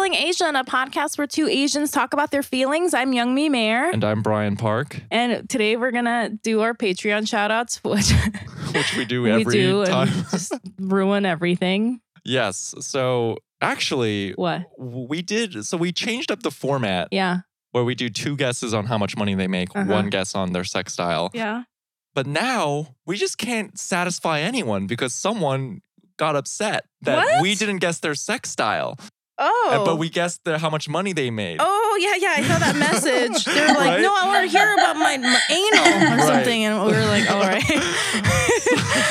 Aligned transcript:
Feeling 0.00 0.14
Asian, 0.14 0.56
a 0.56 0.64
podcast 0.64 1.18
where 1.18 1.26
two 1.26 1.46
Asians 1.46 1.90
talk 1.90 2.14
about 2.14 2.30
their 2.30 2.42
feelings. 2.42 2.94
I'm 2.94 3.12
Young 3.12 3.34
Mi 3.34 3.50
Mayer. 3.50 3.90
And 3.92 4.02
I'm 4.02 4.22
Brian 4.22 4.56
Park, 4.56 5.02
And 5.10 5.46
today 5.50 5.76
we're 5.76 5.90
going 5.90 6.06
to 6.06 6.38
do 6.42 6.62
our 6.62 6.72
Patreon 6.72 7.28
shout 7.28 7.50
outs, 7.50 7.84
which 7.84 8.10
which 8.72 8.96
we 8.96 9.04
do 9.04 9.20
we 9.20 9.30
every 9.30 9.52
do 9.52 9.84
time. 9.84 10.08
and 10.08 10.26
just 10.30 10.54
ruin 10.78 11.26
everything. 11.26 12.00
yes. 12.24 12.74
So 12.80 13.36
actually, 13.60 14.32
What? 14.36 14.62
we 14.78 15.20
did. 15.20 15.66
So 15.66 15.76
we 15.76 15.92
changed 15.92 16.30
up 16.32 16.42
the 16.44 16.50
format 16.50 17.08
Yeah. 17.10 17.40
where 17.72 17.84
we 17.84 17.94
do 17.94 18.08
two 18.08 18.36
guesses 18.36 18.72
on 18.72 18.86
how 18.86 18.96
much 18.96 19.18
money 19.18 19.34
they 19.34 19.48
make, 19.48 19.68
Uh-huh. 19.76 19.92
one 19.92 20.08
guess 20.08 20.34
on 20.34 20.52
their 20.54 20.64
sex 20.64 20.94
style. 20.94 21.28
Yeah. 21.34 21.64
But 22.14 22.26
now 22.26 22.94
we 23.04 23.18
just 23.18 23.36
can't 23.36 23.78
satisfy 23.78 24.40
anyone 24.40 24.86
because 24.86 25.12
someone 25.12 25.82
got 26.16 26.36
upset 26.36 26.86
that 27.02 27.16
What? 27.18 27.42
we 27.42 27.54
didn't 27.54 27.78
guess 27.80 27.98
their 27.98 28.14
sex 28.14 28.48
style, 28.50 28.96
Oh. 29.42 29.82
but 29.86 29.96
we 29.96 30.10
guessed 30.10 30.44
their, 30.44 30.58
how 30.58 30.68
much 30.70 30.88
money 30.88 31.12
they 31.12 31.30
made. 31.30 31.58
Oh 31.60 31.98
yeah, 32.00 32.14
yeah. 32.18 32.34
I 32.36 32.42
saw 32.48 32.58
that 32.58 32.76
message. 32.76 33.44
They're 33.44 33.68
like, 33.68 33.76
Right? 33.78 34.00
"No, 34.02 34.12
I 34.14 34.26
want 34.26 34.50
to 34.50 34.58
hear 34.58 34.72
about 34.74 34.96
my, 34.96 35.16
my 35.16 35.40
anal 35.50 35.86
or 35.86 36.16
Right. 36.18 36.26
something," 36.26 36.64
and 36.64 36.84
we 36.86 36.92
were 36.92 37.06
like, 37.06 37.30
"All 37.30 37.40
right." 37.40 37.64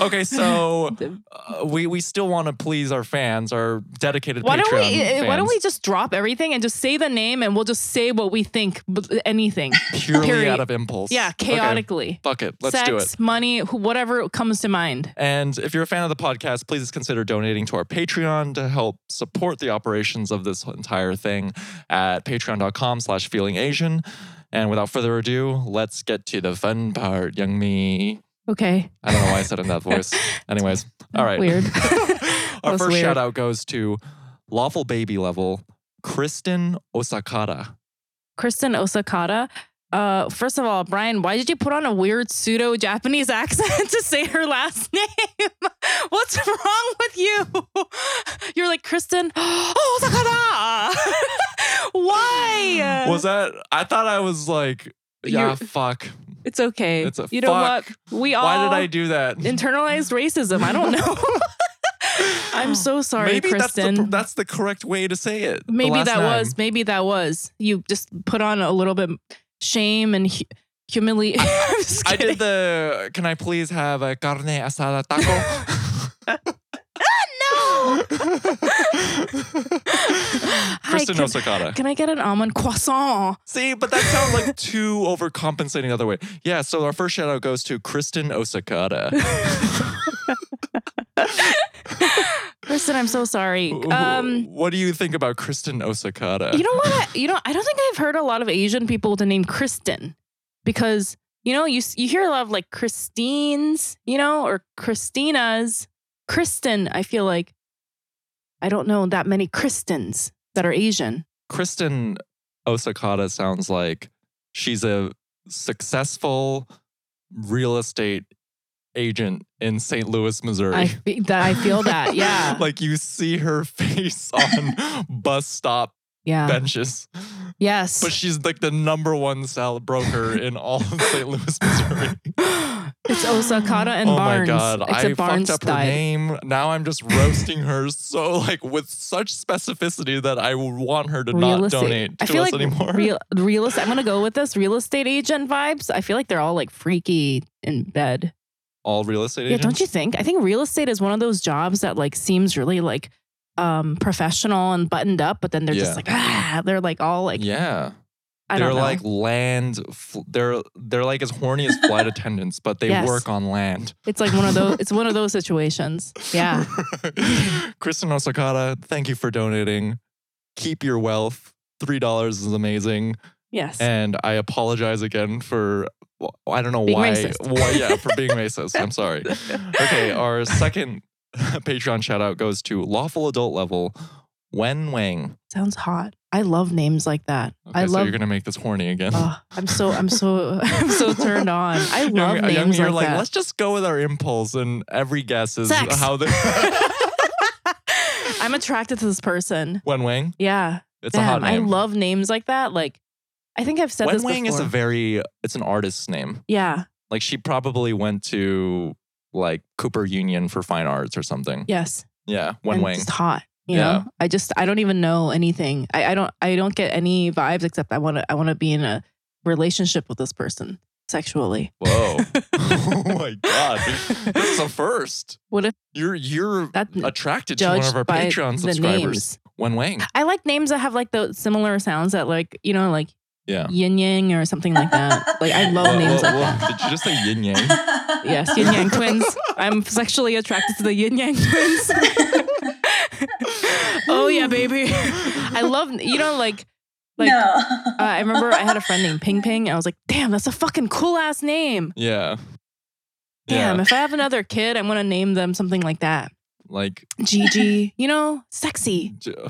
okay, 0.00 0.24
so 0.24 0.90
uh, 1.32 1.64
we 1.64 1.86
we 1.86 2.00
still 2.00 2.28
want 2.28 2.46
to 2.46 2.52
please 2.52 2.92
our 2.92 3.04
fans, 3.04 3.52
our 3.52 3.82
dedicated 3.98 4.42
why 4.42 4.56
don't 4.56 4.66
Patreon 4.72 4.90
we? 4.92 5.02
eh, 5.02 5.26
Why 5.26 5.36
don't 5.36 5.48
we 5.48 5.58
just 5.60 5.82
drop 5.82 6.14
everything 6.14 6.52
and 6.54 6.62
just 6.62 6.76
say 6.76 6.96
the 6.96 7.08
name, 7.08 7.42
and 7.42 7.54
we'll 7.54 7.64
just 7.64 7.82
say 7.90 8.12
what 8.12 8.32
we 8.32 8.42
think, 8.42 8.82
anything. 9.24 9.72
purely 9.94 10.26
period. 10.26 10.48
out 10.52 10.60
of 10.60 10.70
impulse? 10.70 11.10
Yeah, 11.10 11.28
Okay, 11.40 11.54
chaotically. 11.54 12.20
fuck 12.22 12.42
it, 12.42 12.56
let's 12.60 12.76
Sex, 12.76 12.88
do 12.88 12.96
it. 12.96 13.18
money, 13.18 13.60
whatever 13.60 14.28
comes 14.28 14.60
to 14.60 14.68
mind. 14.68 15.12
And 15.16 15.56
if 15.58 15.74
you're 15.74 15.82
a 15.82 15.86
fan 15.86 16.02
of 16.02 16.08
the 16.08 16.16
podcast, 16.16 16.66
please 16.66 16.90
consider 16.90 17.24
donating 17.24 17.66
to 17.66 17.76
our 17.76 17.84
Patreon 17.84 18.54
to 18.54 18.68
help 18.68 18.96
support 19.22 19.60
the 19.60 19.70
operations 19.70 20.32
of 20.32 20.42
this 20.42 20.64
entire 20.64 21.14
thing 21.14 21.52
at 21.88 22.24
patreon.com 22.24 22.98
slash 22.98 23.30
feeling 23.30 23.56
Asian. 23.56 24.02
And 24.50 24.68
without 24.68 24.90
further 24.90 25.16
ado, 25.16 25.62
let's 25.64 26.02
get 26.02 26.26
to 26.26 26.40
the 26.40 26.56
fun 26.56 26.92
part, 26.92 27.38
Young 27.38 27.56
Mi. 27.56 28.20
Okay. 28.48 28.90
I 29.04 29.12
don't 29.12 29.22
know 29.22 29.30
why 29.30 29.38
I 29.38 29.42
said 29.42 29.60
it 29.60 29.62
in 29.62 29.68
that 29.68 29.82
voice. 29.82 30.12
Anyways, 30.48 30.86
all 31.14 31.24
right. 31.24 31.38
Weird. 31.38 31.64
our 32.64 32.76
first 32.76 32.90
weird. 32.90 33.00
shout 33.00 33.16
out 33.16 33.34
goes 33.34 33.64
to 33.66 33.96
Lawful 34.50 34.84
Baby 34.84 35.18
Level, 35.18 35.62
Kristen 36.02 36.76
Osakata. 36.94 37.76
Kristen 38.36 38.72
Osakata. 38.72 39.48
Uh, 39.92 40.28
first 40.30 40.58
of 40.58 40.64
all, 40.64 40.84
Brian, 40.84 41.20
why 41.20 41.36
did 41.36 41.50
you 41.50 41.56
put 41.56 41.72
on 41.74 41.84
a 41.84 41.92
weird 41.92 42.30
pseudo 42.30 42.76
Japanese 42.76 43.28
accent 43.28 43.68
to 43.90 44.02
say 44.02 44.24
her 44.26 44.46
last 44.46 44.90
name? 44.94 45.48
What's 46.08 46.38
wrong 46.46 46.94
with 46.98 47.18
you? 47.18 47.46
You're 48.56 48.68
like 48.68 48.82
Kristen 48.82 49.30
Osakata. 49.36 50.94
why? 51.92 53.04
Was 53.08 53.22
that? 53.24 53.52
I 53.70 53.84
thought 53.84 54.06
I 54.06 54.20
was 54.20 54.48
like, 54.48 54.92
yeah, 55.24 55.46
You're- 55.46 55.56
fuck. 55.56 56.08
It's 56.44 56.58
okay. 56.58 57.04
It's 57.04 57.20
a 57.20 57.28
you 57.30 57.40
know 57.40 57.52
what? 57.52 57.88
We 58.10 58.34
all 58.34 58.42
Why 58.44 58.64
did 58.64 58.72
I 58.74 58.86
do 58.86 59.08
that? 59.08 59.38
internalized 59.38 60.10
racism. 60.10 60.62
I 60.62 60.72
don't 60.72 60.90
know. 60.90 61.16
I'm 62.54 62.74
so 62.74 63.00
sorry, 63.00 63.32
Maybe 63.34 63.48
Kristen. 63.50 63.94
that's 63.94 63.98
the, 64.04 64.10
that's 64.10 64.34
the 64.34 64.44
correct 64.44 64.84
way 64.84 65.06
to 65.06 65.14
say 65.14 65.44
it. 65.44 65.62
maybe 65.68 66.02
that 66.02 66.16
name. 66.18 66.24
was. 66.24 66.58
Maybe 66.58 66.82
that 66.82 67.04
was. 67.04 67.52
You 67.60 67.84
just 67.88 68.08
put 68.24 68.40
on 68.42 68.60
a 68.60 68.72
little 68.72 68.94
bit 68.96 69.10
shame 69.62 70.14
and 70.14 70.30
hu- 70.30 70.44
just 71.78 72.06
I 72.06 72.16
did 72.16 72.38
the. 72.38 73.10
Can 73.14 73.24
I 73.24 73.34
please 73.34 73.70
have 73.70 74.02
a 74.02 74.14
carne 74.16 74.60
asada 74.60 75.02
taco? 75.06 76.52
Ah, 77.04 77.24
no. 77.40 78.04
Hi, 80.82 81.04
Kristen 81.04 81.16
can, 81.16 81.72
can 81.74 81.86
I 81.86 81.94
get 81.94 82.08
an 82.08 82.18
almond 82.20 82.54
croissant? 82.54 83.38
See, 83.44 83.74
but 83.74 83.90
that 83.90 84.02
sounds 84.02 84.34
like 84.34 84.54
too 84.56 84.98
overcompensating 85.00 85.82
the 85.88 85.90
other 85.94 86.06
way. 86.06 86.18
Yeah, 86.44 86.60
so 86.62 86.84
our 86.84 86.92
first 86.92 87.14
shout 87.16 87.28
out 87.28 87.40
goes 87.42 87.64
to 87.64 87.80
Kristen 87.80 88.28
Osakata. 88.28 89.10
Kristen, 92.82 92.96
I'm 92.96 93.06
so 93.06 93.24
sorry. 93.24 93.70
Um, 93.92 94.44
what 94.46 94.70
do 94.70 94.76
you 94.76 94.92
think 94.92 95.14
about 95.14 95.36
Kristen 95.36 95.78
Osakata? 95.82 96.58
you 96.58 96.64
know 96.64 96.74
what? 96.74 96.92
I, 96.92 97.06
you 97.14 97.28
know, 97.28 97.38
I 97.44 97.52
don't 97.52 97.64
think 97.64 97.78
I've 97.92 97.98
heard 97.98 98.16
a 98.16 98.24
lot 98.24 98.42
of 98.42 98.48
Asian 98.48 98.88
people 98.88 99.12
with 99.12 99.20
the 99.20 99.26
name 99.26 99.44
Kristen 99.44 100.16
because 100.64 101.16
you 101.44 101.52
know 101.52 101.64
you 101.64 101.80
you 101.94 102.08
hear 102.08 102.24
a 102.24 102.28
lot 102.28 102.42
of 102.42 102.50
like 102.50 102.70
Christines, 102.70 103.94
you 104.04 104.18
know, 104.18 104.44
or 104.44 104.64
Christinas. 104.76 105.86
Kristen, 106.26 106.88
I 106.88 107.04
feel 107.04 107.24
like 107.24 107.54
I 108.60 108.68
don't 108.68 108.88
know 108.88 109.06
that 109.06 109.28
many 109.28 109.46
Kristens 109.46 110.32
that 110.56 110.66
are 110.66 110.72
Asian. 110.72 111.24
Kristen 111.48 112.18
Osakata 112.66 113.30
sounds 113.30 113.70
like 113.70 114.10
she's 114.54 114.82
a 114.82 115.12
successful 115.46 116.68
real 117.32 117.78
estate 117.78 118.24
agent 118.94 119.46
in 119.60 119.80
St. 119.80 120.08
Louis, 120.08 120.42
Missouri. 120.44 120.74
I 120.74 120.86
fe- 120.88 121.20
that 121.20 121.42
I 121.42 121.54
feel 121.54 121.82
that, 121.84 122.14
yeah, 122.14 122.56
like 122.60 122.80
you 122.80 122.96
see 122.96 123.38
her 123.38 123.64
face 123.64 124.30
on 124.34 125.06
bus 125.08 125.46
stop 125.46 125.94
yeah, 126.24 126.46
benches, 126.46 127.08
yes. 127.58 128.00
but 128.00 128.12
she's 128.12 128.44
like 128.44 128.60
the 128.60 128.70
number 128.70 129.14
one 129.16 129.46
salad 129.46 129.84
broker 129.84 130.36
in 130.38 130.56
all 130.56 130.76
of 130.80 131.00
St. 131.02 131.26
Louis, 131.28 131.58
Missouri. 131.60 132.08
it's 133.08 133.24
Osakata 133.24 133.88
and 133.88 134.08
oh 134.08 134.14
Barnes. 134.16 134.40
my 134.48 134.54
god, 134.54 134.82
Except 134.82 135.04
I 135.04 135.14
Barnes 135.14 135.50
fucked 135.50 135.64
up 135.64 135.68
her 135.68 135.74
died. 135.74 135.88
name. 135.88 136.38
Now 136.44 136.70
I'm 136.70 136.84
just 136.84 137.02
roasting 137.02 137.58
her 137.60 137.88
so 137.88 138.38
like 138.38 138.62
with 138.62 138.88
such 138.88 139.34
specificity 139.34 140.22
that 140.22 140.38
I 140.38 140.54
would 140.54 140.76
want 140.76 141.10
her 141.10 141.24
to 141.24 141.32
Real 141.32 141.40
not 141.58 141.64
estate. 141.64 141.80
donate 141.80 142.18
to 142.18 142.24
I 142.24 142.26
feel 142.28 142.42
us 142.44 142.52
like 142.52 142.62
anymore. 142.62 142.92
real 142.94 143.18
real 143.34 143.66
estate. 143.66 143.82
I'm 143.82 143.88
gonna 143.88 144.04
go 144.04 144.22
with 144.22 144.34
this 144.34 144.56
real 144.56 144.74
estate 144.74 145.08
agent 145.08 145.50
vibes. 145.50 145.90
I 145.92 146.02
feel 146.02 146.16
like 146.16 146.28
they're 146.28 146.38
all 146.40 146.54
like 146.54 146.70
freaky 146.70 147.42
in 147.64 147.82
bed. 147.82 148.32
All 148.84 149.04
real 149.04 149.24
estate 149.24 149.50
Yeah, 149.50 149.56
don't 149.58 149.78
you 149.80 149.86
think? 149.86 150.18
I 150.18 150.22
think 150.22 150.42
real 150.42 150.60
estate 150.62 150.88
is 150.88 151.00
one 151.00 151.12
of 151.12 151.20
those 151.20 151.40
jobs 151.40 151.80
that 151.82 151.96
like 151.96 152.14
seems 152.16 152.56
really 152.56 152.80
like 152.80 153.10
um 153.58 153.96
professional 153.96 154.72
and 154.72 154.88
buttoned 154.88 155.20
up, 155.20 155.38
but 155.40 155.52
then 155.52 155.64
they're 155.66 155.74
Yeah. 155.74 155.82
just 155.84 155.96
like 155.96 156.06
ah, 156.10 156.62
they're 156.64 156.80
like 156.80 157.00
all 157.00 157.24
like 157.24 157.42
yeah. 157.44 157.90
I 158.50 158.58
they're 158.58 158.74
like 158.74 159.02
land. 159.02 159.80
fl- 159.94 160.22
They're 160.28 160.60
they're 160.74 161.04
like 161.04 161.22
as 161.22 161.30
horny 161.30 161.66
as 161.66 161.78
flight 161.86 162.06
attendants, 162.12 162.60
but 162.60 162.80
they 162.80 162.88
Yes. 162.88 163.06
work 163.08 163.28
on 163.28 163.48
land. 163.50 163.94
it's 164.06 164.20
like 164.20 164.32
one 164.34 164.44
of 164.44 164.52
those. 164.54 164.76
It's 164.78 164.92
one 164.92 165.06
of 165.06 165.14
those 165.14 165.32
situations. 165.38 166.12
Yeah. 166.34 166.64
Kristen 167.80 168.10
Osakata, 168.10 168.82
thank 168.84 169.08
you 169.08 169.14
for 169.14 169.30
donating. 169.30 169.98
Keep 170.56 170.82
your 170.84 170.98
wealth. 170.98 171.52
Three 171.80 171.98
dollars 171.98 172.42
is 172.42 172.52
amazing, 172.52 173.16
Yes. 173.52 173.80
and 173.80 174.16
I 174.24 174.32
apologize 174.32 175.02
again 175.02 175.40
for. 175.40 175.86
well, 176.18 176.34
I 176.48 176.62
don't 176.62 176.72
know 176.72 176.84
Being 176.86 176.98
why. 176.98 177.10
racist. 177.10 177.36
why. 177.46 177.70
Yeah, 177.72 177.96
for 177.96 178.10
being 178.16 178.30
racist. 178.30 178.80
I'm 178.80 178.90
sorry. 178.90 179.22
Okay, 179.80 180.10
our 180.10 180.44
second 180.44 181.02
Patreon 181.36 182.02
shout 182.02 182.20
out 182.20 182.36
goes 182.38 182.62
to 182.62 182.82
Lawful 182.82 183.28
Adult 183.28 183.54
Level, 183.54 183.94
Wen 184.52 184.90
Wang. 184.92 185.36
Sounds 185.52 185.74
hot. 185.76 186.14
I 186.34 186.42
love 186.42 186.72
names 186.72 187.06
like 187.06 187.26
that. 187.26 187.54
Okay, 187.68 187.80
I 187.80 187.86
so 187.86 188.02
you're 188.02 188.10
gonna 188.10 188.26
make 188.26 188.44
this 188.44 188.56
horny 188.56 188.88
again. 188.88 189.12
Oh, 189.14 189.38
I'm 189.50 189.66
so 189.66 189.90
I'm 189.90 190.08
so 190.08 190.58
I'm 190.62 190.88
so 190.88 191.12
turned 191.12 191.50
on. 191.50 191.76
I 191.90 192.04
love 192.04 192.14
Young- 192.14 192.36
Young, 192.36 192.54
names 192.54 192.78
you're 192.78 192.86
like, 192.90 192.94
like, 193.04 193.06
that. 193.08 193.18
let's 193.18 193.28
just 193.30 193.58
go 193.58 193.74
with 193.74 193.84
our 193.84 194.00
impulse, 194.00 194.54
and 194.54 194.82
every 194.90 195.22
guess 195.22 195.58
is 195.58 195.68
Sex. 195.68 195.96
how 195.96 196.16
the 196.16 196.26
I'm 198.40 198.54
attracted 198.54 198.98
to 199.00 199.06
this 199.06 199.20
person. 199.20 199.82
Wen 199.84 200.02
Wang. 200.02 200.34
Yeah. 200.38 200.80
It's 201.02 201.16
a 201.16 201.22
hot 201.22 201.42
name. 201.42 201.64
I 201.64 201.66
love 201.66 201.94
names 201.94 202.30
like 202.30 202.46
that. 202.46 202.72
Like, 202.72 202.98
I 203.56 203.64
think 203.64 203.80
I've 203.80 203.92
said 203.92 204.06
this. 204.08 204.12
Wen 204.12 204.16
this 204.16 204.24
Wang 204.24 204.42
before. 204.44 204.60
is 204.60 204.66
a 204.66 204.68
very 204.68 205.22
it's 205.42 205.54
an 205.54 205.62
artist's 205.62 206.08
name. 206.08 206.42
yeah. 206.48 206.84
Like 207.10 207.20
she 207.22 207.36
probably 207.36 207.92
went 207.92 208.22
to 208.24 208.94
like 209.34 209.60
Cooper 209.76 210.04
Union 210.06 210.48
for 210.48 210.62
fine 210.62 210.86
arts 210.86 211.16
or 211.16 211.22
something. 211.22 211.64
Yes. 211.68 212.06
Yeah, 212.26 212.54
Wen 212.64 212.76
and 212.76 212.82
Wang. 212.84 212.94
Just 212.94 213.10
hot. 213.10 213.42
You 213.66 213.76
Yeah. 213.76 213.82
know. 213.84 214.04
I 214.18 214.28
just 214.28 214.52
I 214.56 214.64
don't 214.64 214.78
even 214.78 215.00
know 215.02 215.30
anything. 215.30 215.86
I, 215.92 216.06
I 216.06 216.14
don't 216.14 216.30
I 216.40 216.56
don't 216.56 216.74
get 216.74 216.94
any 216.94 217.30
vibes 217.30 217.64
except 217.64 217.92
I 217.92 217.98
want 217.98 218.16
to 218.16 218.30
I 218.30 218.34
want 218.34 218.48
to 218.48 218.54
be 218.54 218.72
in 218.72 218.82
a 218.84 219.02
relationship 219.44 220.08
with 220.08 220.16
this 220.18 220.32
person 220.32 220.78
sexually. 221.08 221.72
Whoa. 221.80 222.16
oh 222.54 223.02
my 223.06 223.34
god. 223.42 223.80
This 224.32 224.36
is 224.54 224.58
a 224.60 224.68
first. 224.68 225.38
What 225.50 225.64
if 225.66 225.74
You're 225.92 226.14
you're 226.14 226.70
attracted 227.04 227.58
to 227.58 227.66
one 227.68 227.80
of 227.84 227.94
our 227.96 228.04
Patreon 228.04 228.58
subscribers. 228.58 229.02
names? 229.02 229.38
Wen 229.58 229.74
Wang. 229.74 230.00
I 230.14 230.22
like 230.22 230.46
names 230.46 230.70
that 230.70 230.78
have 230.78 230.94
like 230.94 231.10
the 231.10 231.34
similar 231.34 231.78
sounds 231.78 232.12
that 232.12 232.26
like 232.26 232.58
you 232.62 232.72
know 232.72 232.90
like 232.90 233.08
Yeah. 233.46 233.66
yin 233.70 233.98
yang 233.98 234.32
or 234.32 234.44
something 234.44 234.72
like 234.72 234.90
that. 234.92 235.26
Like 235.40 235.52
I 235.52 235.70
love 235.70 235.86
Wha- 235.88 235.98
names 235.98 236.22
wha- 236.22 236.28
like 236.30 236.34
wha- 236.34 236.40
that. 236.40 236.68
Did 236.78 236.84
you 236.84 236.90
just 236.90 237.04
say 237.04 237.24
yin 237.26 237.44
yang? 237.44 237.56
Yes, 238.24 238.56
yin 238.56 238.72
yang 238.72 238.88
twins. 238.90 239.24
I'm 239.56 239.82
sexually 239.82 240.36
attracted 240.36 240.76
to 240.76 240.82
the 240.84 240.94
yin 240.94 241.18
yang 241.18 241.34
twins. 241.34 241.90
oh 244.08 244.28
yeah, 244.28 244.46
baby. 244.46 244.86
I 244.92 245.62
love 245.62 245.90
you 246.00 246.18
know 246.18 246.36
like 246.36 246.64
like 247.18 247.28
no. 247.30 247.38
uh, 247.38 247.92
I 247.98 248.20
remember 248.20 248.52
I 248.52 248.60
had 248.62 248.76
a 248.76 248.80
friend 248.80 249.02
named 249.02 249.20
Ping 249.20 249.42
Ping. 249.42 249.68
I 249.68 249.76
was 249.76 249.84
like, 249.86 249.96
damn, 250.08 250.30
that's 250.30 250.46
a 250.46 250.52
fucking 250.52 250.88
cool 250.88 251.16
ass 251.16 251.42
name. 251.42 251.92
Yeah. 251.96 252.36
Damn, 253.48 253.76
Yeah. 253.76 253.82
if 253.82 253.92
I 253.92 253.96
have 253.96 254.12
another 254.12 254.42
kid, 254.44 254.76
I'm 254.76 254.86
gonna 254.86 255.02
name 255.04 255.34
them 255.34 255.52
something 255.54 255.80
like 255.82 256.00
that. 256.00 256.30
like 256.68 257.04
Gigi, 257.22 257.92
you 257.96 258.08
know, 258.08 258.42
sexy. 258.50 259.14
J- 259.18 259.34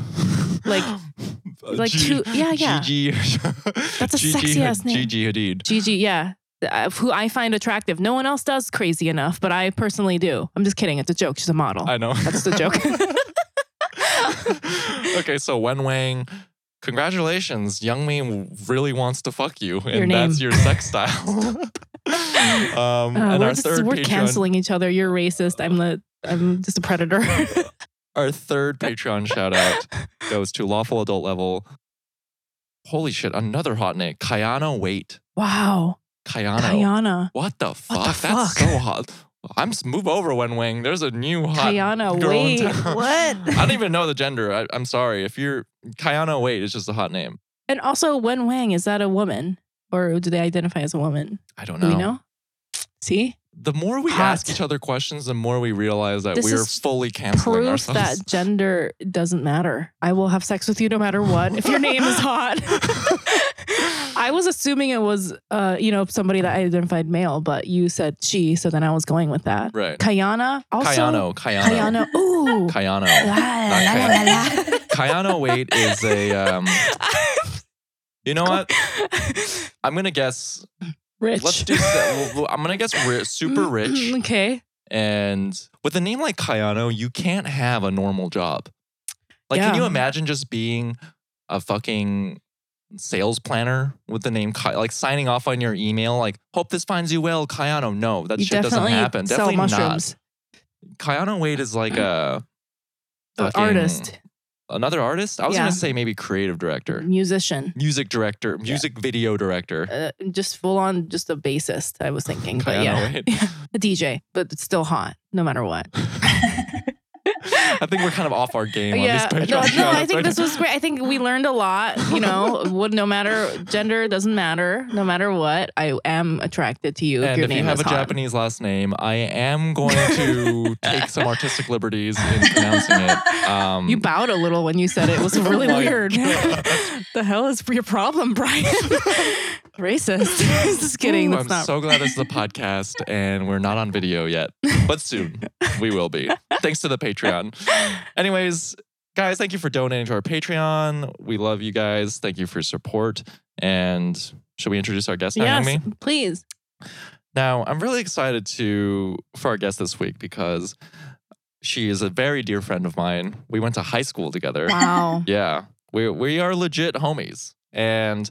Like- 0.64 1.00
like 1.62 1.90
G- 1.90 2.22
two- 2.22 2.30
yeah, 2.32 2.52
yeah. 2.52 2.80
Gigi. 2.80 3.10
That's 3.98 4.14
a 4.14 4.18
Gigi 4.18 4.30
sexy 4.32 4.62
ass 4.62 4.84
name. 4.84 4.96
Gigi 4.96 5.26
Hadid. 5.32 5.62
Gigi, 5.64 5.94
yeah. 5.94 6.34
Uh, 6.70 6.90
Who 6.90 7.10
I 7.10 7.28
find 7.28 7.54
attractive. 7.54 7.98
No 7.98 8.14
one 8.14 8.24
else 8.26 8.44
does 8.44 8.70
crazy 8.70 9.08
enough, 9.08 9.40
but 9.40 9.50
I 9.50 9.70
personally 9.70 10.18
do. 10.18 10.48
I'm 10.54 10.62
just 10.64 10.76
kidding. 10.76 10.98
It's 10.98 11.10
a 11.10 11.14
joke. 11.14 11.38
She's 11.38 11.48
a 11.48 11.54
model. 11.54 11.88
I 11.88 11.96
know. 11.98 12.12
That's 12.14 12.44
the 12.44 12.52
joke. 12.52 12.76
okay, 15.18 15.38
so 15.38 15.58
Wen 15.58 15.82
Wang, 15.82 16.28
congratulations. 16.82 17.82
Young 17.82 18.06
Mi 18.06 18.46
really 18.68 18.92
wants 18.92 19.22
to 19.22 19.32
fuck 19.32 19.60
you, 19.60 19.80
and 19.80 19.94
Your 19.94 20.06
that's 20.06 20.40
your 20.40 20.52
sex 20.52 20.86
style. 20.86 21.28
um, 21.28 21.56
Uh, 22.06 23.10
and 23.16 23.40
we're 23.40 23.46
our 23.46 23.50
just, 23.50 23.62
third 23.64 23.84
we're 23.86 23.96
canceling 23.96 24.54
each 24.54 24.70
other. 24.70 24.88
You're 24.90 25.10
racist. 25.10 25.60
I'm 25.62 25.76
the 25.78 26.00
I'm 26.24 26.62
just 26.62 26.78
a 26.78 26.80
predator. 26.80 27.20
Our 28.16 28.30
third 28.30 28.78
Patreon 28.78 29.26
shout 29.26 29.54
out 29.54 29.86
goes 30.30 30.52
to 30.52 30.66
Lawful 30.66 31.00
Adult 31.00 31.24
Level. 31.24 31.66
Holy 32.88 33.12
shit, 33.12 33.34
another 33.34 33.76
hot 33.76 33.96
name. 33.96 34.14
Kayano 34.16 34.78
Wait. 34.78 35.20
wow. 35.36 35.98
Kayano. 36.24 36.60
Kayana. 36.60 37.30
What 37.32 37.58
the 37.58 37.74
fuck? 37.74 37.96
What 37.98 38.16
the 38.16 38.22
That's 38.28 38.58
fuck? 38.58 38.68
so 38.68 38.78
hot. 38.78 39.10
I'm 39.56 39.72
move 39.84 40.06
over 40.06 40.32
Wen 40.32 40.54
Wang. 40.54 40.82
There's 40.82 41.02
a 41.02 41.10
new 41.10 41.46
hot 41.48 41.72
Kayana, 41.72 42.20
girl 42.20 42.30
in 42.30 42.44
wait. 42.46 42.60
town. 42.60 42.94
What? 42.94 43.06
I 43.48 43.54
don't 43.56 43.72
even 43.72 43.90
know 43.90 44.06
the 44.06 44.14
gender. 44.14 44.52
I, 44.52 44.66
I'm 44.72 44.84
sorry. 44.84 45.24
If 45.24 45.36
you're 45.36 45.66
Kayano 45.96 46.40
Wait, 46.40 46.62
it's 46.62 46.72
just 46.72 46.88
a 46.88 46.92
hot 46.92 47.10
name. 47.10 47.40
And 47.68 47.80
also 47.80 48.16
Wen 48.16 48.46
Wang, 48.46 48.70
is 48.70 48.84
that 48.84 49.00
a 49.00 49.08
woman? 49.08 49.58
Or 49.90 50.20
do 50.20 50.30
they 50.30 50.38
identify 50.40 50.80
as 50.80 50.94
a 50.94 50.98
woman? 50.98 51.38
I 51.58 51.64
don't 51.64 51.80
Do 51.80 51.88
know. 51.88 51.96
we 51.96 52.00
know? 52.00 52.20
See? 53.02 53.36
The 53.54 53.72
more 53.74 54.00
we 54.02 54.10
Hot. 54.12 54.20
ask 54.32 54.48
each 54.48 54.60
other 54.60 54.78
questions, 54.78 55.26
the 55.26 55.34
more 55.34 55.60
we 55.60 55.72
realize 55.72 56.22
that 56.24 56.36
This 56.36 56.44
we're 56.46 56.64
fully 56.64 57.10
canceling 57.10 57.56
Proof 57.56 57.68
ourselves. 57.68 58.18
that 58.18 58.26
gender 58.26 58.92
doesn't 59.10 59.42
matter. 59.44 59.92
I 60.00 60.14
will 60.14 60.28
have 60.28 60.42
sex 60.42 60.66
with 60.66 60.80
you 60.80 60.88
no 60.88 60.98
matter 60.98 61.22
what. 61.22 61.56
If 61.56 61.66
your 61.68 61.78
name 61.78 62.02
is 62.02 62.18
hot. 62.18 62.58
I 64.16 64.30
was 64.32 64.46
assuming 64.46 64.90
it 64.90 65.00
was 65.02 65.34
uh, 65.50 65.76
you 65.78 65.90
know, 65.90 66.04
somebody 66.06 66.40
that 66.40 66.56
identified 66.56 67.06
male, 67.08 67.40
but 67.40 67.66
you 67.66 67.88
said 67.88 68.16
she, 68.22 68.56
so 68.56 68.70
then 68.70 68.82
I 68.82 68.92
was 68.92 69.04
going 69.04 69.30
with 69.30 69.44
that. 69.44 69.72
right. 69.74 69.98
Kayana. 69.98 70.64
Also 70.72 70.90
Kayano. 70.90 71.34
Kayano. 71.34 71.62
Kayano. 71.62 72.06
Ooh. 72.16 72.66
Kayano. 72.68 73.06
La, 73.06 73.34
la, 73.36 73.82
la, 73.82 74.06
la, 74.06 74.22
la. 74.22 74.78
Kayano 74.88 75.40
Wait 75.40 75.72
is 75.74 76.02
a. 76.04 76.32
Um, 76.32 76.66
you 78.24 78.34
know 78.34 78.44
what? 78.44 78.70
I'm 79.84 79.94
gonna 79.94 80.10
guess. 80.10 80.64
Rich. 81.22 81.42
Let's 81.44 81.62
do. 81.62 81.76
that. 81.76 82.32
Well, 82.34 82.46
I'm 82.50 82.62
gonna 82.62 82.76
guess 82.76 82.94
ri- 83.06 83.24
super 83.24 83.62
mm, 83.62 83.70
rich. 83.70 83.90
Mm, 83.92 84.18
okay. 84.18 84.62
And 84.90 85.58
with 85.84 85.94
a 85.94 86.00
name 86.00 86.20
like 86.20 86.36
Kayano, 86.36 86.94
you 86.94 87.08
can't 87.10 87.46
have 87.46 87.84
a 87.84 87.90
normal 87.92 88.28
job. 88.28 88.68
Like, 89.48 89.60
can 89.60 89.74
you 89.74 89.84
imagine 89.84 90.26
just 90.26 90.50
being 90.50 90.96
a 91.48 91.60
fucking 91.60 92.40
sales 92.96 93.38
planner 93.38 93.94
with 94.08 94.22
the 94.22 94.30
name 94.30 94.52
Kai, 94.52 94.76
like 94.76 94.90
signing 94.92 95.28
off 95.28 95.46
on 95.46 95.60
your 95.60 95.74
email, 95.74 96.18
like, 96.18 96.38
hope 96.54 96.70
this 96.70 96.84
finds 96.84 97.12
you 97.12 97.20
well, 97.20 97.46
Kayano? 97.46 97.96
No, 97.96 98.26
that 98.26 98.38
you 98.40 98.44
shit 98.44 98.62
doesn't 98.62 98.86
happen. 98.88 99.24
Definitely 99.24 99.56
mushrooms. 99.56 100.16
not. 100.52 100.98
Kayano 100.98 101.38
Wade 101.38 101.60
is 101.60 101.74
like 101.74 101.96
a 101.96 102.44
fucking- 103.36 103.62
artist, 103.62 104.18
another 104.72 105.00
artist. 105.00 105.40
I 105.40 105.46
was 105.46 105.56
Yeah. 105.56 105.62
gonna 105.62 105.72
say 105.72 105.92
maybe 105.92 106.14
creative 106.14 106.58
director, 106.58 107.00
musician, 107.02 107.72
music 107.76 108.08
director, 108.08 108.58
music 108.58 108.98
video 108.98 109.36
director. 109.36 109.86
uh, 109.90 110.10
just 110.30 110.56
full 110.58 110.78
on, 110.78 111.08
just 111.08 111.30
a 111.30 111.36
bassist. 111.36 111.96
I 112.00 112.10
was 112.10 112.24
thinking, 112.24 112.58
but 112.64 112.82
yeah, 112.84 113.20
a 113.74 113.78
DJ, 113.78 114.20
but 114.34 114.52
it's 114.52 114.62
still 114.62 114.84
hot 114.84 115.16
no 115.32 115.42
matter 115.44 115.64
what. 115.64 115.88
I 117.80 117.86
think 117.86 118.02
we're 118.02 118.10
kind 118.10 118.26
of 118.26 118.32
off 118.32 118.54
our 118.54 118.66
game 118.66 118.96
yeah, 118.96 119.28
on 119.32 119.40
this 119.40 119.50
no, 119.50 119.60
no, 119.60 119.90
I 119.90 120.06
think 120.06 120.16
right 120.16 120.24
this 120.24 120.38
now. 120.38 120.44
was 120.44 120.56
great. 120.56 120.70
I 120.70 120.78
think 120.78 121.00
we 121.02 121.18
learned 121.18 121.46
a 121.46 121.52
lot. 121.52 121.98
You 122.10 122.20
know, 122.20 122.64
would 122.70 122.92
no 122.94 123.06
matter 123.06 123.50
gender 123.64 124.08
doesn't 124.08 124.34
matter. 124.34 124.86
No 124.92 125.04
matter 125.04 125.32
what, 125.32 125.70
I 125.76 125.98
am 126.04 126.40
attracted 126.40 126.96
to 126.96 127.06
you 127.06 127.22
if 127.22 127.30
And 127.30 127.36
your 127.38 127.44
if 127.44 127.48
name 127.50 127.58
you 127.58 127.64
have 127.64 127.80
a 127.80 127.84
hot. 127.84 127.90
Japanese 127.90 128.34
last 128.34 128.60
name, 128.60 128.94
I 128.98 129.14
am 129.14 129.74
going 129.74 129.96
to 130.16 130.74
take 130.82 131.08
some 131.08 131.26
artistic 131.26 131.68
liberties 131.68 132.18
in 132.18 132.40
pronouncing 132.52 133.00
it. 133.00 133.48
Um, 133.48 133.88
You 133.88 133.96
bowed 133.96 134.30
a 134.30 134.36
little 134.36 134.64
when 134.64 134.78
you 134.78 134.88
said 134.88 135.08
it. 135.08 135.18
It 135.18 135.22
was 135.22 135.38
really 135.38 135.68
my 135.68 135.78
weird. 135.78 136.12
The 136.12 137.22
hell 137.24 137.46
is 137.46 137.62
your 137.68 137.82
problem, 137.82 138.34
Brian? 138.34 138.64
Racist. 139.78 140.38
Just 140.80 140.98
kidding. 140.98 141.32
Ooh, 141.32 141.38
I'm 141.38 141.46
not. 141.46 141.66
so 141.66 141.80
glad 141.80 142.00
this 142.00 142.12
is 142.12 142.18
a 142.18 142.24
podcast 142.24 142.94
and 143.08 143.48
we're 143.48 143.58
not 143.58 143.78
on 143.78 143.90
video 143.90 144.26
yet, 144.26 144.50
but 144.86 145.00
soon 145.00 145.40
we 145.80 145.90
will 145.90 146.08
be. 146.08 146.30
Thanks 146.60 146.80
to 146.80 146.88
the 146.88 146.98
Patreon. 146.98 147.54
Anyways, 148.16 148.76
guys, 149.16 149.38
thank 149.38 149.52
you 149.52 149.58
for 149.58 149.70
donating 149.70 150.06
to 150.06 150.14
our 150.14 150.22
Patreon. 150.22 151.12
We 151.18 151.38
love 151.38 151.62
you 151.62 151.72
guys. 151.72 152.18
Thank 152.18 152.38
you 152.38 152.46
for 152.46 152.58
your 152.58 152.64
support. 152.64 153.22
And 153.58 154.16
should 154.58 154.70
we 154.70 154.78
introduce 154.78 155.08
our 155.08 155.16
guest 155.16 155.36
now, 155.36 155.44
yes, 155.44 155.80
please. 156.00 156.44
Now, 157.34 157.64
I'm 157.66 157.80
really 157.80 158.00
excited 158.00 158.44
to 158.46 159.16
for 159.36 159.48
our 159.48 159.56
guest 159.56 159.78
this 159.78 159.98
week 159.98 160.18
because 160.18 160.76
she 161.62 161.88
is 161.88 162.02
a 162.02 162.10
very 162.10 162.42
dear 162.42 162.60
friend 162.60 162.84
of 162.84 162.96
mine. 162.96 163.36
We 163.48 163.60
went 163.60 163.74
to 163.76 163.82
high 163.82 164.02
school 164.02 164.30
together. 164.30 164.66
Wow. 164.68 165.22
Yeah, 165.26 165.64
we 165.92 166.10
we 166.10 166.40
are 166.40 166.54
legit 166.54 166.96
homies. 166.96 167.54
And 167.72 168.30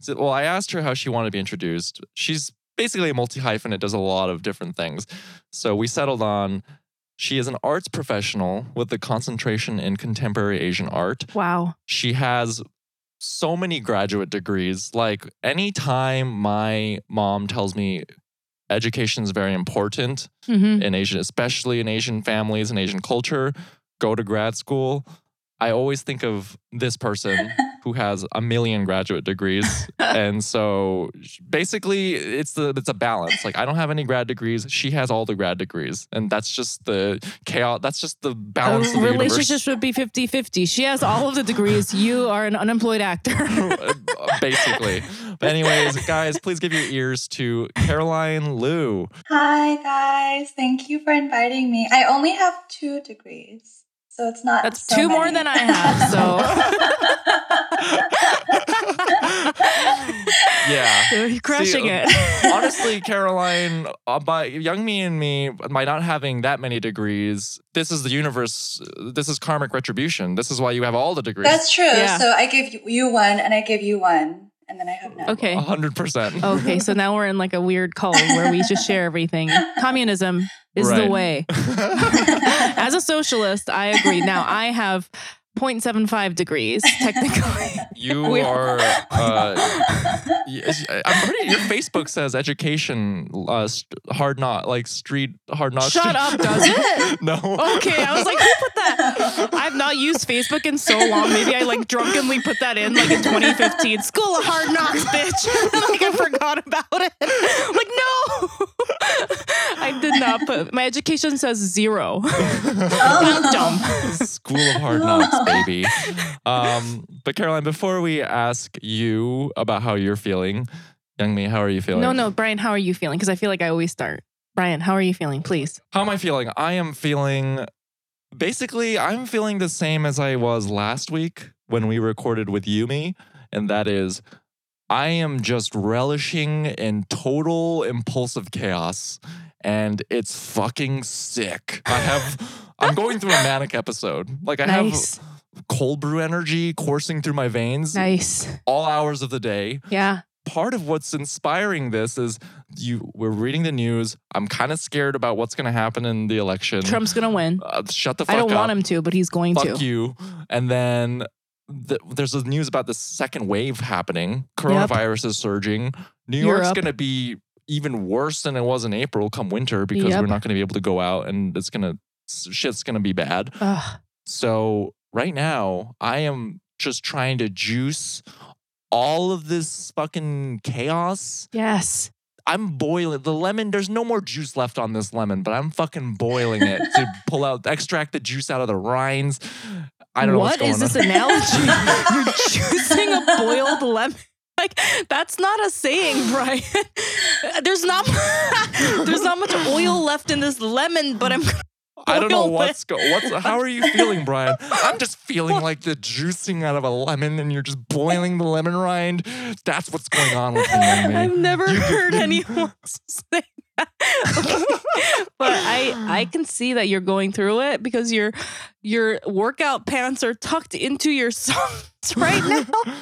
so, 0.00 0.14
well, 0.14 0.30
I 0.30 0.44
asked 0.44 0.72
her 0.72 0.82
how 0.82 0.94
she 0.94 1.08
wanted 1.08 1.26
to 1.26 1.30
be 1.32 1.38
introduced. 1.38 2.00
She's 2.14 2.52
basically 2.76 3.10
a 3.10 3.14
multi 3.14 3.40
hyphenate, 3.40 3.80
does 3.80 3.92
a 3.92 3.98
lot 3.98 4.30
of 4.30 4.42
different 4.42 4.76
things. 4.76 5.06
So 5.50 5.74
we 5.74 5.86
settled 5.86 6.22
on 6.22 6.62
she 7.16 7.38
is 7.38 7.48
an 7.48 7.56
arts 7.64 7.88
professional 7.88 8.66
with 8.76 8.92
a 8.92 8.98
concentration 8.98 9.80
in 9.80 9.96
contemporary 9.96 10.60
Asian 10.60 10.88
art. 10.88 11.26
Wow. 11.34 11.74
She 11.84 12.12
has 12.12 12.62
so 13.18 13.56
many 13.56 13.80
graduate 13.80 14.30
degrees. 14.30 14.94
Like 14.94 15.28
anytime 15.42 16.30
my 16.30 17.00
mom 17.08 17.48
tells 17.48 17.74
me 17.74 18.04
education 18.70 19.24
is 19.24 19.32
very 19.32 19.52
important 19.52 20.28
hmm 20.46 20.80
in 20.80 20.94
Asian, 20.94 21.18
especially 21.18 21.80
in 21.80 21.88
Asian 21.88 22.22
families 22.22 22.70
and 22.70 22.78
Asian 22.78 23.00
culture, 23.00 23.52
go 24.00 24.14
to 24.14 24.22
grad 24.22 24.54
school. 24.56 25.04
I 25.58 25.72
always 25.72 26.02
think 26.02 26.22
of 26.22 26.56
this 26.70 26.96
person 26.96 27.50
who 27.84 27.92
has 27.94 28.24
a 28.32 28.40
million 28.40 28.84
graduate 28.84 29.24
degrees, 29.24 29.88
and 29.98 30.44
so 30.44 31.10
basically, 31.48 32.14
it's 32.14 32.52
the 32.52 32.72
it's 32.76 32.88
a 32.88 32.94
balance. 32.94 33.44
Like 33.44 33.56
I 33.56 33.64
don't 33.64 33.76
have 33.76 33.90
any 33.90 34.04
grad 34.04 34.26
degrees, 34.28 34.66
she 34.68 34.90
has 34.92 35.10
all 35.10 35.24
the 35.24 35.34
grad 35.34 35.58
degrees, 35.58 36.08
and 36.12 36.30
that's 36.30 36.50
just 36.50 36.84
the 36.84 37.18
chaos. 37.44 37.80
That's 37.82 38.00
just 38.00 38.20
the 38.22 38.34
balance 38.34 38.88
A 38.88 38.96
of 38.96 39.02
the 39.02 39.10
relationship 39.10 39.48
universe. 39.48 39.62
should 39.62 39.80
be 39.80 39.92
50 39.92 40.26
50. 40.26 40.66
She 40.66 40.82
has 40.84 41.02
all 41.02 41.28
of 41.28 41.34
the 41.34 41.42
degrees. 41.42 41.92
You 41.94 42.28
are 42.28 42.46
an 42.46 42.56
unemployed 42.56 43.00
actor. 43.00 43.36
Uh, 44.18 44.38
basically. 44.40 45.02
But 45.38 45.50
anyways, 45.50 46.04
guys, 46.06 46.38
please 46.40 46.58
give 46.58 46.72
your 46.72 46.82
ears 46.82 47.28
to 47.28 47.68
Caroline 47.76 48.56
Liu. 48.56 49.08
Hi, 49.28 49.76
guys. 49.76 50.50
Thank 50.50 50.88
you 50.88 50.98
for 51.04 51.12
inviting 51.12 51.70
me. 51.70 51.88
I 51.92 52.04
only 52.04 52.32
have 52.32 52.66
two 52.68 53.00
degrees, 53.02 53.77
so 54.18 54.28
it's 54.28 54.44
not. 54.44 54.64
That's 54.64 54.82
so 54.84 54.96
two 54.96 55.08
more 55.08 55.30
than 55.30 55.46
I 55.46 55.58
have, 55.72 56.10
So. 56.10 56.38
Yeah. 60.68 61.02
You're 61.26 61.40
crushing 61.40 61.84
See, 61.84 61.88
it. 61.90 62.44
honestly, 62.52 63.00
Caroline, 63.00 63.86
uh, 64.06 64.18
by 64.20 64.44
Young 64.44 64.84
Mi 64.84 65.00
and 65.00 65.18
me, 65.18 65.48
by 65.50 65.84
not 65.84 66.02
having 66.02 66.42
that 66.42 66.60
many 66.60 66.78
degrees, 66.80 67.58
this 67.72 67.90
is 67.90 68.02
the 68.02 68.10
universe. 68.10 68.80
This 69.14 69.28
is 69.28 69.38
karmic 69.38 69.72
retribution. 69.72 70.34
This 70.34 70.50
is 70.50 70.60
why 70.60 70.72
you 70.72 70.82
have 70.82 70.94
all 70.94 71.14
the 71.14 71.22
degrees. 71.22 71.46
That's 71.46 71.72
true. 71.72 71.84
Yeah. 71.84 72.18
So 72.18 72.32
I 72.32 72.46
give 72.46 72.72
you- 72.74 72.80
you 72.84 73.08
one, 73.10 73.40
and 73.40 73.54
I 73.54 73.62
give 73.62 73.80
you 73.82 73.98
one, 73.98 74.47
and 74.68 74.78
then 74.78 74.88
I 74.88 74.92
have 74.92 75.16
none. 75.16 75.30
Okay. 75.30 75.54
Hundred 75.54 75.96
percent. 75.96 76.42
Okay, 76.44 76.78
so 76.78 76.92
now 76.92 77.14
we're 77.14 77.26
in 77.26 77.38
like 77.38 77.52
a 77.52 77.60
weird 77.60 77.94
cult 77.94 78.16
where 78.16 78.50
we 78.50 78.62
just 78.62 78.86
share 78.86 79.04
everything. 79.04 79.50
Communism 79.80 80.48
is 80.74 80.90
the 80.90 81.06
way. 81.06 81.44
As 81.50 82.94
a 82.94 83.00
socialist, 83.00 83.68
I 83.70 83.86
agree. 83.86 84.20
Now 84.20 84.44
I 84.46 84.66
have 84.66 85.10
0.75 85.58 86.34
degrees 86.34 86.82
technically. 86.98 87.72
You 87.96 88.24
We- 88.30 88.40
are. 88.40 88.78
Uh, 89.10 89.54
I'm 91.04 91.28
pretty. 91.28 91.50
Your 91.50 91.60
Facebook 91.60 92.08
says 92.08 92.34
education, 92.34 93.30
uh, 93.48 93.66
st- 93.68 93.92
hard 94.10 94.38
not 94.38 94.66
like 94.68 94.86
street 94.86 95.30
hard 95.50 95.74
knocks. 95.74 95.90
Shut 95.90 96.16
up, 96.16 96.38
does 96.38 96.62
it? 96.64 97.22
no. 97.22 97.34
Okay, 97.76 98.02
I 98.02 98.14
was 98.14 98.24
like, 98.24 98.38
who 98.38 98.48
put 98.60 98.74
that? 98.76 99.50
I've 99.54 99.74
not 99.74 99.96
used 99.96 100.26
Facebook 100.28 100.64
in 100.66 100.78
so 100.78 100.96
long. 100.98 101.30
Maybe 101.30 101.54
I 101.54 101.62
like 101.62 101.86
drunkenly 101.88 102.40
put 102.40 102.58
that 102.60 102.78
in 102.78 102.94
like 102.94 103.10
in 103.10 103.22
2015. 103.22 104.02
School 104.02 104.36
of 104.36 104.44
Hard 104.44 104.72
Knocks, 104.72 105.04
bitch. 105.06 105.90
like 105.90 106.02
I 106.02 106.12
forgot 106.12 106.66
about 106.66 106.84
it. 106.92 107.12
Like 107.20 107.88
no, 107.98 108.66
I 109.80 109.98
did 110.00 110.14
not 110.20 110.40
put. 110.46 110.72
My 110.72 110.86
education 110.86 111.38
says 111.38 111.58
zero. 111.58 112.22
Oh. 113.00 113.50
Dumb. 113.52 114.12
School 114.26 114.60
of 114.60 114.80
Hard 114.80 115.00
Knocks, 115.00 115.36
baby. 115.44 115.84
Um, 116.46 117.06
but 117.24 117.36
Caroline, 117.36 117.64
before 117.64 118.00
we 118.00 118.22
ask 118.22 118.76
you 118.82 119.52
about 119.56 119.82
how 119.82 119.94
you're 119.94 120.16
feeling, 120.16 120.66
Young 121.18 121.34
Mi, 121.34 121.44
how 121.44 121.60
are 121.60 121.68
you 121.68 121.80
feeling? 121.82 122.02
No, 122.02 122.12
no, 122.12 122.30
Brian, 122.30 122.58
how 122.58 122.70
are 122.70 122.78
you 122.78 122.94
feeling? 122.94 123.18
Because 123.18 123.28
I 123.28 123.34
feel 123.34 123.50
like 123.50 123.62
I 123.62 123.68
always 123.68 123.90
start. 123.90 124.22
Brian, 124.54 124.80
how 124.80 124.92
are 124.94 125.02
you 125.02 125.14
feeling? 125.14 125.42
Please. 125.42 125.80
How 125.92 126.00
am 126.00 126.08
I 126.08 126.16
feeling? 126.16 126.50
I 126.56 126.72
am 126.72 126.92
feeling 126.92 127.66
basically, 128.36 128.98
I'm 128.98 129.26
feeling 129.26 129.58
the 129.58 129.68
same 129.68 130.04
as 130.06 130.18
I 130.18 130.36
was 130.36 130.68
last 130.68 131.10
week 131.10 131.50
when 131.66 131.86
we 131.86 131.98
recorded 131.98 132.48
with 132.48 132.64
Yumi, 132.64 133.14
and 133.52 133.68
that 133.70 133.86
is 133.86 134.22
I 134.90 135.08
am 135.08 135.40
just 135.42 135.74
relishing 135.74 136.66
in 136.66 137.04
total 137.10 137.82
impulsive 137.82 138.50
chaos, 138.50 139.20
and 139.62 140.02
it's 140.10 140.38
fucking 140.54 141.02
sick. 141.04 141.82
I 141.86 141.98
have, 141.98 142.72
I'm 142.78 142.94
going 142.94 143.18
through 143.18 143.30
a 143.30 143.42
manic 143.42 143.74
episode. 143.74 144.28
Like, 144.42 144.60
I 144.60 144.66
nice. 144.66 145.16
have 145.18 145.26
cold 145.68 146.00
brew 146.00 146.20
energy 146.20 146.72
coursing 146.72 147.20
through 147.22 147.32
my 147.32 147.48
veins 147.48 147.94
Nice. 147.94 148.48
all 148.66 148.84
hours 148.84 149.22
of 149.22 149.30
the 149.30 149.40
day. 149.40 149.80
Yeah. 149.90 150.20
Part 150.46 150.72
of 150.72 150.86
what's 150.86 151.12
inspiring 151.12 151.90
this 151.90 152.16
is 152.16 152.38
you 152.76 153.10
we're 153.14 153.28
reading 153.30 153.64
the 153.64 153.72
news. 153.72 154.16
I'm 154.34 154.46
kind 154.48 154.72
of 154.72 154.78
scared 154.78 155.14
about 155.14 155.36
what's 155.36 155.54
going 155.54 155.66
to 155.66 155.72
happen 155.72 156.06
in 156.06 156.28
the 156.28 156.38
election. 156.38 156.80
Trump's 156.82 157.12
gonna 157.12 157.28
win. 157.28 157.60
Uh, 157.62 157.82
shut 157.90 158.16
the 158.16 158.24
fuck 158.24 158.34
up. 158.34 158.36
I 158.36 158.40
don't 158.40 158.52
up. 158.52 158.56
want 158.60 158.72
him 158.72 158.82
to, 158.84 159.02
but 159.02 159.12
he's 159.12 159.28
going 159.28 159.54
Fuck 159.56 159.64
to. 159.64 159.70
Fuck 159.72 159.82
you. 159.82 160.14
And 160.48 160.70
then 160.70 161.24
th- 161.88 162.00
there's 162.14 162.32
the 162.32 162.44
news 162.44 162.66
about 162.66 162.86
the 162.86 162.94
second 162.94 163.46
wave 163.46 163.80
happening. 163.80 164.48
Coronavirus 164.56 165.26
is 165.26 165.36
surging. 165.36 165.92
New 166.26 166.38
York's 166.38 166.72
going 166.72 166.86
to 166.86 166.92
be 166.94 167.36
even 167.68 168.06
worse 168.08 168.42
than 168.42 168.56
it 168.56 168.62
was 168.64 168.84
in 168.84 168.92
April 168.94 169.28
come 169.30 169.50
winter 169.50 169.84
because 169.86 170.10
Yep. 170.10 170.20
we're 170.20 170.26
not 170.26 170.42
going 170.42 170.48
to 170.48 170.54
be 170.54 170.60
able 170.60 170.74
to 170.74 170.80
go 170.80 171.00
out 171.00 171.28
and 171.28 171.56
it's 171.56 171.70
going 171.70 171.82
to 171.82 171.98
shit's 172.28 172.82
going 172.82 172.94
to 172.94 173.00
be 173.00 173.12
bad. 173.12 173.50
Ugh. 173.60 174.00
So 174.26 174.94
right 175.12 175.34
now, 175.34 175.94
I 176.00 176.18
am 176.18 176.60
just 176.78 177.02
trying 177.02 177.38
to 177.38 177.48
juice 177.48 178.22
all 178.90 179.32
of 179.32 179.48
this 179.48 179.90
fucking 179.96 180.60
chaos. 180.64 181.48
Yes. 181.52 182.10
I'm 182.46 182.78
boiling 182.78 183.20
the 183.22 183.32
lemon. 183.34 183.70
There's 183.70 183.90
no 183.90 184.04
more 184.04 184.22
juice 184.22 184.56
left 184.56 184.78
on 184.78 184.94
this 184.94 185.12
lemon, 185.12 185.42
but 185.42 185.52
I'm 185.52 185.70
fucking 185.70 186.14
boiling 186.14 186.62
it 186.62 186.78
to 186.94 187.06
pull 187.26 187.44
out, 187.44 187.66
extract 187.66 188.12
the 188.12 188.20
juice 188.20 188.50
out 188.50 188.62
of 188.62 188.66
the 188.68 188.76
rinds. 188.76 189.38
I 190.14 190.24
don't 190.24 190.34
know 190.34 190.40
what's 190.40 190.58
What 190.60 190.70
is 190.70 190.78
this 190.80 190.96
on. 190.96 191.04
analogy? 191.04 191.58
You're 192.14 192.24
juicing 192.24 193.22
a 193.22 193.36
boiled 193.38 193.82
lemon. 193.94 194.16
Like 194.58 194.78
that's 195.08 195.38
not 195.38 195.64
a 195.64 195.70
saying, 195.70 196.30
Brian. 196.32 196.60
There's 197.62 197.84
not 197.84 198.04
there's 199.06 199.22
not 199.22 199.38
much 199.38 199.54
oil 199.68 200.02
left 200.04 200.30
in 200.30 200.40
this 200.40 200.60
lemon, 200.60 201.16
but 201.16 201.32
I'm 201.32 201.42
I 202.06 202.18
don't 202.20 202.30
know 202.30 202.46
what's 202.46 202.84
go. 202.84 202.96
What's 202.96 203.30
how 203.44 203.58
are 203.60 203.68
you 203.68 203.82
feeling, 203.92 204.24
Brian? 204.24 204.56
I'm 204.60 204.98
just 204.98 205.16
feeling 205.18 205.60
like 205.62 205.82
the 205.82 205.94
juicing 205.94 206.62
out 206.64 206.74
of 206.76 206.84
a 206.84 206.90
lemon, 206.90 207.38
and 207.38 207.52
you're 207.52 207.62
just 207.62 207.86
boiling 207.88 208.38
the 208.38 208.44
lemon 208.44 208.74
rind. 208.76 209.26
That's 209.64 209.90
what's 209.90 210.08
going 210.08 210.34
on 210.36 210.54
with 210.54 210.66
me. 210.70 210.76
I've 210.78 211.36
never 211.36 211.66
You 211.68 211.80
heard 211.80 212.14
me- 212.14 212.20
anyone 212.20 212.72
say 212.86 213.42
that. 213.76 213.88
but 215.38 215.50
I 215.52 215.94
I 216.20 216.24
can 216.24 216.44
see 216.44 216.74
that 216.74 216.88
you're 216.88 217.00
going 217.00 217.32
through 217.32 217.60
it 217.62 217.82
because 217.82 218.10
your 218.12 218.32
your 218.82 219.20
workout 219.26 219.86
pants 219.86 220.22
are 220.24 220.34
tucked 220.34 220.74
into 220.74 221.10
your 221.10 221.30
socks 221.30 222.16
right 222.16 222.42
now. 222.44 222.92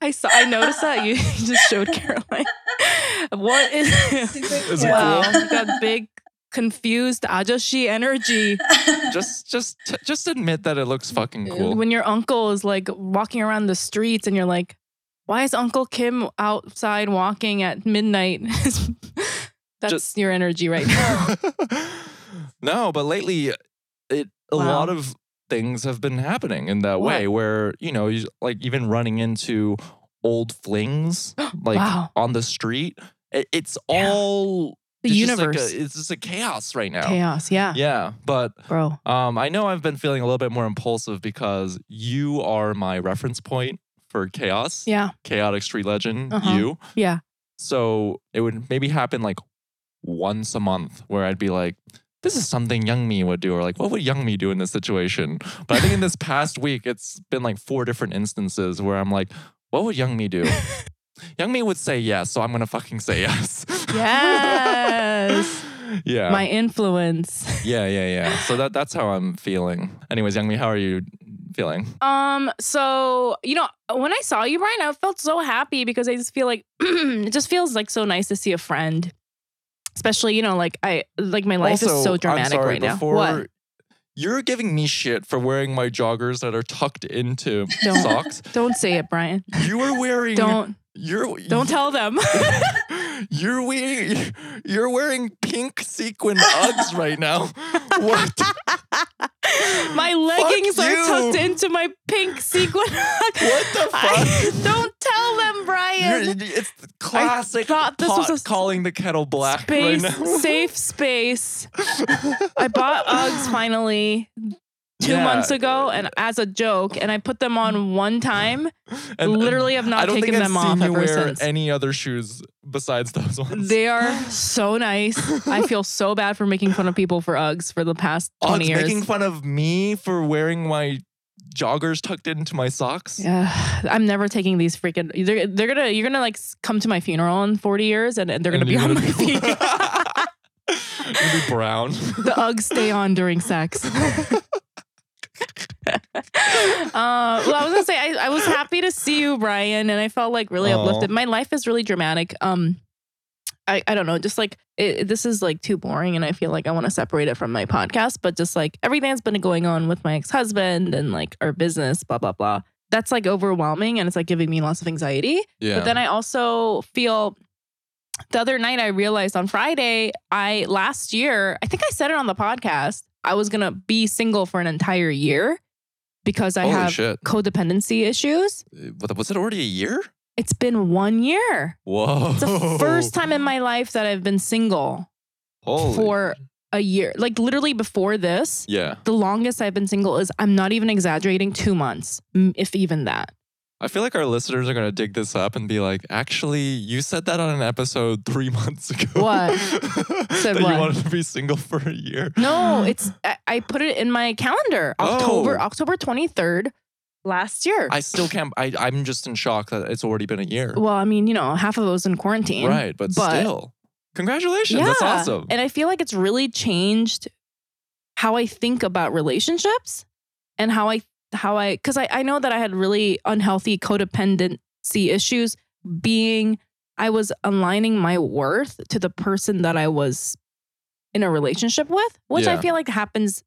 I 0.00 0.10
saw 0.10 0.28
I 0.32 0.44
noticed 0.44 0.80
that 0.80 1.04
you 1.04 1.16
just 1.46 1.68
showed 1.70 1.88
Caroline. 1.92 2.44
What 3.30 3.72
is 3.72 3.92
Super 4.30 4.46
Is 4.46 4.82
it 4.84 4.86
cute. 4.86 4.90
Wow, 4.92 5.22
you 5.30 5.48
got 5.48 5.80
big 5.80 6.08
confused 6.52 7.22
ajashi 7.24 7.86
energy. 7.88 8.56
just, 9.12 9.50
just, 9.50 9.76
just 10.04 10.28
admit 10.28 10.62
that 10.64 10.78
it 10.78 10.84
looks 10.84 11.10
fucking 11.10 11.50
uh, 11.50 11.56
cool. 11.56 11.74
When 11.74 11.90
your 11.90 12.06
uncle 12.06 12.50
is 12.52 12.62
like 12.64 12.88
walking 12.94 13.42
around 13.42 13.66
the 13.66 13.74
streets 13.74 14.26
and 14.26 14.36
you're 14.36 14.44
like, 14.46 14.76
why 15.26 15.42
is 15.44 15.54
Uncle 15.54 15.86
Kim 15.86 16.28
outside 16.38 17.08
walking 17.08 17.62
at 17.62 17.84
midnight? 17.86 18.42
That's 19.80 19.92
Just- 19.92 20.16
your 20.18 20.30
energy 20.30 20.68
right 20.68 20.86
now. 20.86 21.34
no, 22.62 22.92
but 22.92 23.04
lately, 23.04 23.52
it 24.10 24.28
a 24.52 24.56
Wow. 24.56 24.64
lot 24.66 24.88
of 24.90 25.14
things 25.50 25.84
have 25.84 26.00
been 26.00 26.18
happening 26.18 26.68
in 26.68 26.80
that 26.80 27.00
What? 27.00 27.08
way, 27.08 27.28
where 27.28 27.74
you 27.80 27.92
know, 27.92 28.06
you, 28.08 28.26
like 28.40 28.58
even 28.64 28.88
running 28.88 29.18
into 29.18 29.76
old 30.22 30.52
flings, 30.62 31.34
like 31.62 31.76
Wow. 31.78 32.10
on 32.16 32.32
the 32.32 32.42
street. 32.42 32.98
It, 33.32 33.46
it's 33.52 33.76
Yeah. 33.88 34.10
all 34.10 34.78
The 35.02 35.10
it's 35.10 35.18
just 35.18 35.28
like 35.30 35.38
universe. 35.46 35.72
a- 35.72 35.80
it's 35.82 35.94
just 35.94 36.10
a 36.10 36.16
chaos 36.16 36.74
right 36.74 36.90
now. 36.90 37.06
Chaos. 37.08 37.50
Yeah, 37.50 37.74
Yeah, 37.76 38.12
but 38.24 38.52
bro. 38.68 38.98
um, 39.04 39.36
I 39.36 39.48
know 39.50 39.66
I've 39.66 39.82
been 39.82 39.96
feeling 39.96 40.22
a 40.22 40.24
little 40.24 40.38
bit 40.38 40.50
more 40.52 40.64
impulsive 40.66 41.20
because 41.20 41.78
you 41.88 42.40
are 42.40 42.72
my 42.74 42.98
reference 42.98 43.40
point 43.40 43.80
for 44.08 44.28
chaos, 44.28 44.86
Yeah. 44.86 45.10
chaotic 45.24 45.62
street 45.62 45.84
legend. 45.84 46.32
Uh-huh. 46.32 46.50
You, 46.56 46.78
Yeah. 46.94 47.18
so 47.58 48.20
it 48.32 48.40
would 48.40 48.70
maybe 48.70 48.88
happen 48.88 49.20
like 49.20 49.38
once 50.02 50.54
a 50.54 50.60
month 50.60 51.02
where 51.08 51.24
I'd 51.24 51.38
be 51.38 51.48
like, 51.48 51.76
this 52.24 52.34
is 52.34 52.48
something 52.48 52.84
Young 52.84 53.06
Mi 53.06 53.22
would 53.22 53.40
do, 53.40 53.54
or 53.54 53.62
like, 53.62 53.78
what 53.78 53.92
would 53.92 54.02
Young 54.02 54.24
Mi 54.24 54.36
do 54.36 54.50
in 54.50 54.58
this 54.58 54.72
situation? 54.72 55.38
But 55.68 55.76
I 55.76 55.80
think 55.80 55.92
in 55.92 56.00
this 56.00 56.16
past 56.16 56.58
week, 56.58 56.86
it's 56.86 57.20
been 57.30 57.44
like 57.44 57.58
four 57.58 57.84
different 57.84 58.14
instances 58.14 58.82
where 58.82 58.96
I'm 58.96 59.12
like, 59.12 59.30
what 59.70 59.84
would 59.84 59.96
Young 59.96 60.16
Mi 60.16 60.26
do? 60.26 60.44
Young 61.38 61.52
Mi 61.52 61.62
would 61.62 61.76
say 61.76 61.98
yes, 62.00 62.30
so 62.30 62.40
I'm 62.40 62.50
gonna 62.50 62.66
fucking 62.66 62.98
say 63.00 63.20
yes. 63.20 63.64
Yes. 63.94 65.64
yeah. 66.04 66.30
My 66.30 66.46
influence. 66.46 67.64
yeah, 67.64 67.86
yeah, 67.86 68.06
yeah. 68.06 68.38
So 68.38 68.56
that 68.56 68.72
that's 68.72 68.92
how 68.92 69.08
I'm 69.10 69.34
feeling. 69.34 69.90
Anyways, 70.10 70.34
Young 70.34 70.48
Mi, 70.48 70.56
how 70.56 70.66
are 70.66 70.76
you 70.76 71.02
feeling? 71.54 71.86
Um, 72.00 72.50
so 72.58 73.36
you 73.44 73.54
know, 73.54 73.68
when 73.92 74.12
I 74.12 74.20
saw 74.22 74.44
you, 74.44 74.58
Brian, 74.58 74.80
I 74.80 74.92
felt 75.00 75.20
so 75.20 75.40
happy 75.40 75.84
because 75.84 76.08
I 76.08 76.16
just 76.16 76.34
feel 76.34 76.46
like 76.46 76.64
it 76.80 77.32
just 77.32 77.48
feels 77.48 77.74
like 77.74 77.90
so 77.90 78.04
nice 78.04 78.28
to 78.28 78.36
see 78.36 78.52
a 78.52 78.58
friend. 78.58 79.12
Especially, 79.96 80.34
you 80.34 80.42
know, 80.42 80.56
like 80.56 80.78
I 80.82 81.04
like 81.18 81.44
my 81.44 81.56
life 81.56 81.82
Also, 81.82 81.98
is 81.98 82.04
so 82.04 82.16
dramatic 82.16 82.52
sorry, 82.58 82.66
right 82.74 82.82
now. 82.82 82.96
What? 82.96 83.46
You're 84.16 84.42
giving 84.42 84.74
me 84.74 84.86
shit 84.86 85.26
for 85.26 85.38
wearing 85.40 85.74
my 85.74 85.88
joggers 85.90 86.40
that 86.40 86.54
are 86.54 86.62
tucked 86.62 87.04
into 87.04 87.66
Don't. 87.82 88.02
socks. 88.02 88.42
Don't 88.52 88.74
say 88.76 88.94
it, 88.94 89.10
Brian. 89.10 89.44
You 89.62 89.80
are 89.80 89.98
wearing. 89.98 90.36
Don't 90.36 90.76
You're. 90.94 91.36
don't 91.48 91.68
tell 91.68 91.90
them. 91.90 92.18
You're 93.30 93.62
wearing. 93.62 94.32
You're 94.64 94.90
wearing 94.90 95.30
pink 95.42 95.80
sequin 95.80 96.36
Uggs 96.36 96.96
right 96.96 97.18
now. 97.18 97.50
What? 98.00 99.30
my 99.94 100.14
leggings 100.14 100.78
are 100.78 100.94
tucked 100.94 101.36
into 101.36 101.68
my 101.68 101.88
pink 102.08 102.40
sequin. 102.40 102.82
what 102.82 102.92
the 103.34 103.90
I, 103.92 104.50
don't 104.62 104.92
tell 105.00 105.36
them, 105.36 105.66
Brian. 105.66 106.24
You're, 106.24 106.58
it's 106.58 106.72
the 106.72 106.88
classic 106.98 107.62
I 107.70 107.74
thought 107.74 107.98
this 107.98 108.08
was 108.08 108.40
a 108.40 108.44
calling 108.44 108.82
the 108.82 108.92
kettle 108.92 109.26
black 109.26 109.60
space, 109.60 110.02
right 110.02 110.18
now. 110.18 110.24
safe 110.38 110.76
space. 110.76 111.68
I 112.56 112.68
bought 112.68 113.06
Uggs 113.06 113.50
finally 113.50 114.30
two 115.02 115.12
Yeah. 115.12 115.24
months 115.24 115.50
ago, 115.50 115.90
and 115.90 116.08
as 116.16 116.38
a 116.38 116.46
joke, 116.46 116.96
and 117.00 117.10
I 117.10 117.18
put 117.18 117.40
them 117.40 117.58
on 117.58 117.94
one 117.94 118.20
time. 118.20 118.68
And, 119.18 119.30
uh, 119.32 119.36
Literally 119.36 119.74
have 119.74 119.86
not 119.86 120.02
I 120.02 120.06
don't 120.06 120.20
taken 120.20 120.34
them 120.38 120.56
off 120.56 120.78
you 120.78 120.84
ever 120.84 120.92
wear 120.92 121.06
since. 121.28 121.40
any 121.42 121.70
other 121.70 121.92
shoes 121.92 122.42
besides 122.68 123.12
those 123.12 123.38
ones. 123.38 123.68
They 123.68 123.88
are 123.88 124.12
so 124.30 124.76
nice. 124.76 125.16
I 125.46 125.62
feel 125.62 125.82
so 125.82 126.14
bad 126.14 126.36
for 126.36 126.46
making 126.46 126.72
fun 126.72 126.86
of 126.88 126.94
people 126.94 127.20
for 127.20 127.34
Uggs 127.34 127.72
for 127.72 127.82
the 127.84 127.94
past 127.94 128.30
twenty 128.44 128.66
Uggs 128.66 128.68
years. 128.68 128.82
making 128.82 129.02
fun 129.04 129.22
of 129.22 129.44
me 129.44 129.94
for 129.94 130.22
wearing 130.22 130.66
my 130.68 130.98
joggers 131.56 132.00
tucked 132.02 132.26
into 132.26 132.54
my 132.54 132.68
socks. 132.68 133.18
Yeah, 133.18 133.50
I'm 133.88 134.04
never 134.06 134.28
taking 134.28 134.58
these 134.58 134.76
freaking. 134.76 135.10
They're, 135.24 135.46
they're 135.46 135.66
gonna. 135.68 135.88
You're 135.88 136.06
gonna 136.06 136.20
like 136.20 136.36
come 136.62 136.78
to 136.80 136.88
my 136.88 137.00
funeral 137.00 137.42
in 137.44 137.56
40 137.56 137.84
years, 137.84 138.18
and, 138.18 138.30
and 138.30 138.44
they're 138.44 138.52
gonna 138.52 138.62
And 138.62 138.68
be 138.68 138.76
on 138.76 138.94
gonna 138.94 139.00
my 139.00 139.06
be- 139.06 139.12
feet. 139.12 139.42
Be 140.66 141.48
brown. 141.48 141.90
the 141.92 142.32
Uggs 142.36 142.62
stay 142.62 142.90
on 142.90 143.14
during 143.14 143.40
sex. 143.40 143.84
uh, 145.86 146.00
well, 146.94 147.54
I 147.54 147.64
was 147.64 147.72
gonna 147.72 147.84
say 147.84 147.98
I, 147.98 148.26
I 148.26 148.28
was 148.28 148.44
happy 148.46 148.80
to 148.80 148.90
see 148.90 149.20
you, 149.20 149.38
Brian, 149.38 149.90
and 149.90 150.00
I 150.00 150.08
felt 150.08 150.32
like 150.32 150.50
really 150.50 150.72
Aw. 150.72 150.80
uplifted. 150.80 151.10
My 151.10 151.24
life 151.24 151.52
is 151.52 151.66
really 151.66 151.82
dramatic. 151.82 152.34
Um, 152.40 152.76
I 153.66 153.82
I 153.86 153.94
don't 153.94 154.06
know, 154.06 154.18
just 154.18 154.38
like 154.38 154.56
it, 154.76 155.06
this 155.08 155.26
is 155.26 155.42
like 155.42 155.60
too 155.60 155.76
boring, 155.76 156.16
and 156.16 156.24
I 156.24 156.32
feel 156.32 156.50
like 156.50 156.66
I 156.66 156.70
want 156.70 156.84
to 156.84 156.90
separate 156.90 157.28
it 157.28 157.36
from 157.36 157.52
my 157.52 157.66
podcast. 157.66 158.18
But 158.22 158.36
just 158.36 158.56
like 158.56 158.78
everything 158.82 159.10
that's 159.10 159.20
been 159.20 159.40
going 159.40 159.66
on 159.66 159.88
with 159.88 160.02
my 160.04 160.14
ex 160.14 160.30
husband 160.30 160.94
and 160.94 161.12
like 161.12 161.36
our 161.40 161.52
business, 161.52 162.04
blah 162.04 162.18
blah 162.18 162.32
blah. 162.32 162.60
That's 162.90 163.10
like 163.10 163.26
overwhelming, 163.26 163.98
and 163.98 164.06
it's 164.06 164.16
like 164.16 164.26
giving 164.26 164.50
me 164.50 164.60
lots 164.60 164.80
of 164.80 164.88
anxiety. 164.88 165.40
Yeah. 165.58 165.78
But 165.78 165.84
then 165.84 165.98
I 165.98 166.06
also 166.06 166.82
feel 166.82 167.36
the 168.30 168.40
other 168.40 168.58
night 168.58 168.78
I 168.78 168.88
realized 168.88 169.36
on 169.36 169.46
Friday, 169.46 170.12
I 170.30 170.66
last 170.68 171.12
year, 171.12 171.58
I 171.62 171.66
think 171.66 171.82
I 171.84 171.90
said 171.90 172.10
it 172.10 172.16
on 172.16 172.26
the 172.26 172.34
podcast, 172.34 173.02
I 173.24 173.34
was 173.34 173.48
gonna 173.48 173.70
be 173.72 174.06
single 174.06 174.46
for 174.46 174.60
an 174.60 174.66
entire 174.66 175.10
year 175.10 175.58
because 176.24 176.56
I 176.56 176.62
Holy 176.62 176.74
have 176.74 176.92
shit. 176.92 177.20
codependency 177.24 178.02
issues. 178.06 178.64
Uh, 178.74 179.14
Was 179.14 179.30
it 179.30 179.36
already 179.36 179.60
a 179.60 179.64
year? 179.64 180.02
It's 180.36 180.52
been 180.52 180.90
one 180.90 181.22
year. 181.22 181.78
Whoa. 181.84 182.32
It's 182.32 182.40
the 182.40 182.76
first 182.78 183.14
time 183.14 183.30
in 183.32 183.40
my 183.42 183.58
life 183.60 183.92
that 183.92 184.04
I've 184.06 184.22
been 184.22 184.38
single 184.38 185.08
Holy- 185.62 185.94
for 185.94 186.34
a 186.72 186.80
year. 186.80 187.12
Like 187.16 187.38
literally 187.38 187.72
before 187.72 188.18
this, 188.18 188.66
Yeah. 188.68 188.96
the 189.04 189.12
longest 189.12 189.62
I've 189.62 189.74
been 189.74 189.86
single 189.86 190.18
is 190.18 190.32
I'm 190.38 190.56
not 190.56 190.72
even 190.72 190.90
exaggerating 190.90 191.52
two 191.52 191.74
months, 191.74 192.20
m- 192.34 192.52
if 192.56 192.74
even 192.74 193.04
that. 193.04 193.32
I 193.84 193.88
feel 193.88 194.02
like 194.02 194.14
our 194.14 194.26
listeners 194.26 194.68
are 194.68 194.74
going 194.74 194.86
to 194.86 194.92
dig 194.92 195.14
this 195.14 195.34
up 195.36 195.54
and 195.56 195.68
be 195.68 195.78
like, 195.80 196.00
actually, 196.10 196.60
you 196.60 197.02
said 197.02 197.26
that 197.26 197.38
on 197.40 197.54
an 197.54 197.62
episode 197.62 198.24
three 198.24 198.50
months 198.60 198.90
ago. 198.90 199.20
What? 199.22 199.58
Said 199.60 200.56
that 200.56 200.62
what? 200.62 200.74
you 200.74 200.80
wanted 200.80 201.04
to 201.04 201.10
be 201.10 201.22
single 201.22 201.56
for 201.56 201.78
a 201.78 201.92
year. 201.92 202.32
No, 202.36 202.82
it's 202.82 203.10
I, 203.22 203.36
I 203.46 203.60
put 203.60 203.82
it 203.82 203.96
in 203.96 204.10
my 204.10 204.34
calendar. 204.34 204.94
October, 204.98 205.58
Oh. 205.58 205.62
October 205.62 205.96
23rd 205.96 206.70
last 207.24 207.66
year. 207.66 207.88
I 207.92 208.00
still 208.00 208.28
can't. 208.28 208.52
I, 208.56 208.72
I'm 208.78 209.04
just 209.04 209.26
in 209.26 209.34
shock 209.34 209.70
that 209.70 209.90
it's 209.90 210.02
already 210.04 210.26
been 210.26 210.40
a 210.40 210.44
year. 210.44 210.74
well, 210.76 210.92
I 210.94 211.04
mean, 211.04 211.26
you 211.26 211.34
know, 211.34 211.54
half 211.54 211.78
of 211.78 211.86
it 211.86 211.90
was 211.90 212.06
in 212.06 212.16
quarantine. 212.16 212.66
right. 212.68 212.96
But, 212.96 213.14
but- 213.14 213.40
still, 213.40 213.74
congratulations. 214.14 214.80
That's 214.80 215.02
awesome. 215.02 215.46
And 215.50 215.60
I 215.60 215.68
feel 215.68 215.88
like 215.88 216.00
it's 216.00 216.14
really 216.14 216.48
changed 216.48 217.28
how 218.16 218.36
I 218.36 218.46
think 218.46 218.82
about 218.82 219.12
relationships 219.12 220.04
and 220.58 220.70
how 220.70 220.88
I 220.88 221.02
how 221.34 221.56
I 221.56 221.76
because 221.76 221.96
I, 221.96 222.08
I 222.10 222.22
know 222.22 222.38
that 222.38 222.52
I 222.52 222.58
had 222.58 222.74
really 222.74 223.18
unhealthy 223.24 223.78
codependency 223.78 225.08
issues 225.08 225.56
being 226.00 226.58
I 226.96 227.10
was 227.10 227.32
aligning 227.42 227.98
my 227.98 228.18
worth 228.18 228.80
to 228.88 228.98
the 228.98 229.10
person 229.10 229.62
that 229.62 229.76
I 229.76 229.88
was 229.88 230.36
in 231.12 231.22
a 231.22 231.30
relationship 231.30 231.88
with, 231.88 232.18
which 232.28 232.46
I 232.46 232.60
feel 232.60 232.74
like 232.74 232.88
happens 232.88 233.42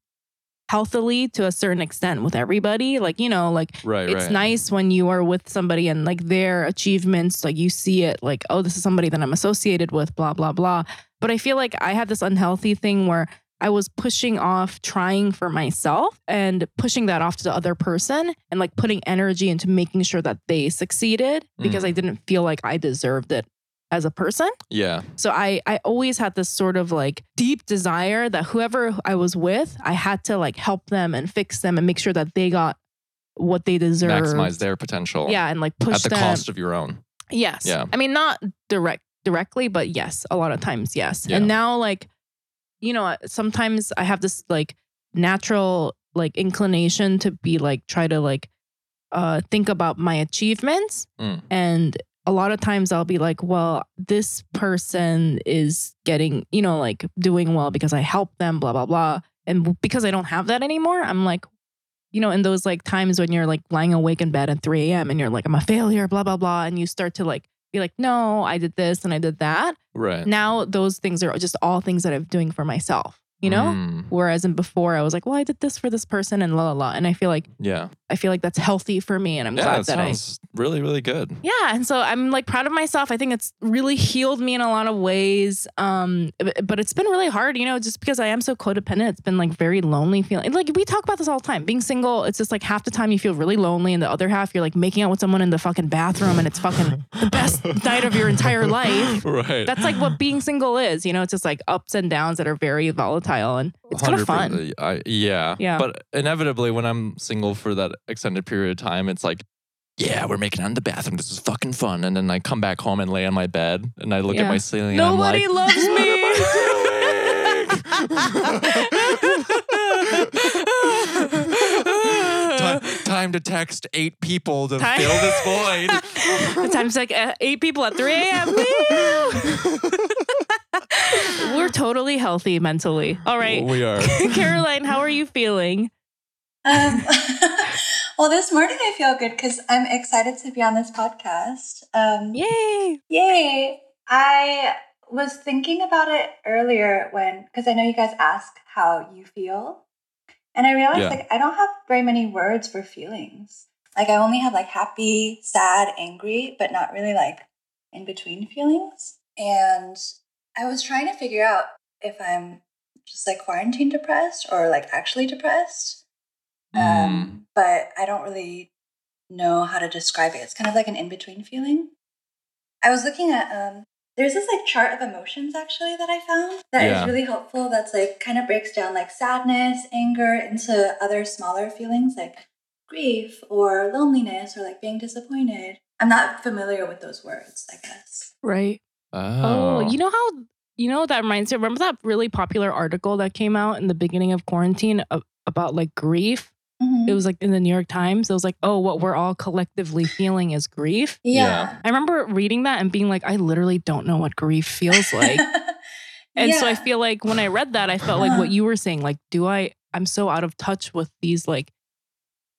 healthily 0.68 1.28
to 1.28 1.46
a 1.46 1.52
certain 1.52 1.80
extent 1.80 2.22
with 2.22 2.34
everybody. 2.34 2.98
Like, 2.98 3.18
you 3.18 3.28
know, 3.28 3.50
like 3.50 3.72
right. 3.84 4.08
it's 4.08 4.24
right. 4.24 4.32
nice 4.32 4.70
when 4.70 4.90
you 4.90 5.08
are 5.08 5.22
with 5.22 5.48
somebody 5.48 5.88
and 5.88 6.04
like 6.04 6.24
their 6.24 6.64
achievements, 6.64 7.44
like 7.44 7.56
you 7.56 7.70
see 7.70 8.04
it, 8.04 8.22
like, 8.22 8.44
oh, 8.50 8.62
this 8.62 8.76
is 8.76 8.82
somebody 8.82 9.08
that 9.08 9.20
I'm 9.20 9.32
associated 9.32 9.92
with, 9.92 10.14
blah, 10.14 10.34
blah, 10.34 10.52
blah. 10.52 10.84
But 11.20 11.30
I 11.30 11.38
feel 11.38 11.56
like 11.56 11.74
I 11.80 11.92
had 11.92 12.08
this 12.08 12.22
unhealthy 12.22 12.74
thing 12.74 13.06
where 13.06 13.28
I 13.60 13.70
was 13.70 13.88
pushing 13.88 14.38
off 14.38 14.80
trying 14.82 15.32
for 15.32 15.50
myself 15.50 16.20
and 16.28 16.66
pushing 16.76 17.06
that 17.06 17.22
off 17.22 17.36
to 17.36 17.44
the 17.44 17.52
other 17.52 17.74
person 17.74 18.34
and 18.50 18.60
like 18.60 18.76
putting 18.76 19.02
energy 19.04 19.48
into 19.48 19.68
making 19.68 20.02
sure 20.02 20.22
that 20.22 20.38
they 20.46 20.68
succeeded 20.68 21.44
because 21.58 21.82
mm-hmm. 21.82 21.86
I 21.86 21.90
didn't 21.90 22.16
feel 22.26 22.42
like 22.42 22.60
I 22.62 22.76
deserved 22.76 23.32
it 23.32 23.46
as 23.90 24.04
a 24.04 24.10
person. 24.10 24.48
Yeah. 24.70 25.02
So 25.16 25.30
I 25.30 25.60
I 25.66 25.80
always 25.84 26.18
had 26.18 26.34
this 26.34 26.48
sort 26.48 26.76
of 26.76 26.92
like 26.92 27.24
deep 27.36 27.66
desire 27.66 28.28
that 28.28 28.44
whoever 28.44 28.96
I 29.04 29.14
was 29.14 29.34
with, 29.34 29.76
I 29.82 29.92
had 29.92 30.24
to 30.24 30.38
like 30.38 30.56
help 30.56 30.86
them 30.90 31.14
and 31.14 31.32
fix 31.32 31.60
them 31.60 31.78
and 31.78 31.86
make 31.86 31.98
sure 31.98 32.12
that 32.12 32.34
they 32.34 32.50
got 32.50 32.76
what 33.34 33.64
they 33.64 33.78
deserve. 33.78 34.10
Maximize 34.10 34.58
their 34.58 34.76
potential. 34.76 35.28
Yeah, 35.30 35.48
and 35.48 35.60
like 35.60 35.78
push 35.78 35.96
At 35.96 36.02
the 36.02 36.08
them. 36.10 36.18
cost 36.18 36.48
of 36.48 36.58
your 36.58 36.74
own. 36.74 36.98
Yes. 37.30 37.66
Yeah. 37.66 37.86
I 37.92 37.96
mean, 37.96 38.12
not 38.12 38.42
direct 38.68 39.02
directly, 39.24 39.68
but 39.68 39.88
yes, 39.88 40.26
a 40.30 40.36
lot 40.36 40.52
of 40.52 40.60
times, 40.60 40.96
yes. 40.96 41.26
Yeah. 41.28 41.36
And 41.36 41.48
now, 41.48 41.76
like, 41.76 42.08
you 42.80 42.92
know, 42.92 43.16
sometimes 43.26 43.92
I 43.96 44.04
have 44.04 44.20
this 44.20 44.44
like 44.48 44.74
natural 45.14 45.94
like 46.14 46.36
inclination 46.36 47.18
to 47.20 47.30
be 47.32 47.58
like 47.58 47.86
try 47.86 48.08
to 48.08 48.20
like 48.20 48.48
uh 49.12 49.40
think 49.50 49.68
about 49.68 49.98
my 49.98 50.14
achievements 50.14 51.06
Mm. 51.20 51.42
and 51.50 51.96
a 52.26 52.32
lot 52.32 52.52
of 52.52 52.60
times 52.60 52.92
I'll 52.92 53.06
be 53.06 53.16
like, 53.16 53.42
well, 53.42 53.84
this 53.96 54.44
person 54.52 55.38
is 55.46 55.94
getting, 56.04 56.44
you 56.50 56.60
know, 56.60 56.78
like 56.78 57.06
doing 57.18 57.54
well 57.54 57.70
because 57.70 57.94
I 57.94 58.00
helped 58.00 58.38
them, 58.38 58.60
blah, 58.60 58.74
blah, 58.74 58.84
blah. 58.84 59.20
And 59.46 59.80
because 59.80 60.04
I 60.04 60.10
don't 60.10 60.26
have 60.26 60.48
that 60.48 60.62
anymore, 60.62 61.00
I'm 61.02 61.24
like, 61.24 61.46
you 62.12 62.20
know, 62.20 62.30
in 62.30 62.42
those 62.42 62.66
like 62.66 62.82
times 62.82 63.18
when 63.18 63.32
you're 63.32 63.46
like 63.46 63.62
lying 63.70 63.94
awake 63.94 64.20
in 64.20 64.30
bed 64.30 64.50
at 64.50 64.62
3 64.62 64.90
a.m. 64.90 65.08
and 65.08 65.18
you're 65.18 65.30
like, 65.30 65.46
I'm 65.46 65.54
a 65.54 65.60
failure, 65.62 66.06
blah, 66.06 66.22
blah, 66.22 66.36
blah. 66.36 66.64
And 66.66 66.78
you 66.78 66.86
start 66.86 67.14
to 67.14 67.24
like 67.24 67.48
be 67.72 67.80
like, 67.80 67.92
no, 67.98 68.42
I 68.42 68.58
did 68.58 68.74
this 68.76 69.04
and 69.04 69.12
I 69.12 69.18
did 69.18 69.38
that. 69.38 69.76
Right. 69.94 70.26
Now 70.26 70.64
those 70.64 70.98
things 70.98 71.22
are 71.22 71.36
just 71.38 71.56
all 71.62 71.80
things 71.80 72.02
that 72.02 72.12
I'm 72.12 72.24
doing 72.24 72.50
for 72.50 72.64
myself, 72.64 73.20
you 73.40 73.50
know? 73.50 73.64
Mm, 73.74 74.04
Whereas 74.08 74.44
in 74.44 74.54
before 74.54 74.96
I 74.96 75.02
was 75.02 75.12
like, 75.14 75.26
well, 75.26 75.34
I 75.36 75.44
did 75.44 75.60
this 75.60 75.78
for 75.78 75.90
this 75.90 76.04
person 76.04 76.42
and 76.42 76.56
la 76.56 76.64
la 76.64 76.72
la. 76.72 76.92
And 76.92 77.06
I 77.06 77.12
feel 77.12 77.28
like 77.30 77.46
yeah. 77.60 77.88
I 78.10 78.16
feel 78.16 78.30
like 78.32 78.40
that's 78.42 78.58
healthy 78.58 79.00
for 79.00 79.18
me. 79.18 79.38
And 79.38 79.46
I'm 79.46 79.56
Yeah. 79.56 79.64
glad 79.64 79.76
That 79.80 79.86
that 79.86 79.98
I 79.98 80.12
sounds 80.12 80.40
really, 80.54 80.80
really 80.80 81.00
good. 81.00 81.36
yeah 81.42 81.50
and 81.74 81.86
so 81.86 82.00
i'm 82.00 82.30
like 82.30 82.46
proud 82.46 82.66
of 82.66 82.72
myself 82.72 83.12
i 83.12 83.16
think 83.16 83.32
it's 83.32 83.52
really 83.60 83.94
healed 83.94 84.40
me 84.40 84.54
in 84.54 84.60
a 84.60 84.68
lot 84.68 84.86
of 84.88 84.96
ways 84.96 85.68
um 85.76 86.30
but 86.38 86.66
but 86.66 86.80
it's 86.80 86.92
been 86.92 87.06
really 87.06 87.28
hard 87.28 87.56
you 87.56 87.64
know 87.64 87.78
just 87.78 88.00
because 88.00 88.18
i 88.18 88.26
am 88.26 88.40
so 88.40 88.56
codependent 88.56 89.08
it's 89.10 89.20
been 89.20 89.36
like 89.38 89.50
very 89.52 89.80
lonely 89.80 90.20
feeling 90.22 90.50
like 90.52 90.68
we 90.74 90.84
talk 90.84 91.04
about 91.04 91.18
this 91.18 91.28
all 91.28 91.38
the 91.38 91.46
time 91.46 91.64
being 91.64 91.80
single 91.80 92.24
it's 92.24 92.38
just 92.38 92.50
like 92.50 92.62
half 92.62 92.82
the 92.84 92.90
time 92.90 93.12
you 93.12 93.18
feel 93.18 93.34
really 93.34 93.56
lonely 93.56 93.92
and 93.94 94.02
the 94.02 94.10
other 94.10 94.28
half 94.28 94.52
you're 94.54 94.62
like 94.62 94.74
making 94.74 95.02
out 95.02 95.10
with 95.10 95.20
someone 95.20 95.42
in 95.42 95.50
the 95.50 95.58
fucking 95.58 95.86
bathroom 95.88 96.38
and 96.38 96.48
it's 96.48 96.58
fucking 96.58 97.04
the 97.20 97.26
best 97.30 97.64
night 97.84 98.04
of 98.04 98.14
your 98.16 98.28
entire 98.28 98.66
life 98.66 99.24
right. 99.24 99.66
that's 99.66 99.82
like 99.84 99.96
what 99.96 100.18
being 100.18 100.40
single 100.40 100.76
is 100.78 101.04
you 101.06 101.12
know 101.12 101.22
it's 101.22 101.30
just 101.30 101.44
like 101.44 101.60
ups 101.68 101.94
and 101.94 102.10
downs 102.10 102.38
that 102.38 102.48
are 102.48 102.56
very 102.56 102.90
volatile 102.90 103.27
and 103.28 103.74
it's 103.90 104.02
kind 104.02 104.20
of 104.20 104.26
fun 104.26 104.72
I, 104.78 105.02
yeah. 105.06 105.56
Yeah. 105.58 105.78
But 105.78 106.04
inevitably, 106.12 106.70
when 106.70 106.84
I'm 106.84 107.16
single 107.18 107.54
for 107.54 107.74
that 107.74 107.92
extended 108.06 108.46
period 108.46 108.70
of 108.72 108.76
time, 108.84 109.08
it's 109.08 109.24
like, 109.24 109.44
yeah, 109.96 110.26
we're 110.26 110.36
making 110.36 110.62
out 110.62 110.68
in 110.68 110.74
the 110.74 110.80
bathroom. 110.80 111.16
This 111.16 111.30
is 111.30 111.38
fucking 111.38 111.72
fun. 111.72 112.04
And 112.04 112.16
then 112.16 112.30
I 112.30 112.38
come 112.38 112.60
back 112.60 112.80
home 112.80 113.00
and 113.00 113.10
lay 113.10 113.26
on 113.26 113.34
my 113.34 113.46
bed 113.46 113.90
and 113.98 114.14
I 114.14 114.20
look 114.20 114.36
at 114.36 114.46
my 114.46 114.58
ceiling 114.58 114.96
nobody 114.96 115.44
and 115.44 115.50
I'm 115.50 115.54
like, 115.56 115.76
loves 115.76 115.88
me 115.88 116.18
time 123.18 123.32
to 123.32 123.40
text 123.40 123.86
eight 123.94 124.20
people 124.20 124.68
to 124.68 124.78
Time- 124.78 125.00
fill 125.00 125.10
this 125.10 125.40
void. 125.44 125.90
the 126.64 126.68
time's 126.72 126.94
like 126.96 127.10
uh, 127.10 127.34
eight 127.40 127.60
people 127.60 127.84
at 127.84 127.96
3 127.96 128.12
a.m. 128.12 128.48
Woo! 131.42 131.56
We're 131.56 131.68
totally 131.68 132.18
healthy 132.18 132.58
mentally. 132.58 133.18
All 133.26 133.38
right. 133.38 133.62
We 133.64 133.82
are. 133.84 134.00
Caroline, 134.32 134.84
how 134.84 134.98
are 135.00 135.08
you 135.08 135.26
feeling? 135.26 135.90
Um, 136.64 137.02
well, 138.18 138.28
this 138.30 138.52
morning 138.52 138.76
I 138.80 138.92
feel 138.96 139.16
good 139.18 139.30
because 139.32 139.60
I'm 139.68 139.86
excited 139.86 140.38
to 140.44 140.52
be 140.52 140.62
on 140.62 140.74
this 140.74 140.90
podcast. 140.90 141.84
Um, 141.94 142.34
Yay. 142.34 143.00
Yay! 143.08 143.80
I 144.08 144.74
was 145.10 145.36
thinking 145.36 145.82
about 145.82 146.08
it 146.08 146.30
earlier 146.44 147.08
when, 147.12 147.44
because 147.44 147.66
I 147.66 147.74
know 147.74 147.82
you 147.84 147.94
guys 147.94 148.14
ask 148.18 148.52
how 148.74 149.10
you 149.14 149.24
feel. 149.24 149.84
And 150.54 150.66
I 150.66 150.74
realized 150.74 151.00
Yeah. 151.00 151.08
like 151.10 151.28
I 151.30 151.38
don't 151.38 151.54
have 151.54 151.70
very 151.86 152.02
many 152.02 152.26
words 152.26 152.68
for 152.68 152.82
feelings. 152.82 153.66
Like 153.96 154.08
I 154.08 154.16
only 154.16 154.38
have 154.40 154.52
like 154.52 154.66
happy, 154.66 155.40
sad, 155.42 155.88
angry, 155.98 156.56
but 156.58 156.72
not 156.72 156.92
really 156.92 157.14
like 157.14 157.38
in 157.92 158.04
between 158.04 158.46
feelings. 158.48 159.18
And 159.36 159.96
I 160.58 160.66
was 160.66 160.82
trying 160.82 161.06
to 161.06 161.14
figure 161.14 161.44
out 161.44 161.64
if 162.00 162.16
I'm 162.20 162.62
just 163.06 163.26
like 163.26 163.38
quarantine 163.38 163.88
depressed 163.88 164.46
or 164.50 164.68
like 164.68 164.88
actually 164.92 165.26
depressed. 165.26 166.04
Um, 166.74 167.46
but 167.54 167.90
I 167.96 168.04
don't 168.04 168.22
really 168.22 168.72
know 169.30 169.64
how 169.64 169.78
to 169.78 169.88
describe 169.88 170.34
it. 170.34 170.38
It's 170.38 170.54
kind 170.54 170.68
of 170.68 170.74
like 170.74 170.88
an 170.88 170.96
in 170.96 171.08
between 171.08 171.42
feeling. 171.44 171.90
I 172.82 172.90
was 172.90 173.04
looking 173.04 173.30
at 173.30 173.50
um 173.50 173.84
there's 174.16 174.34
this 174.34 174.48
like 174.52 174.66
chart 174.66 174.92
of 174.92 175.00
emotions 175.00 175.54
actually 175.54 175.96
that 175.96 176.10
I 176.10 176.20
found 176.26 176.62
that 176.72 176.84
is 176.86 176.98
Yeah. 176.98 177.06
really 177.06 177.24
helpful 177.24 177.68
that's 177.70 177.94
like 177.94 178.18
kind 178.20 178.36
of 178.36 178.46
breaks 178.46 178.72
down 178.72 178.94
like 178.94 179.10
sadness, 179.10 179.86
anger 179.92 180.34
into 180.34 180.96
other 181.00 181.24
smaller 181.24 181.70
feelings 181.70 182.14
like 182.16 182.36
grief 182.88 183.42
or 183.48 183.90
loneliness 183.92 184.56
or 184.56 184.62
like 184.62 184.80
being 184.80 184.98
disappointed. 184.98 185.78
I'm 186.00 186.08
not 186.08 186.42
familiar 186.42 186.86
with 186.86 187.00
those 187.00 187.24
words, 187.24 187.66
I 187.70 187.76
guess. 187.82 188.34
Right. 188.42 188.80
Oh, 189.12 189.76
Oh, 189.78 189.80
you 189.80 189.98
know 189.98 190.10
how, 190.10 190.28
you 190.76 190.88
know, 190.88 191.06
that 191.06 191.22
reminds 191.22 191.50
me, 191.50 191.56
remember 191.56 191.78
that 191.80 191.96
really 192.02 192.28
popular 192.28 192.72
article 192.72 193.16
that 193.18 193.34
came 193.34 193.56
out 193.56 193.78
in 193.78 193.86
the 193.88 193.94
beginning 193.94 194.32
of 194.32 194.46
quarantine 194.46 195.02
about 195.46 195.74
like 195.74 195.94
grief? 195.94 196.52
Mhm. 196.82 197.08
It 197.08 197.14
was 197.14 197.24
like 197.26 197.36
in 197.40 197.50
the 197.50 197.58
New 197.60 197.72
York 197.72 197.88
Times. 197.88 198.30
It 198.30 198.32
was 198.34 198.44
like, 198.44 198.56
oh, 198.62 198.78
what 198.78 199.00
we're 199.00 199.16
all 199.16 199.34
collectively 199.34 200.06
feeling 200.06 200.52
is 200.52 200.66
grief. 200.66 201.18
yeah. 201.24 201.76
I 201.84 201.88
remember 201.88 202.26
reading 202.26 202.64
that 202.64 202.80
and 202.80 202.92
being 202.92 203.08
like, 203.08 203.24
I 203.24 203.36
literally 203.36 203.78
don't 203.78 204.06
know 204.06 204.18
what 204.18 204.36
grief 204.36 204.66
feels 204.66 205.12
like. 205.12 205.40
And 206.36 206.54
so 206.54 206.68
I 206.68 206.76
feel 206.76 207.00
like 207.00 207.24
when 207.24 207.40
I 207.40 207.48
read 207.48 207.72
that, 207.72 207.90
I 207.90 207.98
felt 207.98 208.20
like 208.20 208.30
what 208.38 208.48
you 208.48 208.62
were 208.62 208.76
saying, 208.76 209.00
like, 209.00 209.16
do 209.32 209.46
I, 209.48 209.72
I'm 209.92 210.06
so 210.06 210.28
out 210.28 210.44
of 210.44 210.56
touch 210.56 210.94
with 210.94 211.10
these 211.20 211.48
like 211.48 211.72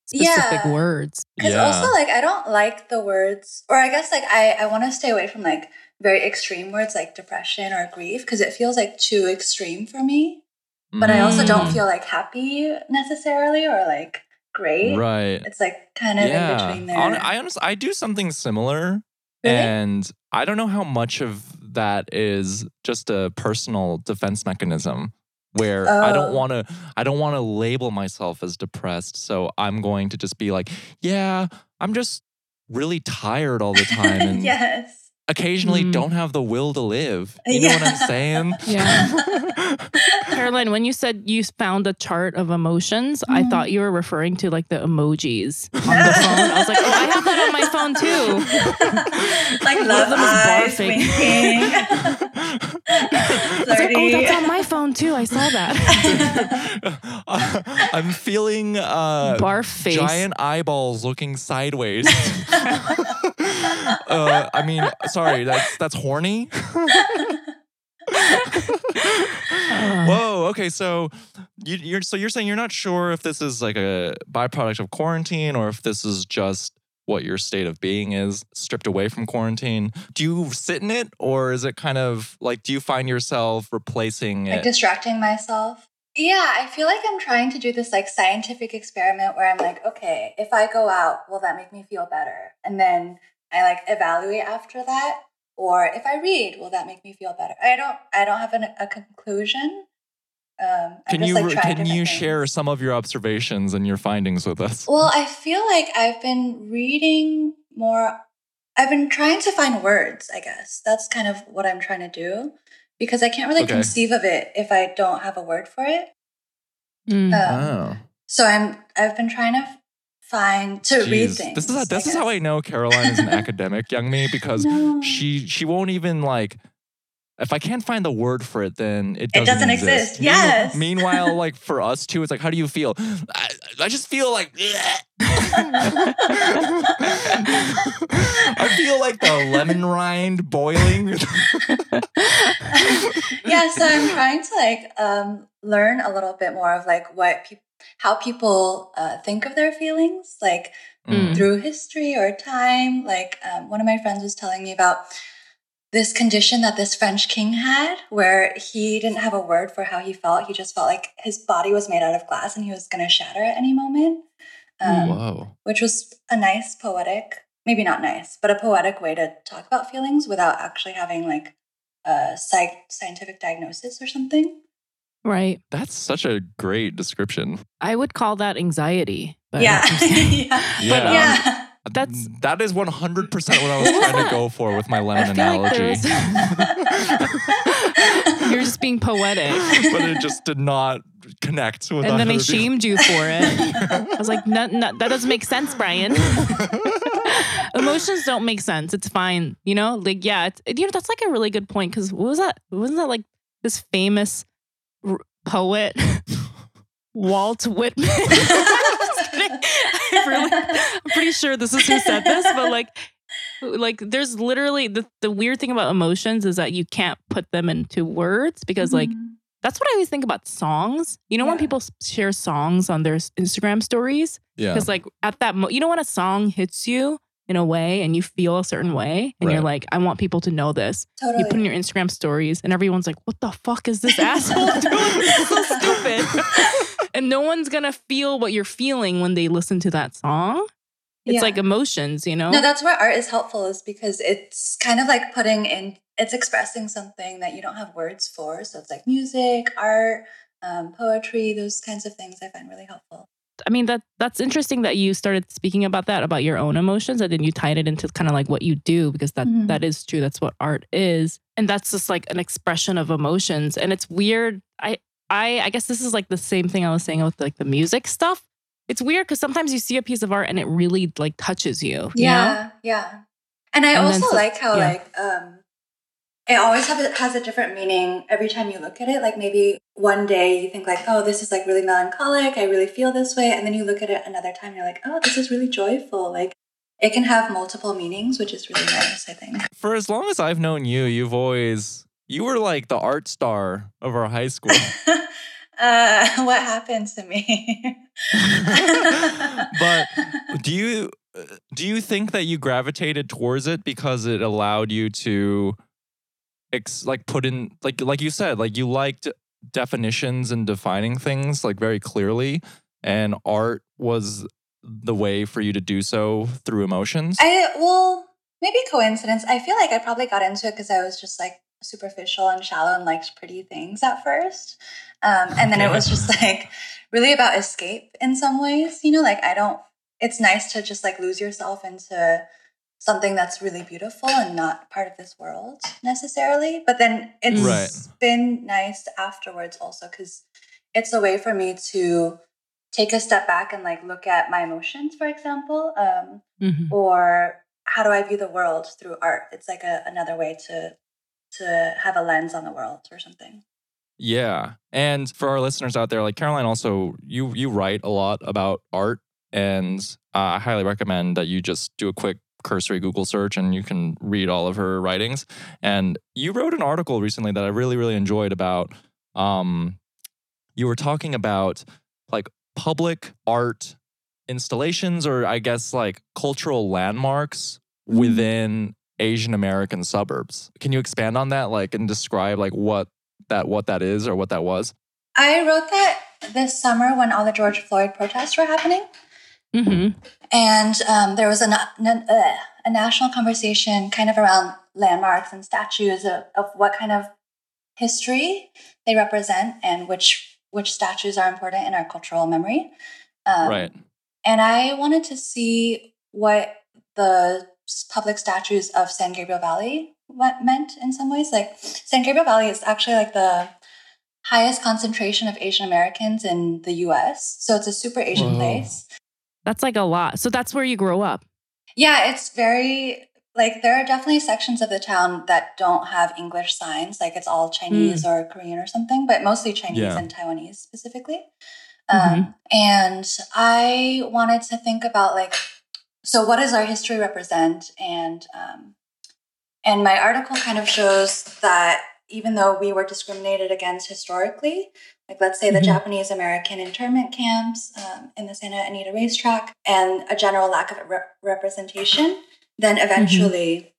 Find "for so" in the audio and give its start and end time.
248.27-248.79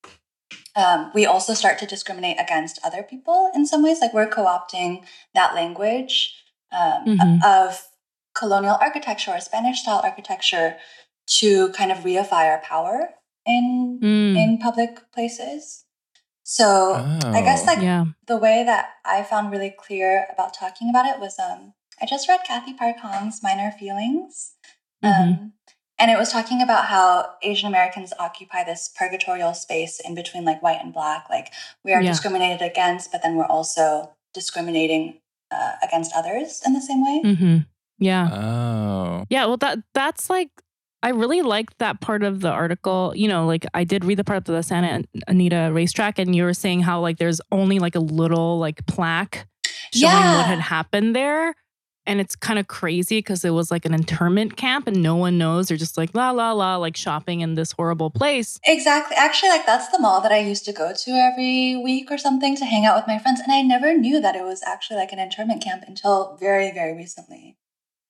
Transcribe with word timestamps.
um, 0.77 1.11
we 1.15 1.27
also 1.27 1.53
start 1.55 1.79
to 1.79 1.87
discriminate 1.87 2.41
against 2.41 2.79
other 2.85 3.03
people 3.03 3.51
in 3.55 3.67
some 3.67 3.83
ways. 3.83 4.01
Like 4.01 4.13
we're 4.15 4.27
co 4.29 4.45
opting 4.45 5.05
that 5.35 5.55
language 5.55 6.35
um, 6.73 7.05
Mhm. 7.07 7.45
of 7.45 7.89
colonial 8.35 8.77
architecture 8.81 9.33
or 9.33 9.41
Spanish 9.41 9.81
style 9.83 10.01
architecture 10.05 10.77
to 11.39 11.71
kind 11.73 11.91
of 11.91 11.99
reify 11.99 12.45
our 12.47 12.59
power 12.61 13.15
in 13.47 13.99
Mm. 14.03 14.37
in 14.37 14.59
public 14.59 15.11
places. 15.13 15.85
So 16.51 16.95
I 17.33 17.43
guess 17.43 17.63
Oh. 17.63 17.67
like 17.67 17.81
yeah. 17.81 18.07
the 18.27 18.37
way 18.37 18.65
that 18.65 18.95
I 19.05 19.23
found 19.23 19.53
really 19.53 19.71
clear 19.71 20.27
about 20.33 20.53
talking 20.53 20.91
about 20.91 21.07
it 21.07 21.21
was 21.21 21.39
um 21.39 21.75
I 22.03 22.07
just 22.07 22.29
read 22.29 22.41
Cathy 22.45 22.75
Park 22.75 22.97
Hong's 22.99 23.41
Minor 23.41 23.71
Feelings. 23.79 24.55
Um, 25.03 25.13
Mhm. 25.13 25.53
and 26.01 26.11
it 26.11 26.19
was 26.19 26.33
talking 26.33 26.61
about 26.61 26.87
how 26.87 27.35
Asian 27.43 27.69
Americans 27.69 28.13
occupy 28.19 28.65
this 28.65 28.89
purgatorial 28.89 29.55
space 29.55 30.01
in 30.01 30.17
between 30.17 30.45
like 30.45 30.61
white 30.61 30.83
and 30.83 30.93
black. 30.93 31.31
Like 31.31 31.53
we 31.85 31.93
are 31.93 32.03
Yeah. 32.03 32.11
discriminated 32.11 32.63
against, 32.63 33.13
but 33.13 33.23
then 33.23 33.37
we're 33.37 33.47
also 33.59 34.11
discriminating 34.35 35.21
uh, 35.53 35.73
against 35.83 36.13
others 36.17 36.63
in 36.67 36.73
the 36.73 36.81
same 36.81 37.01
way. 37.05 37.19
hmm 37.35 37.59
Yeah. 37.99 38.27
Oh. 38.33 39.25
Yeah, 39.31 39.47
well 39.47 39.59
that 39.59 39.79
that's 39.95 40.29
like 40.29 40.51
I 41.03 41.11
really 41.11 41.41
liked 41.43 41.79
that 41.79 42.01
part 42.01 42.23
of 42.23 42.41
the 42.41 42.51
article. 42.51 43.13
You 43.17 43.29
know, 43.29 43.47
like 43.47 43.65
I 43.75 43.85
did 43.85 44.05
read 44.05 44.19
the 44.19 44.25
part 44.25 44.37
of 44.37 44.45
the 44.45 44.63
Santa 44.63 45.05
Anita 45.27 45.71
racetrack 45.73 46.19
and 46.19 46.35
you 46.37 46.45
were 46.45 46.55
saying 46.55 46.83
how 46.83 47.01
like 47.01 47.19
there's 47.19 47.41
only 47.51 47.79
like 47.79 47.95
a 47.95 48.01
little 48.01 48.59
like 48.59 48.85
plaque 48.87 49.47
showing 49.95 50.13
Yeah. 50.13 50.37
what 50.37 50.47
had 50.47 50.59
happened 50.61 51.17
there. 51.17 51.55
And 52.07 52.19
it's 52.21 52.35
kind 52.35 52.59
of 52.59 52.67
crazy 52.67 53.19
because 53.19 53.45
it 53.45 53.51
was 53.51 53.71
like 53.71 53.85
an 53.85 53.95
internment 53.95 54.57
camp 54.57 54.87
and 54.87 55.03
no 55.03 55.17
one 55.17 55.39
knows. 55.39 55.69
They're 55.69 55.77
just 55.77 55.97
like 55.97 56.15
la 56.15 56.31
la 56.31 56.53
la, 56.53 56.77
like 56.77 56.97
shopping 56.97 57.41
in 57.41 57.55
this 57.55 57.73
horrible 57.73 58.11
place. 58.11 58.59
Exactly. 58.65 59.17
Actually, 59.17 59.51
like 59.51 59.67
that's 59.67 59.89
the 59.89 59.99
mall 59.99 60.21
that 60.23 60.33
I 60.33 60.39
used 60.39 60.65
to 60.65 60.73
go 60.73 60.93
to 60.93 61.11
every 61.13 61.77
week 61.77 62.11
or 62.11 62.19
something 62.19 62.57
to 62.57 62.65
hang 62.65 62.85
out 62.85 62.97
with 62.97 63.07
my 63.07 63.19
friends. 63.19 63.41
And 63.41 63.53
I 63.53 63.61
never 63.63 63.95
knew 63.97 64.21
that 64.21 64.35
it 64.35 64.45
was 64.45 64.63
actually 64.67 64.97
like 64.97 65.13
an 65.13 65.19
internment 65.19 65.63
camp 65.63 65.85
until 65.87 66.37
very, 66.41 66.73
very 66.73 66.95
recently. 66.97 67.57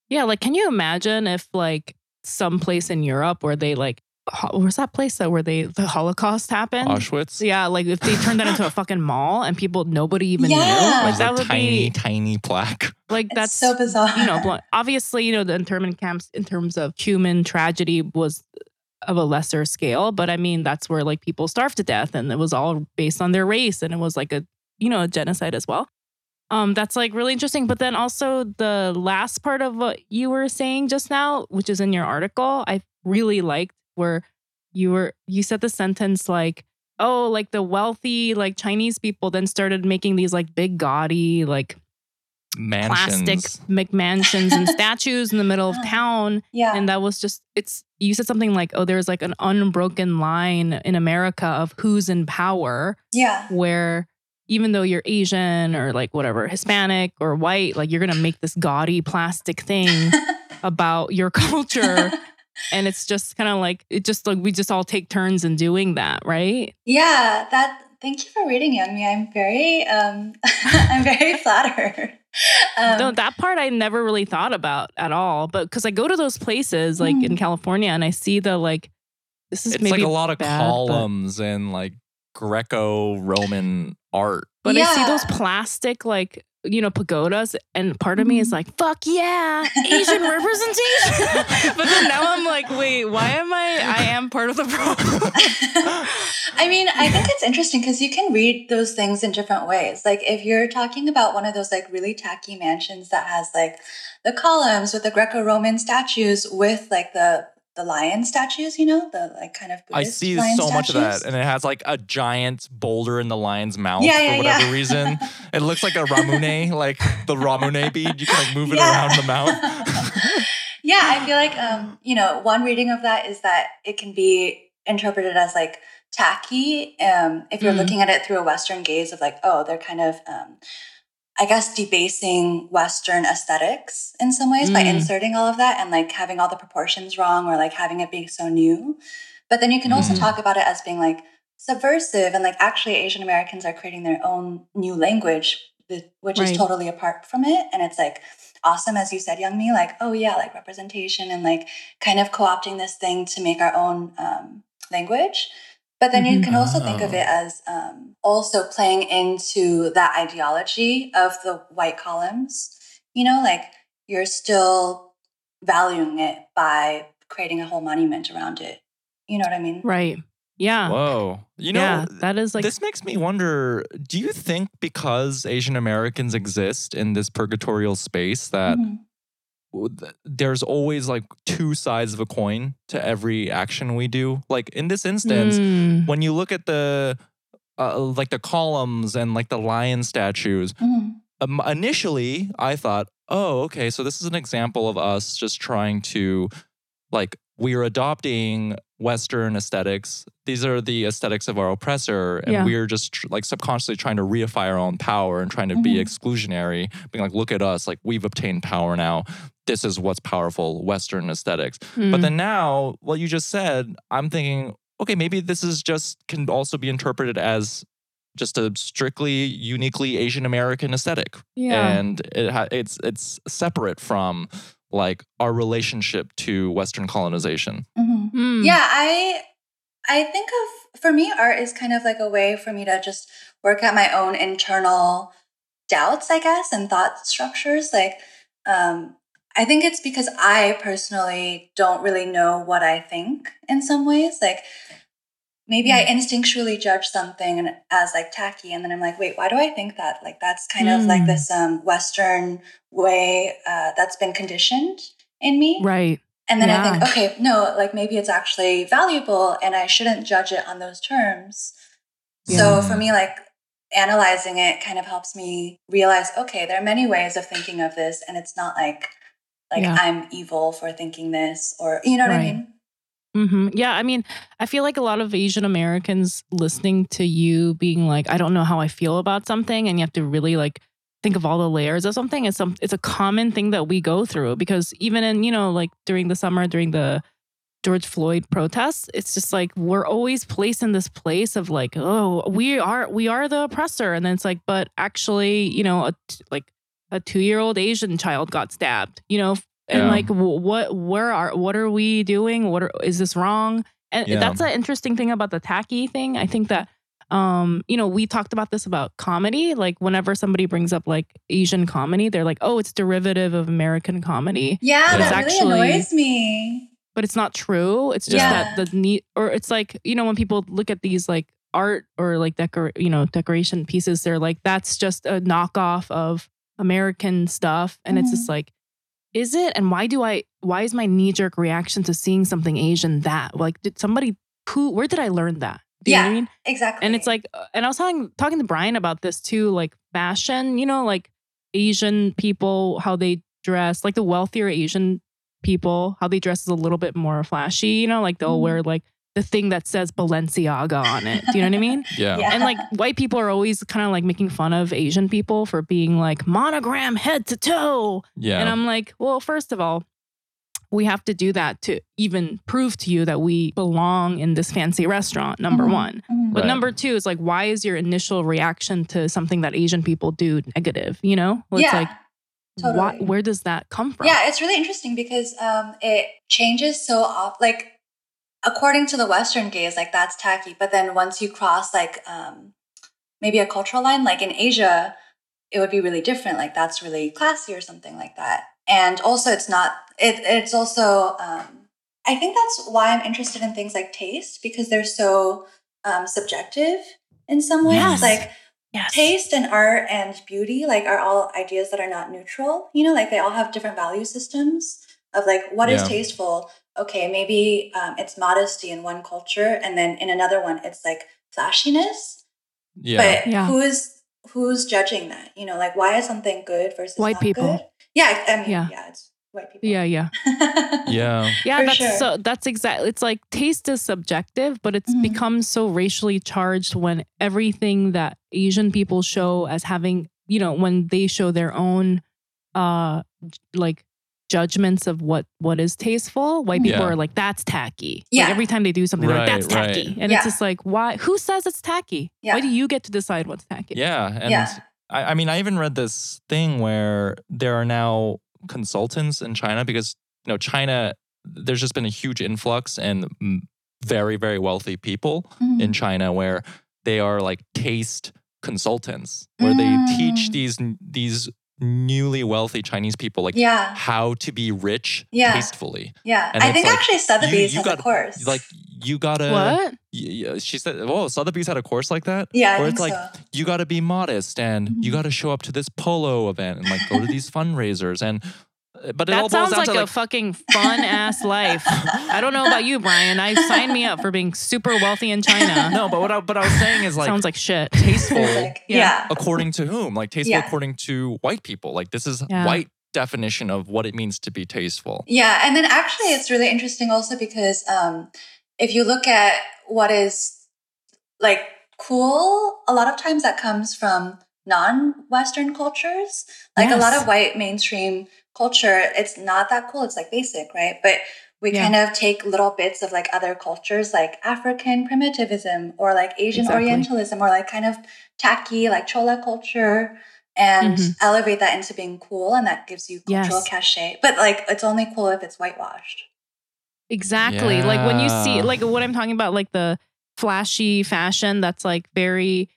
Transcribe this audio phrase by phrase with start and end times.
[0.09, 1.95] Yeah, like can you imagine if like
[2.25, 5.87] some place in Europe where they like ho- where's that place that where they the
[5.87, 6.89] Holocaust happened?
[6.89, 7.45] Auschwitz.
[7.45, 10.57] Yeah, like if they turned that into a fucking mall and people nobody even knew,
[10.57, 12.93] like There's that a would tiny, be tiny plaque.
[13.09, 14.11] like It's that's so bizarre.
[14.19, 18.45] you know obviously you know the internment camps in terms of human tragedy was
[19.09, 22.31] of a lesser scale, but I mean that's where like people starved to death and
[22.31, 24.45] it was all based on their race and it was like a
[24.79, 25.89] you know a genocide as well.
[26.51, 27.67] Um, that's like really interesting.
[27.67, 31.81] But then also the last part of what you were saying just now, which is
[31.81, 34.23] in your article, I really liked where
[34.73, 36.65] you were you said the sentence like,
[36.99, 41.77] oh, like the wealthy like Chinese people then started making these like big gaudy like
[42.59, 43.23] Mansions.
[43.23, 46.43] plastic McMansions and statues in the middle of town.
[46.53, 46.75] yeah.
[46.75, 50.81] And that was just it's you said something like, oh, there's like an unbroken line
[50.85, 53.47] in America of who's in power yeah.
[53.51, 54.09] where
[54.51, 58.55] even though you're Asian or like whatever, Hispanic or white, like you're gonna make this
[58.57, 59.89] gaudy plastic thing
[60.63, 62.11] about your culture.
[62.73, 65.57] and it's just kind of like it just like we just all take turns in
[65.57, 66.75] doing that, right?
[66.85, 67.47] yeah.
[67.51, 67.85] That.
[68.03, 69.07] Thank you for reading it on me.
[69.07, 70.33] I'm very, um,
[70.65, 72.17] I'm very flattered.
[72.79, 75.49] Um, no, that part I never really thought about at all.
[75.49, 77.37] But because I go to those places like in Mm.
[77.37, 78.91] California and I see the like
[79.51, 81.93] this is It's maybe like a lot of bad, but- columns and like
[82.35, 84.49] Greco-Roman art.
[84.63, 88.53] But I see those plastic like you know pagodas, and part of me is Mhm.
[88.53, 91.27] like, "Fuck yeah, Asian representation."
[91.77, 93.79] but then now I'm like, "Wait, why am I?
[93.83, 95.33] I am part of the problem."
[96.57, 100.03] I mean, I think it's interesting because you can read those things in different ways.
[100.05, 103.79] Like if you're talking about one of those like really tacky mansions that has like
[104.25, 107.47] the columns with the Greco-Roman statues with like the
[107.77, 111.25] the lion statues, you know, the like kind of I see so much of that,
[111.25, 114.71] and it has like a giant boulder in the lion's mouth Yeah, for whatever yeah.
[114.71, 115.19] reason.
[115.53, 118.21] It looks like a ramune, like the ramune bead.
[118.21, 118.91] You can like move it Yeah.
[118.93, 119.49] around the mouth.
[120.83, 124.13] yeah, I feel like um, you know, one reading of that is that it can
[124.15, 125.79] be interpreted as like
[126.13, 127.77] tacky um if you're Mm.
[127.79, 130.59] looking at it through a western gaze of like, oh, they're kind of um
[131.41, 134.95] I guess debasing western aesthetics in some ways by Mm.
[134.95, 138.11] inserting all of that and like having all the proportions wrong or like having it
[138.11, 138.99] be so new.
[139.49, 140.19] But then you can also Mhm.
[140.21, 141.21] talk about it as being like
[141.57, 145.59] subversive and like actually Asian Americans are creating their own new language
[146.21, 148.23] which is totally apart from it and it's like
[148.63, 151.67] awesome as you said Young Mi like oh yeah like representation and like
[152.01, 155.49] kind of co-opting this thing to make our own um, language
[156.01, 156.45] but then you Mhm.
[156.45, 161.97] can also think of it as um, also playing into that ideology of the white
[161.99, 162.77] columns
[163.15, 163.65] you know like
[164.07, 165.13] you're still
[165.63, 168.81] valuing it by creating a whole monument around it
[169.29, 170.19] you know what i mean Right.
[170.57, 170.91] Yeah.
[170.91, 171.81] Whoa, you know.
[171.81, 172.05] yeah.
[172.21, 177.15] That is like this makes me wonder do you think because Asian Americans exist in
[177.15, 178.99] this purgatorial space that Mhm.
[180.25, 184.43] There's always like two sides of a coin to every action we do?
[184.49, 186.07] Like in this instance, Mm.
[186.07, 187.17] when you look at the
[187.79, 191.15] uh, like the columns and like the lion statues, Mhm.
[191.41, 196.03] um, initially I thought, oh, okay, so this is an example of us just trying
[196.03, 196.49] to
[197.11, 200.25] like we're adopting Western aesthetics.
[200.47, 202.65] These are the aesthetics of our oppressor, and Yeah.
[202.65, 205.95] we're just tr- like subconsciously trying to reify our own power and trying to be
[205.95, 206.01] Mhm.
[206.05, 209.25] exclusionary, being like, look at us, like we've obtained power now.
[209.67, 211.79] This is what's powerful, Western aesthetics.
[211.79, 212.23] But Mm.
[212.23, 216.77] then now, what you just said, I'm thinking, okay, maybe this is just can also
[216.77, 217.85] be interpreted as
[218.37, 221.89] just a strictly uniquely Asian American aesthetic, yeah.
[221.99, 224.49] and it ha- it's it's separate from
[224.93, 227.87] like our relationship to Western colonization.
[227.99, 228.33] Mhm.
[228.33, 228.65] Mm.
[228.65, 229.43] Yeah, I
[230.09, 233.01] I think of for me art is kind of like a way for me to
[233.01, 233.29] just
[233.63, 235.33] work at my own internal
[235.89, 237.91] doubts, I guess, and thought structures.
[237.93, 238.15] Like
[238.67, 239.17] um
[239.57, 244.39] I think it's because I personally don't really know what I think in some ways.
[244.41, 244.61] Like
[245.67, 249.57] maybe I instinctually judge something as like tacky and then I'm like, wait, why do
[249.57, 250.19] I think that?
[250.23, 251.27] Like that's kind of like Mm.
[251.27, 254.99] this um western way uh that's been conditioned
[255.41, 255.81] in me.
[255.83, 256.21] Right.
[256.49, 260.51] And then I think, okay, no, like maybe it's actually valuable and I shouldn't judge
[260.51, 261.75] it on those terms.
[262.47, 263.37] So for me, like
[263.95, 267.95] analyzing it kind of helps me realize, okay, there are many ways of thinking of
[267.95, 269.09] this, and it's not like
[269.71, 269.97] like Yeah.
[269.99, 272.55] I'm evil for thinking this, or you know what I Right.
[272.55, 272.67] mean?
[273.47, 274.25] hmm Yeah, I mean,
[274.59, 278.53] I feel like a lot of Asian Americans listening to you being like, I don't
[278.55, 280.81] know how I feel about something, and you have to really like
[281.23, 282.45] think of all the layers of something.
[282.47, 285.71] It's some, it's a common thing that we go through because even in you know
[285.71, 287.23] like during the summer during the
[287.83, 292.43] George Floyd protests, it's just like we're always placed in this place of like, oh,
[292.49, 296.15] we are we are the oppressor, and then it's like, but actually, you know, a
[296.51, 296.65] like
[297.11, 299.57] a two year old Asian child got stabbed, you know,
[299.89, 300.11] and Yeah.
[300.11, 302.71] like wh- what where are what are we doing?
[302.71, 303.85] What are, is this wrong?
[304.13, 304.41] And Yeah.
[304.41, 306.37] that's an interesting thing about the tacky thing.
[306.37, 306.89] I think that
[307.31, 311.27] um you know we talked about this about comedy like whenever somebody brings up like
[311.49, 315.81] asian comedy they're like oh it's derivative of american comedy Yeah, But that it's really
[315.81, 316.91] actually- annoys me.
[317.15, 318.13] but it's not true.
[318.13, 318.75] It's just Yeah.
[318.75, 322.07] that the need, or it's like you know when people look at these like art
[322.19, 327.47] or like decor, you know, decoration pieces, they're like that's just a knockoff of American
[327.47, 328.73] stuff, and it's just like,
[329.35, 329.73] is it?
[329.77, 330.45] And why do I?
[330.61, 333.55] Why is my knee jerk reaction to seeing something Asian that?
[333.55, 334.37] Like, did somebody
[334.71, 334.91] who?
[334.91, 335.81] Where did I learn that?
[336.05, 336.35] Do you know what I Yeah.
[336.35, 336.49] mean?
[336.65, 337.07] Exactly.
[337.07, 339.95] And it's like, uh, and I was talking talking to Brian about this too, like
[340.13, 340.79] fashion.
[340.79, 341.31] You know, like
[341.75, 345.21] Asian people, how they dress, like the wealthier Asian
[345.63, 347.89] people, how they dress is a little bit more flashy.
[347.89, 348.63] You know, like they'll Mhm.
[348.63, 349.03] wear like
[349.37, 351.45] the thing that says Balenciaga on it.
[351.53, 352.05] Do you know what I mean?
[352.19, 352.37] Yeah.
[352.41, 352.51] Yeah.
[352.53, 355.83] And like white people are always kind of like making fun of Asian people for
[355.83, 358.25] being like monogram head to toe.
[358.37, 358.59] Yeah.
[358.59, 360.03] And I'm like, well, first of all,
[360.91, 364.73] we have to do that to even prove to you that we belong in this
[364.73, 365.93] fancy restaurant, number Mhm.
[365.93, 366.23] one.
[366.31, 366.53] Mhm.
[366.53, 366.67] But Right.
[366.69, 370.63] number two is like, why is your initial reaction to something that Asian people do
[370.75, 371.19] negative?
[371.23, 371.99] You know, Well, it's yeah.
[372.01, 372.09] like,
[372.83, 374.27] why, where does that come from?
[374.27, 377.57] Yeah, it's really interesting because um, it changes so off.
[377.61, 377.93] Like,
[378.65, 380.75] according to the Western gaze, like that's tacky.
[380.79, 382.73] But then once you cross like um,
[383.41, 385.15] maybe a cultural line, like in Asia,
[385.71, 386.59] it would be really different.
[386.59, 388.65] Like that's really classy or something like that.
[388.91, 389.93] And also, it's not.
[390.19, 391.37] It it's also.
[391.39, 391.87] Um,
[392.27, 395.67] I think that's why I'm interested in things like taste because they're so
[396.05, 396.99] um, subjective
[397.49, 397.97] in some ways.
[397.97, 398.23] Yes.
[398.23, 398.51] Like
[398.93, 399.15] yes.
[399.15, 403.15] taste and art and beauty like are all ideas that are not neutral you know
[403.15, 406.09] like they all have different value systems of like what is Yeah.
[406.09, 406.69] tasteful
[406.99, 411.23] okay, maybe um, it's modesty in one culture, and then in another one, it's like
[411.53, 412.45] flashiness.
[413.01, 413.17] Yeah.
[413.43, 413.67] But Yeah.
[413.67, 415.53] who's who's judging that?
[415.57, 417.73] You know, like why is something good versus White not people.
[417.73, 417.81] good?
[418.15, 418.89] Yeah, I mean, Yeah.
[418.91, 419.89] yeah, it's white people.
[419.89, 420.29] Yeah, yeah.
[421.09, 421.51] yeah.
[421.65, 422.11] Yeah, For that's sure.
[422.19, 425.23] so that's exactly it's like taste is subjective, but it's Mhm.
[425.23, 431.07] become so racially charged when everything that Asian people show as having, you know, when
[431.09, 432.23] they show their own
[432.75, 433.23] uh
[433.75, 434.05] like
[434.49, 437.07] judgments of what what is tasteful, white people Yeah.
[437.07, 438.25] are like that's tacky.
[438.33, 438.45] Yeah.
[438.45, 440.09] Like every time they do something they're like that's tacky.
[440.09, 440.17] right.
[440.19, 440.39] And Yeah.
[440.39, 442.31] it's just like why who says it's tacky?
[442.43, 442.55] Yeah.
[442.55, 443.95] Why do you get to decide what's tacky?
[443.97, 444.27] Yeah.
[444.41, 444.69] And yeah.
[445.11, 448.39] I, I mean, I even read this thing where there are now
[448.69, 450.15] consultants in China because,
[450.47, 453.61] you know, China, there's just been a huge influx and mm,
[454.05, 455.81] very, very wealthy people Mhm.
[455.81, 456.63] in China where
[457.05, 458.33] they are like taste
[458.63, 460.53] consultants, where they teach Mm.
[460.53, 461.49] these these
[461.81, 465.53] newly wealthy Chinese people like yeah, how to be rich Yeah.
[465.53, 466.13] tastefully.
[466.25, 466.51] yeah.
[466.55, 468.47] and I think like, actually Sotheby's you has got- a course.
[468.47, 468.63] Like
[469.03, 469.95] you gotta, What?
[470.13, 473.01] y- y- she said, "Oh, Sotheby's had a course like that." yeah, I where think
[473.01, 473.41] it's like so.
[473.53, 475.15] you got to be modest and you Mhm.
[475.15, 478.43] got to show up to this polo event and like go to these fundraisers and
[479.15, 481.83] but it That boils sounds down like to a fucking fun ass life.
[481.87, 483.41] I don't know about you, Brian.
[483.41, 485.91] I signed me up for being super wealthy in China.
[485.93, 487.91] no but what I, but I was saying is like sounds like shit.
[487.93, 488.97] tasteful Like, Yeah.
[488.99, 489.27] yeah.
[489.31, 490.67] according to whom like tasteful Yeah.
[490.67, 492.67] according to white people like this is Yeah.
[492.67, 496.69] white definition of what it means to be tasteful Yeah, and then actually, it's really
[496.71, 498.31] interesting also because um,
[498.79, 499.55] if you look at
[499.89, 500.57] what is
[501.41, 501.61] like
[501.99, 506.45] cool, a lot of times that comes from non-Western cultures.
[506.77, 508.27] Like a lot of white mainstream
[508.61, 510.03] culture, it's not that cool.
[510.05, 510.97] It's like basic, right?
[511.03, 511.17] But
[511.63, 511.83] we Yeah.
[511.85, 516.65] kind of take little bits of like other cultures, like African primitivism or like Asian
[516.67, 516.85] Exactly.
[516.85, 517.97] Orientalism or like kind of
[518.39, 520.19] tacky, like Chola culture.
[520.57, 521.17] And Mhm.
[521.29, 523.69] elevate that into being cool, and that gives you cultural Yes.
[523.73, 524.19] cachet.
[524.21, 526.25] But like, it's only cool if it's whitewashed.
[527.09, 527.83] Exactly.
[527.83, 529.99] Like when you see like what I'm talking about, like the
[530.37, 532.69] flashy fashion that's like very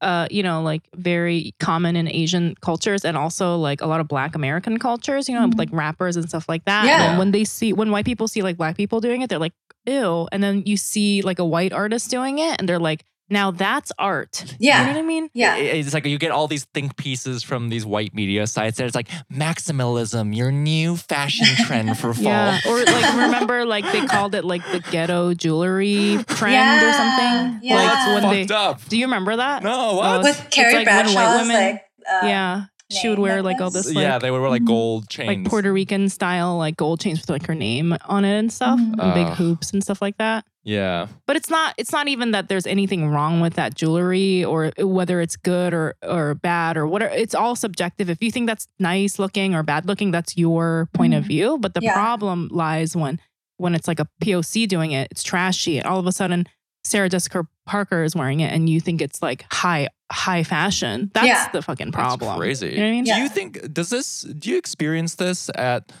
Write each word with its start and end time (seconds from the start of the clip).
uh, 0.00 0.26
you 0.30 0.42
know, 0.42 0.62
like 0.62 0.82
very 0.96 1.54
common 1.60 1.94
in 1.96 2.08
Asian 2.08 2.54
cultures 2.60 3.04
and 3.04 3.16
also 3.16 3.56
like 3.56 3.80
a 3.80 3.86
lot 3.86 4.00
of 4.00 4.08
black 4.08 4.34
American 4.34 4.78
cultures, 4.78 5.28
you 5.28 5.34
know, 5.34 5.46
Mhm. 5.46 5.58
like 5.58 5.68
rappers 5.72 6.16
and 6.16 6.28
stuff 6.28 6.48
like 6.48 6.64
that. 6.64 6.86
Yeah. 6.86 7.10
And 7.10 7.18
when 7.18 7.32
they 7.32 7.44
see 7.44 7.72
when 7.72 7.90
white 7.90 8.04
people 8.06 8.26
see 8.28 8.42
like 8.42 8.56
black 8.56 8.76
people 8.76 9.00
doing 9.00 9.22
it, 9.22 9.28
they're 9.28 9.38
like, 9.38 9.52
ew. 9.86 10.26
And 10.32 10.42
then 10.42 10.62
you 10.66 10.76
see 10.76 11.22
like 11.22 11.38
a 11.38 11.44
white 11.44 11.72
artist 11.72 12.10
doing 12.10 12.38
it 12.38 12.56
and 12.58 12.68
they're 12.68 12.78
like, 12.78 13.04
now 13.30 13.50
that's 13.52 13.92
art. 13.98 14.44
Yeah. 14.58 14.80
You 14.80 14.86
know 14.86 14.92
what 14.94 14.98
I 14.98 15.06
mean? 15.06 15.30
Yeah. 15.34 15.56
It's 15.56 15.94
like 15.94 16.04
you 16.04 16.18
get 16.18 16.30
all 16.32 16.48
these 16.48 16.64
think 16.74 16.96
pieces 16.96 17.42
from 17.42 17.68
these 17.68 17.86
white 17.86 18.14
media 18.14 18.46
sites 18.46 18.78
that 18.78 18.86
it's 18.86 18.94
like 18.94 19.08
maximalism 19.32 20.34
your 20.34 20.50
new 20.52 20.96
fashion 20.96 21.46
trend 21.66 21.96
for 21.98 22.12
fall 22.14 22.24
Yeah. 22.24 22.60
Or 22.68 22.82
like 22.84 23.14
remember 23.16 23.64
like 23.64 23.90
they 23.92 24.04
called 24.06 24.34
it 24.34 24.44
like 24.44 24.62
the 24.72 24.80
ghetto 24.90 25.34
jewelry 25.34 26.18
trend 26.26 26.82
or 26.82 26.92
something? 26.92 27.60
yeah. 27.62 27.74
Like 27.76 27.92
That's 27.92 28.22
when 28.22 28.32
they 28.32 28.42
fucked 28.46 28.50
up 28.52 28.88
Do 28.88 28.96
you 28.98 29.06
remember 29.06 29.36
that? 29.36 29.62
no 29.62 29.94
what 29.96 30.22
With 30.22 30.46
Carrie 30.50 30.84
like 30.84 30.86
white 30.86 31.40
women- 31.40 31.56
like, 31.56 31.84
uh, 32.10 32.26
yeah. 32.26 32.64
She 32.90 33.08
would 33.08 33.18
wear 33.18 33.42
like 33.42 33.60
all 33.60 33.70
this 33.70 33.86
like 33.94 34.02
yeah 34.02 34.18
they 34.18 34.30
would 34.30 34.40
wear 34.40 34.50
like 34.50 34.62
Mhm. 34.62 34.66
gold 34.66 35.08
chains 35.08 35.28
like 35.28 35.44
Puerto 35.44 35.72
Rican 35.72 36.08
style 36.08 36.58
like 36.58 36.76
gold 36.76 37.00
chains 37.00 37.20
with 37.20 37.30
like 37.30 37.46
her 37.46 37.54
name 37.54 37.96
on 38.06 38.24
it 38.24 38.38
and 38.38 38.52
stuff 38.52 38.78
Mhm. 38.80 38.98
and 38.98 39.14
big 39.14 39.28
hoops 39.36 39.70
and 39.72 39.82
stuff 39.82 40.02
like 40.02 40.16
that. 40.18 40.44
yeah 40.64 41.06
But 41.26 41.36
it's 41.36 41.48
not 41.48 41.74
it's 41.78 41.92
not 41.92 42.08
even 42.08 42.32
that 42.32 42.48
there's 42.48 42.66
anything 42.66 43.08
wrong 43.08 43.40
with 43.40 43.54
that 43.54 43.74
jewelry 43.74 44.44
or 44.44 44.72
whether 44.78 45.20
it's 45.20 45.36
good 45.36 45.72
or 45.72 45.94
or 46.02 46.34
bad 46.34 46.76
or 46.76 46.86
whatever. 46.86 47.14
It's 47.14 47.34
all 47.34 47.54
subjective. 47.56 48.10
If 48.10 48.22
you 48.22 48.30
think 48.32 48.46
that's 48.46 48.66
nice 48.78 49.18
looking 49.18 49.54
or 49.54 49.62
bad 49.62 49.86
looking, 49.86 50.10
that's 50.10 50.36
your 50.36 50.88
point 50.92 51.14
of 51.14 51.24
Mhm. 51.24 51.28
view. 51.28 51.58
But 51.60 51.74
the 51.74 51.80
Yeah. 51.82 51.94
problem 51.94 52.48
lies 52.50 52.96
when 52.96 53.20
when 53.58 53.74
it's 53.74 53.86
like 53.86 54.00
a 54.00 54.06
POC 54.22 54.66
doing 54.66 54.92
it, 54.92 55.08
it's 55.10 55.22
trashy, 55.22 55.76
and 55.76 55.86
all 55.86 55.98
of 55.98 56.06
a 56.06 56.12
sudden 56.12 56.46
Sarah 56.84 57.08
Jessica 57.08 57.46
Parker 57.66 58.02
is 58.04 58.16
wearing 58.16 58.40
it, 58.40 58.52
and 58.52 58.68
you 58.68 58.80
think 58.80 59.00
it's 59.00 59.22
like 59.22 59.44
high 59.52 59.88
high 60.10 60.42
fashion. 60.42 61.10
That's 61.14 61.26
Yeah. 61.26 61.48
the 61.52 61.62
fucking 61.62 61.92
That's 61.92 61.96
problem. 62.16 62.36
crazy. 62.38 62.68
You 62.70 62.76
know 62.78 62.82
what 62.82 62.88
I 62.88 62.90
mean? 62.92 63.04
Do 63.04 63.14
you 63.14 63.28
think 63.28 63.72
does 63.72 63.90
this 63.90 64.22
do 64.22 64.50
you 64.50 64.56
experience 64.58 65.14
this 65.16 65.50
at 65.54 65.92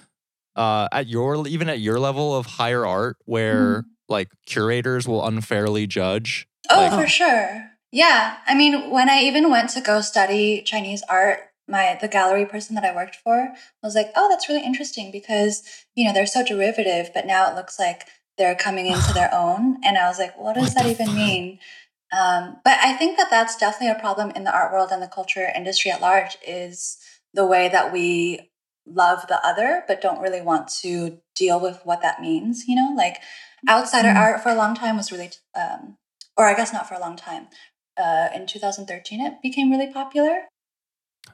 uh 0.56 0.88
at 0.92 1.06
your 1.06 1.46
even 1.46 1.68
at 1.68 1.80
your 1.80 1.98
level 2.00 2.34
of 2.36 2.46
higher 2.46 2.84
art 2.86 3.16
where 3.26 3.84
like 4.08 4.28
curators 4.46 5.06
will 5.06 5.24
unfairly 5.26 5.86
judge? 5.86 6.48
Oh, 6.68 6.76
Like- 6.88 7.00
for 7.02 7.06
sure. 7.08 7.70
Yeah. 7.92 8.36
I 8.46 8.54
mean, 8.54 8.90
when 8.90 9.08
I 9.08 9.20
even 9.20 9.50
went 9.50 9.70
to 9.70 9.80
go 9.80 10.00
study 10.00 10.62
Chinese 10.62 11.02
art, 11.08 11.40
my 11.68 11.96
the 12.00 12.08
gallery 12.08 12.46
person 12.46 12.74
that 12.74 12.84
I 12.84 12.94
worked 12.94 13.16
for 13.16 13.52
was 13.82 13.94
like, 13.94 14.10
"Oh, 14.16 14.28
that's 14.28 14.48
really 14.48 14.64
interesting 14.64 15.12
because, 15.12 15.62
you 15.94 16.04
know, 16.04 16.12
they're 16.12 16.26
so 16.26 16.44
derivative, 16.44 17.10
but 17.14 17.26
now 17.26 17.48
it 17.50 17.54
looks 17.54 17.78
like 17.78 18.06
they're 18.40 18.56
coming 18.56 18.86
into 18.86 19.12
their 19.12 19.32
own." 19.44 19.76
And 19.84 19.96
I 19.98 20.08
was 20.08 20.18
like, 20.18 20.34
"What 20.38 20.54
does 20.56 20.74
What 20.74 20.82
that 20.82 20.86
even 20.86 21.06
fuck? 21.06 21.14
mean?" 21.14 21.58
Um, 22.12 22.56
but 22.64 22.76
I 22.82 22.94
think 22.94 23.18
that 23.18 23.30
that's 23.30 23.56
definitely 23.56 23.94
a 23.96 24.00
problem 24.00 24.30
in 24.32 24.42
the 24.44 24.52
art 24.52 24.72
world 24.72 24.90
and 24.90 25.00
the 25.00 25.06
culture 25.06 25.46
industry 25.54 25.90
at 25.92 26.00
large 26.00 26.36
is 26.46 26.98
the 27.34 27.46
way 27.46 27.68
that 27.68 27.92
we 27.92 28.50
love 28.84 29.26
the 29.28 29.38
other 29.46 29.84
but 29.86 30.00
don't 30.00 30.20
really 30.20 30.40
want 30.40 30.66
to 30.82 31.18
deal 31.36 31.60
with 31.60 31.78
what 31.84 32.02
that 32.02 32.20
means, 32.20 32.64
you 32.66 32.74
know? 32.74 32.92
Like 32.96 33.18
outsider 33.68 34.08
Mm. 34.08 34.16
art 34.16 34.42
for 34.42 34.48
a 34.48 34.56
long 34.56 34.74
time 34.74 34.96
was 34.96 35.12
really 35.12 35.30
um, 35.54 35.98
or 36.36 36.46
I 36.46 36.54
guess 36.54 36.72
not 36.72 36.88
for 36.88 36.94
a 36.94 37.00
long 37.06 37.16
time. 37.16 37.46
Uh, 37.96 38.28
in 38.34 38.46
2013, 38.46 39.20
it 39.20 39.34
became 39.42 39.70
really 39.70 39.92
popular. 39.92 40.48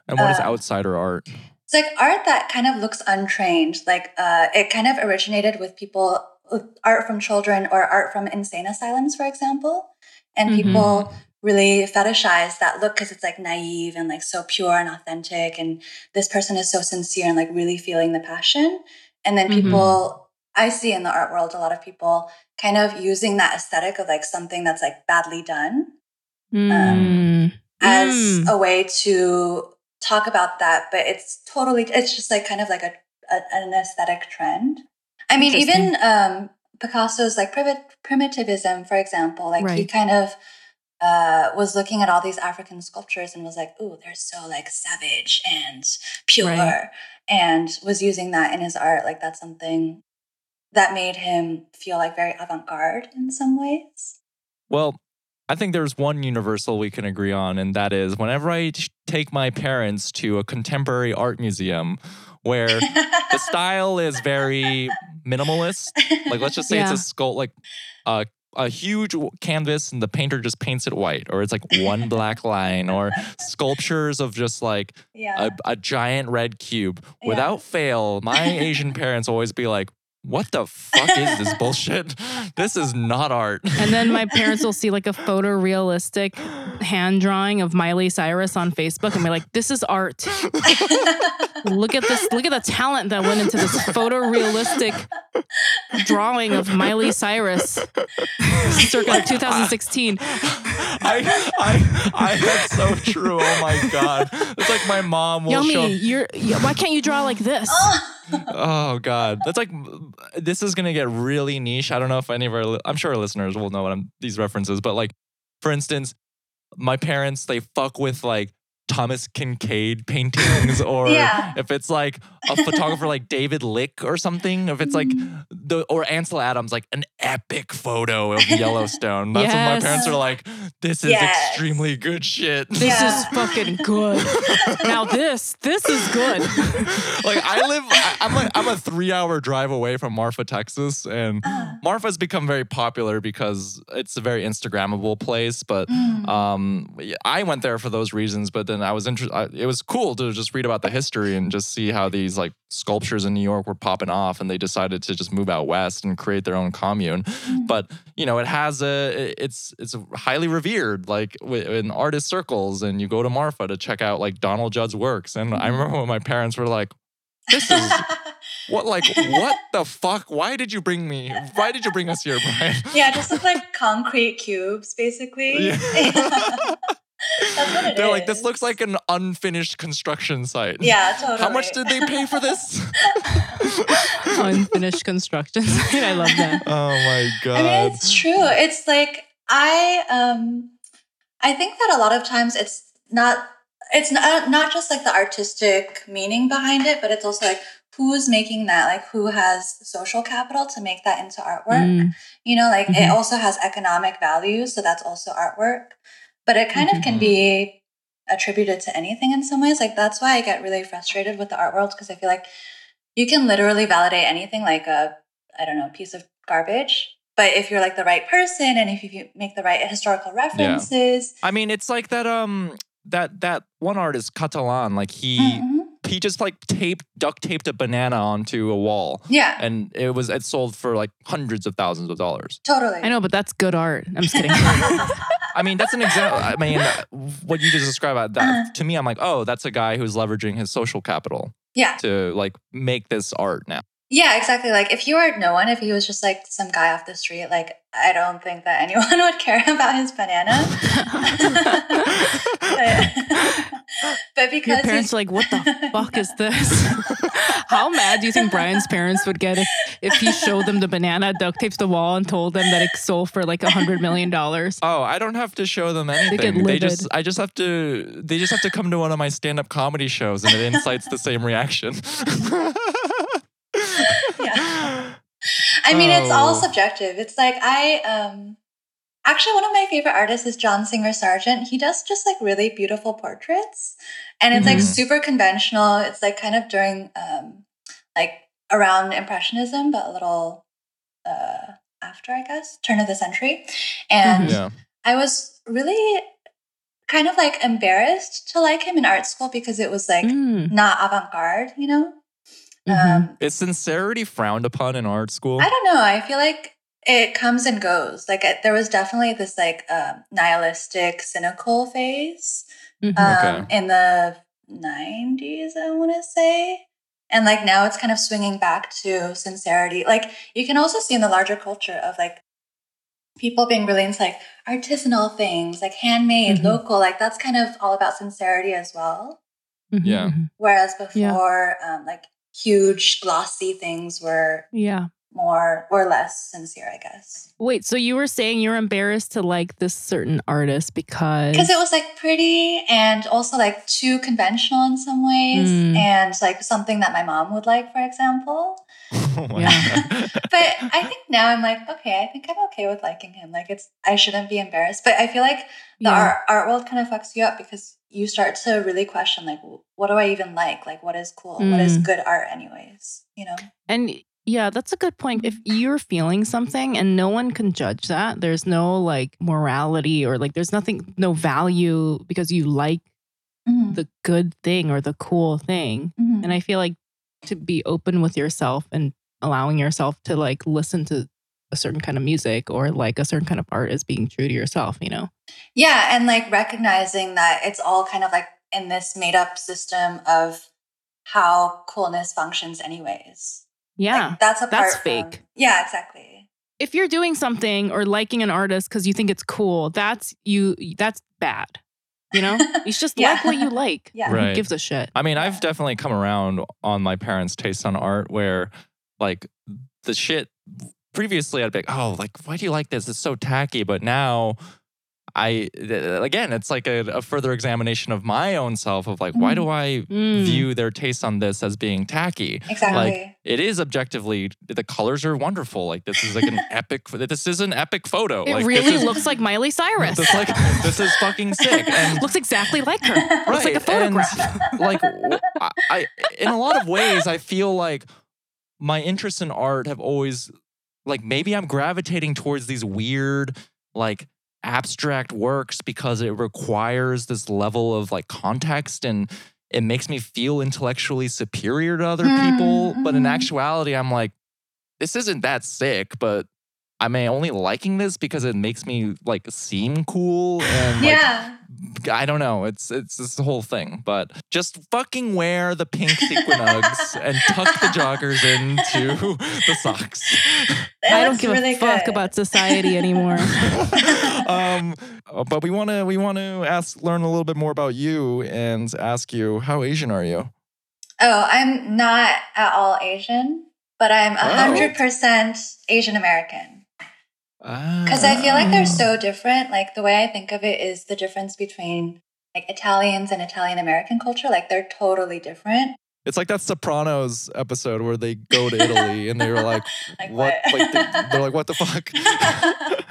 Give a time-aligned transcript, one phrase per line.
[0.07, 1.27] And what is Uh, outsider art?
[1.63, 3.77] It's like art that kind of looks untrained.
[3.87, 6.19] Like uh, it kind of originated with people,
[6.83, 9.89] art from children or art from insane asylums, for example.
[10.35, 10.55] And Mhm.
[10.55, 15.57] people really fetishize that look because it's like naive and like so pure and authentic.
[15.59, 15.81] And
[16.13, 18.79] this person is so sincere and like really feeling the passion.
[19.23, 19.53] And then Mhm.
[19.53, 22.31] people, I see in the art world, a lot of people
[22.61, 25.93] kind of using that aesthetic of like something that's like badly done
[26.53, 27.51] Mm.
[27.81, 28.49] as Mm.
[28.49, 32.83] a way to talk about that but it's totally it's just like kind of like
[32.83, 32.93] a,
[33.31, 34.81] a an aesthetic trend
[35.29, 36.49] i mean even um
[36.79, 40.35] picasso's like primi- primitivism for example like he kind of
[41.01, 44.69] uh was looking at all these african sculptures and was like ooh they're so like
[44.69, 45.83] savage and
[46.27, 46.89] pure Right.
[47.29, 50.03] and was using that in his art like that's something
[50.73, 54.19] that made him feel like very avant-garde in some ways.
[54.69, 54.95] Well,
[55.49, 58.71] I think there's one universal we can agree on, and that is whenever I
[59.05, 61.97] take my parents to a contemporary art museum
[62.43, 62.79] where
[63.31, 64.89] the style is very
[65.27, 65.87] minimalist.
[66.29, 66.91] Like let's just say Yeah.
[66.91, 67.51] it's a skull like
[68.05, 68.25] uh,
[68.55, 72.43] a huge canvas and the painter just paints it white or it's like one black
[72.43, 75.49] line or sculptures of just like yeah.
[75.65, 77.03] a, a giant red cube.
[77.21, 77.27] Yeah.
[77.29, 79.91] Without fail, my Asian parents always be like,
[80.27, 82.15] "What the fuck is this bullshit?
[82.55, 86.35] This is not art." And then my parents will see like a photorealistic
[86.81, 90.25] hand drawing of Miley Cyrus on Facebook and be like, this is art.
[91.65, 92.27] Look at this.
[92.31, 95.07] Look at the talent that went into this photorealistic
[96.05, 97.79] drawing of Miley Cyrus
[98.71, 100.17] circa 2016.
[100.19, 103.39] I, I, I, that's so true.
[103.39, 105.85] Oh my god, it's like my mom will Yummy, show.
[105.87, 106.27] you're
[106.61, 107.69] why can't you draw like this?
[108.33, 109.69] Oh god, that's like
[110.35, 111.91] this is gonna get really niche.
[111.91, 114.11] I don't know if any of our, I'm sure our listeners will know what I'm
[114.19, 115.13] these references, but like,
[115.61, 116.13] for instance,
[116.75, 118.51] my parents they fuck with like
[118.87, 121.53] Thomas Kinkade paintings, or Yeah.
[121.57, 122.19] if it's like
[122.49, 125.09] a photographer like David Lick or something, if it's like
[125.51, 129.33] the or Ansel Adams, like an epic photo of Yellowstone.
[129.33, 130.47] That's when my parents are like,
[130.81, 131.49] this is Yes.
[131.51, 132.69] extremely good shit.
[132.69, 133.19] This Yeah.
[133.19, 134.25] is fucking good.
[134.83, 136.39] now this, this is good.
[137.25, 141.05] like I live, I, I'm like I'm a three hour drive away from Marfa, Texas,
[141.05, 145.63] and Uh, Marfa's become very popular because it's a very Instagrammable place.
[145.63, 146.27] But mm.
[146.27, 148.49] um, I went there for those reasons.
[148.49, 149.53] But then I was interested.
[149.53, 152.53] It was cool to just read about the history and just see how these like
[152.69, 156.03] sculptures in New York were popping off, and they decided to just move out west
[156.03, 157.23] and create their own commune.
[157.23, 157.67] Mm.
[157.67, 163.01] But you know, it has a it's it's highly revered like in artist circles, and
[163.01, 165.35] you go to Marfa to check out like Donald Judd's works.
[165.35, 166.93] And I remember when my parents were like.
[167.49, 167.91] This is
[168.69, 170.29] what like what the fuck?
[170.29, 171.33] Why did you bring me?
[171.55, 172.75] Why did you bring us here, Brian?
[172.93, 175.71] yeah, just look like concrete cubes, basically.
[175.77, 176.75] Yeah.
[177.39, 180.77] That's what it They're like, this looks like an unfinished construction site.
[180.81, 181.39] Yeah, totally.
[181.39, 182.81] How much did they pay for this?
[184.25, 186.03] Unfinished construction site.
[186.03, 186.63] I love that.
[186.67, 187.55] oh my god.
[187.57, 187.83] I god.
[187.83, 188.33] mean, it's true.
[188.37, 190.71] It's like I um
[191.41, 193.37] I think that a lot of times it's not
[193.93, 197.61] it's not not just like the artistic meaning behind it, but it's also like
[197.95, 201.87] who's making that, like who has social capital to make that into artwork.
[201.89, 202.13] Mm.
[202.43, 203.09] You know, like it Mhm.
[203.11, 205.85] also has economic value, so that's also artwork.
[206.47, 207.83] But it kind of can be
[208.29, 209.79] attributed to anything in some ways.
[209.79, 212.45] Like that's why I get really frustrated with the art world because I feel like
[213.15, 215.17] you can literally validate anything like a
[215.59, 217.13] I don't know, piece of garbage.
[217.35, 221.35] But if you're like the right person and if you make the right historical references,
[221.43, 222.75] I mean, it's like that um
[223.05, 225.85] that that one artist Cattelan, like he Mhm.
[226.07, 229.21] he just like taped duct taped a banana onto a wall.
[229.29, 232.59] yeah, And it was it sold for like hundreds of thousands of dollars.
[232.63, 233.01] totally.
[233.03, 234.07] I know, but that's good art.
[234.15, 234.51] I'm just kidding.
[235.57, 236.39] I mean, that's an example.
[236.39, 236.79] I mean,
[237.43, 238.71] what you just described, that Uh-huh.
[238.75, 242.31] to me, I'm like, oh, that's a guy who's leveraging his social capital yeah, to
[242.35, 243.81] like make this art now.
[244.09, 244.71] Yeah, exactly.
[244.71, 247.15] Like if you were no one, if he was just like some guy off the
[247.15, 250.65] street, like I don't think that anyone would care about his banana.
[252.61, 253.77] but,
[254.35, 256.87] but Your because parents are like, what the fuck is this?
[257.69, 259.67] How mad do you think Brian's parents would get if,
[260.01, 262.91] if he showed them the banana, duct taped the wall, and told them that it
[262.95, 264.79] sold for like a hundred million dollars?
[264.81, 266.55] Oh, I don't have to show them anything.
[266.55, 269.17] get They, just, I just have to, they just have to come to one of
[269.17, 271.93] my stand-up comedy shows, and it incites the same reaction.
[274.55, 275.15] Yeah.
[275.83, 276.61] I mean, it's all Oh.
[276.61, 277.17] subjective.
[277.19, 278.57] It's like I um
[279.25, 281.67] actually one of my favorite artists is John Singer Sargent.
[281.67, 283.95] He does just like really beautiful portraits.
[284.41, 284.81] And it's like Mhm.
[284.95, 285.97] super conventional.
[285.97, 287.65] It's like kind of during um
[288.15, 288.33] like
[288.71, 290.65] around impressionism, but a little
[291.25, 293.65] uh after, I guess, turn of the century.
[294.09, 294.69] And yeah.
[295.03, 296.21] I was really
[297.07, 300.71] kind of like embarrassed to like him in art school because it was like Mm,
[300.71, 302.13] not avant-garde, you know?
[302.87, 303.15] Mhm.
[303.15, 305.59] Um Is sincerity frowned upon in art school?
[305.59, 306.01] I don't know.
[306.01, 306.75] I feel like
[307.05, 308.27] it comes and goes.
[308.27, 312.65] Like it, there was definitely this like um, nihilistic, cynical phase
[313.03, 313.17] Mhm.
[313.17, 313.75] um, Okay.
[313.77, 314.37] in the
[314.69, 315.73] '90s.
[315.77, 316.85] I want to say,
[317.29, 320.03] and like now it's kind of swinging back to sincerity.
[320.05, 320.25] Like
[320.55, 322.39] you can also see in the larger culture of like
[323.37, 326.63] people being really into like artisanal things, like handmade, Mhm.
[326.63, 326.99] local.
[326.99, 329.41] Like that's kind of all about sincerity as well.
[329.93, 330.25] Mhm, Yeah.
[330.29, 330.49] mhm.
[330.57, 331.05] Whereas Yeah.
[331.31, 332.23] before, um, like
[332.63, 335.07] huge glossy things were Yeah.
[335.37, 337.53] More or less sincere, I guess.
[337.59, 341.77] Wait, so you were saying you're embarrassed to like this certain artist because Because it
[341.77, 345.95] was like pretty and also like too conventional in some ways, Mm.
[345.95, 348.75] and like something that my mom would like, for example.
[349.37, 349.69] Oh Yeah.
[350.49, 350.67] But
[350.97, 353.51] I think now I'm like, okay, I think I'm okay with liking him.
[353.51, 355.03] Like it's I shouldn't be embarrassed.
[355.03, 355.59] But I feel like
[355.99, 356.19] the Yeah.
[356.23, 359.59] art art world kind of fucks you up because you start to really question like,
[359.95, 360.85] what do I even like?
[360.85, 361.57] Like, what is cool?
[361.71, 362.03] What is Mm.
[362.09, 363.23] good art, anyways?
[363.35, 363.55] You know?
[363.89, 364.03] and
[364.47, 365.43] Yeah, that's a good point.
[365.45, 370.37] If you're feeling something and no one can judge that, there's no like morality or
[370.37, 373.01] like there's nothing, no value because you like
[373.67, 376.13] Mhm, the good thing or the cool thing.
[376.19, 376.43] mhm.
[376.43, 376.95] And I feel like
[377.47, 381.27] to be open with yourself and allowing yourself to like listen to
[381.73, 384.47] a certain kind of music or like a certain kind of art is being true
[384.47, 385.27] to yourself, you know?
[385.75, 390.21] Yeah, and like recognizing that it's all kind of like in this made up system
[390.25, 390.69] of
[391.25, 393.65] how coolness functions, anyways.
[393.97, 394.29] Yeah.
[394.29, 395.41] Like, that's apart that's from- fake.
[395.55, 396.49] Yeah, exactly.
[396.79, 400.75] if you're doing something or liking an artist because you think it's cool, that's you
[400.97, 401.65] that's bad.
[402.33, 402.57] You know?
[402.85, 403.33] You just Yeah.
[403.33, 404.11] like what you like.
[404.13, 404.29] Yeah.
[404.29, 404.55] Who Right.
[404.55, 405.09] gives a shit?
[405.15, 405.59] I mean, I've Yeah.
[405.61, 408.69] definitely come around on my parents' taste on art where
[409.19, 409.47] like
[410.03, 410.49] the shit
[411.13, 413.07] previously I'd be like, oh, like, why do you like this?
[413.09, 413.83] It's so tacky.
[413.83, 414.55] But now
[415.39, 419.53] I, again, it's like a, a further examination of my own self of like, why
[419.53, 420.43] do I Mm.
[420.45, 422.59] view their taste on this as being tacky?
[422.67, 423.35] Exactly.
[423.43, 425.85] It is objectively, the colors are wonderful.
[425.87, 428.43] Like, this is like an epic, this is an epic photo.
[428.45, 430.17] It like, really is, looks like Miley Cyrus.
[430.17, 430.47] This, like,
[430.81, 431.87] this is fucking sick.
[431.93, 433.15] And looks exactly like her.
[433.51, 434.59] Looks like a Right, and, photograph.
[434.79, 435.01] like
[435.61, 436.07] I, I-
[436.39, 438.05] in a lot of ways i feel like
[438.79, 440.49] my interests in art have always
[441.05, 443.55] like maybe i'm gravitating towards these weird
[443.95, 444.27] like
[444.63, 449.31] abstract works because it requires this level of like context and
[449.69, 453.29] it makes me feel intellectually superior to other Mm, people but in mhm.
[453.29, 454.31] actuality i'm like
[454.99, 456.47] this isn't that sick but
[456.99, 461.56] I'm i only liking this because it makes me like seem cool and like yeah.
[462.11, 462.63] I don't know.
[462.65, 467.67] It's it's this whole thing, but just fucking wear the pink sequin Uggs and tuck
[467.81, 470.21] the joggers into the socks.
[471.03, 472.11] It I don't give really a fuck good.
[472.11, 473.37] about society anymore.
[474.47, 474.95] um,
[475.49, 478.43] but we want to we want to ask learn a little bit more about you
[478.43, 480.49] and ask you how Asian are you?
[481.19, 483.65] Oh, I'm not at all Asian,
[483.99, 484.75] but I'm Oh.
[484.75, 486.85] 100% Asian American.
[487.67, 489.69] Because I feel like they're so different.
[489.71, 492.21] Like the way I think of it is the difference between
[492.55, 494.47] like Italians and Italian American culture.
[494.49, 495.97] Like they're totally different.
[496.25, 499.83] It's like that Sopranos episode where they go to Italy and they're like,
[500.19, 500.53] Like what?
[500.71, 500.79] what?
[500.79, 502.09] Like the, they're like, what the fuck?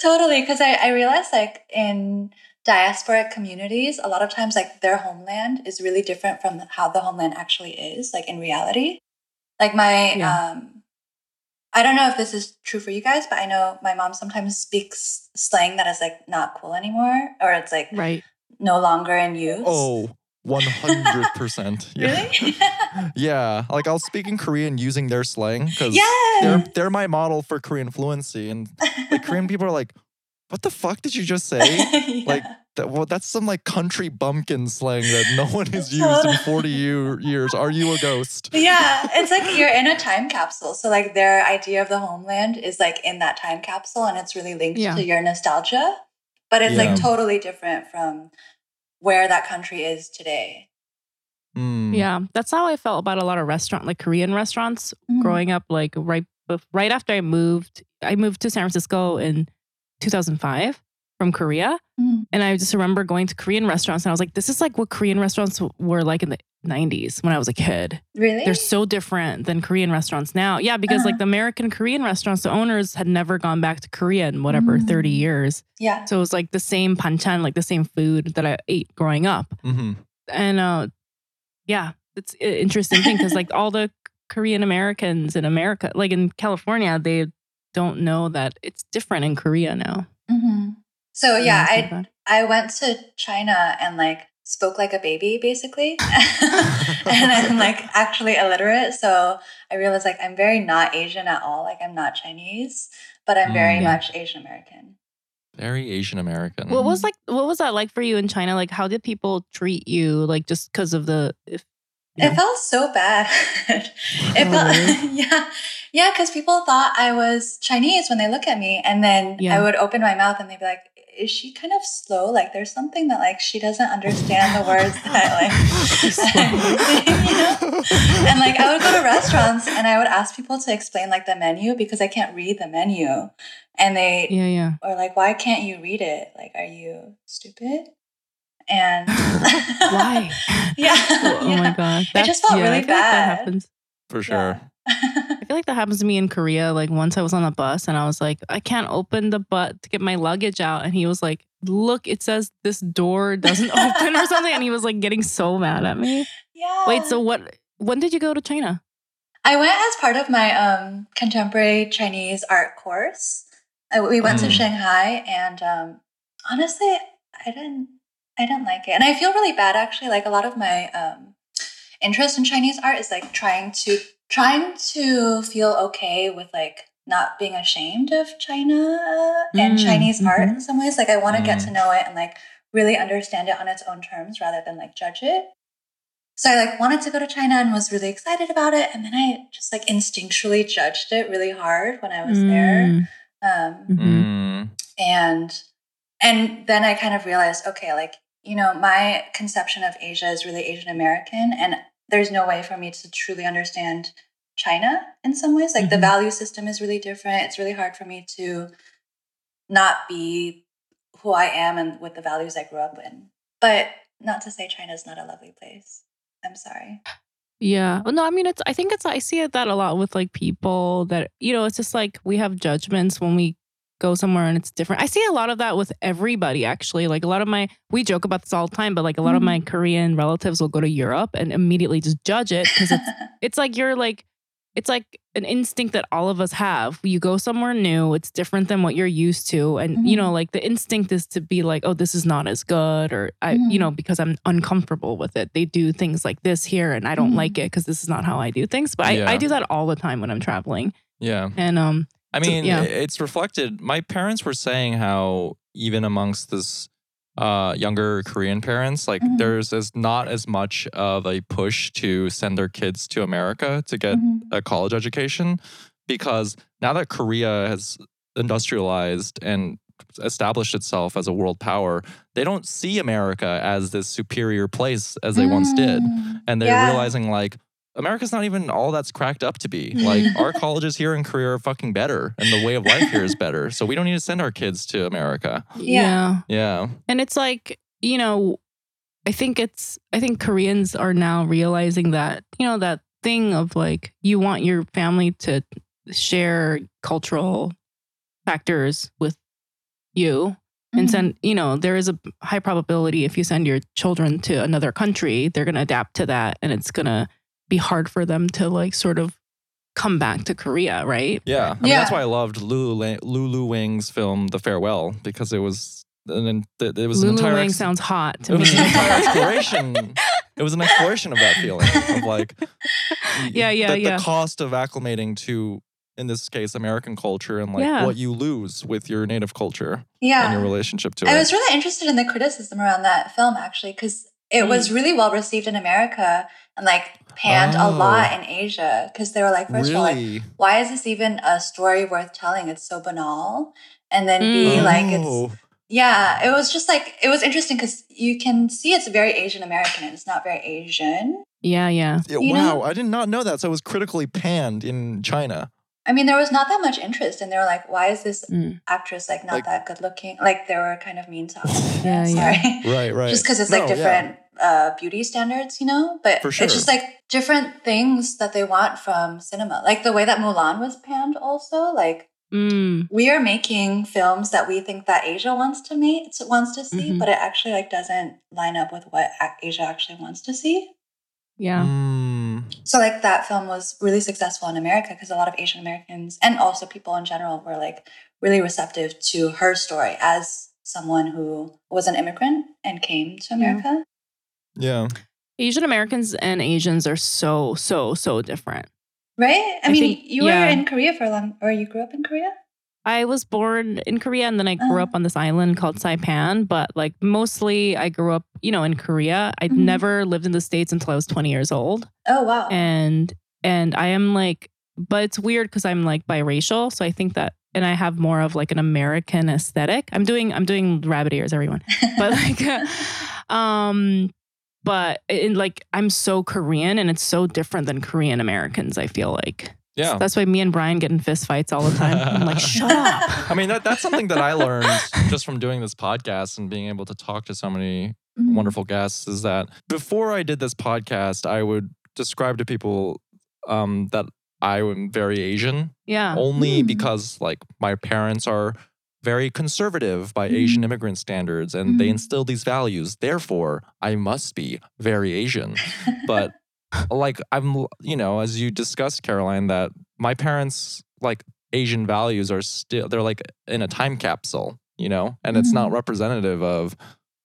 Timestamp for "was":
64.14-64.20, 67.38-67.46, 76.20-76.32, 106.84-107.02, 107.46-107.58, 117.12-117.58, 147.22-147.32, 148.06-148.20, 151.06-151.22, 154.70-154.82, 187.72-187.92, 192.24-192.38, 315.58-316.04, 317.06-317.22, 318.60-318.74, 320.62-320.74, 331.38-331.52, 334.68-334.88, 346.50-346.72, 347.28-347.42, 353.70-353.80, 356.38-356.50, 370.80-370.96, 383.68-383.94, 391.88-392.08, 403.24-403.44, 411.16-411.26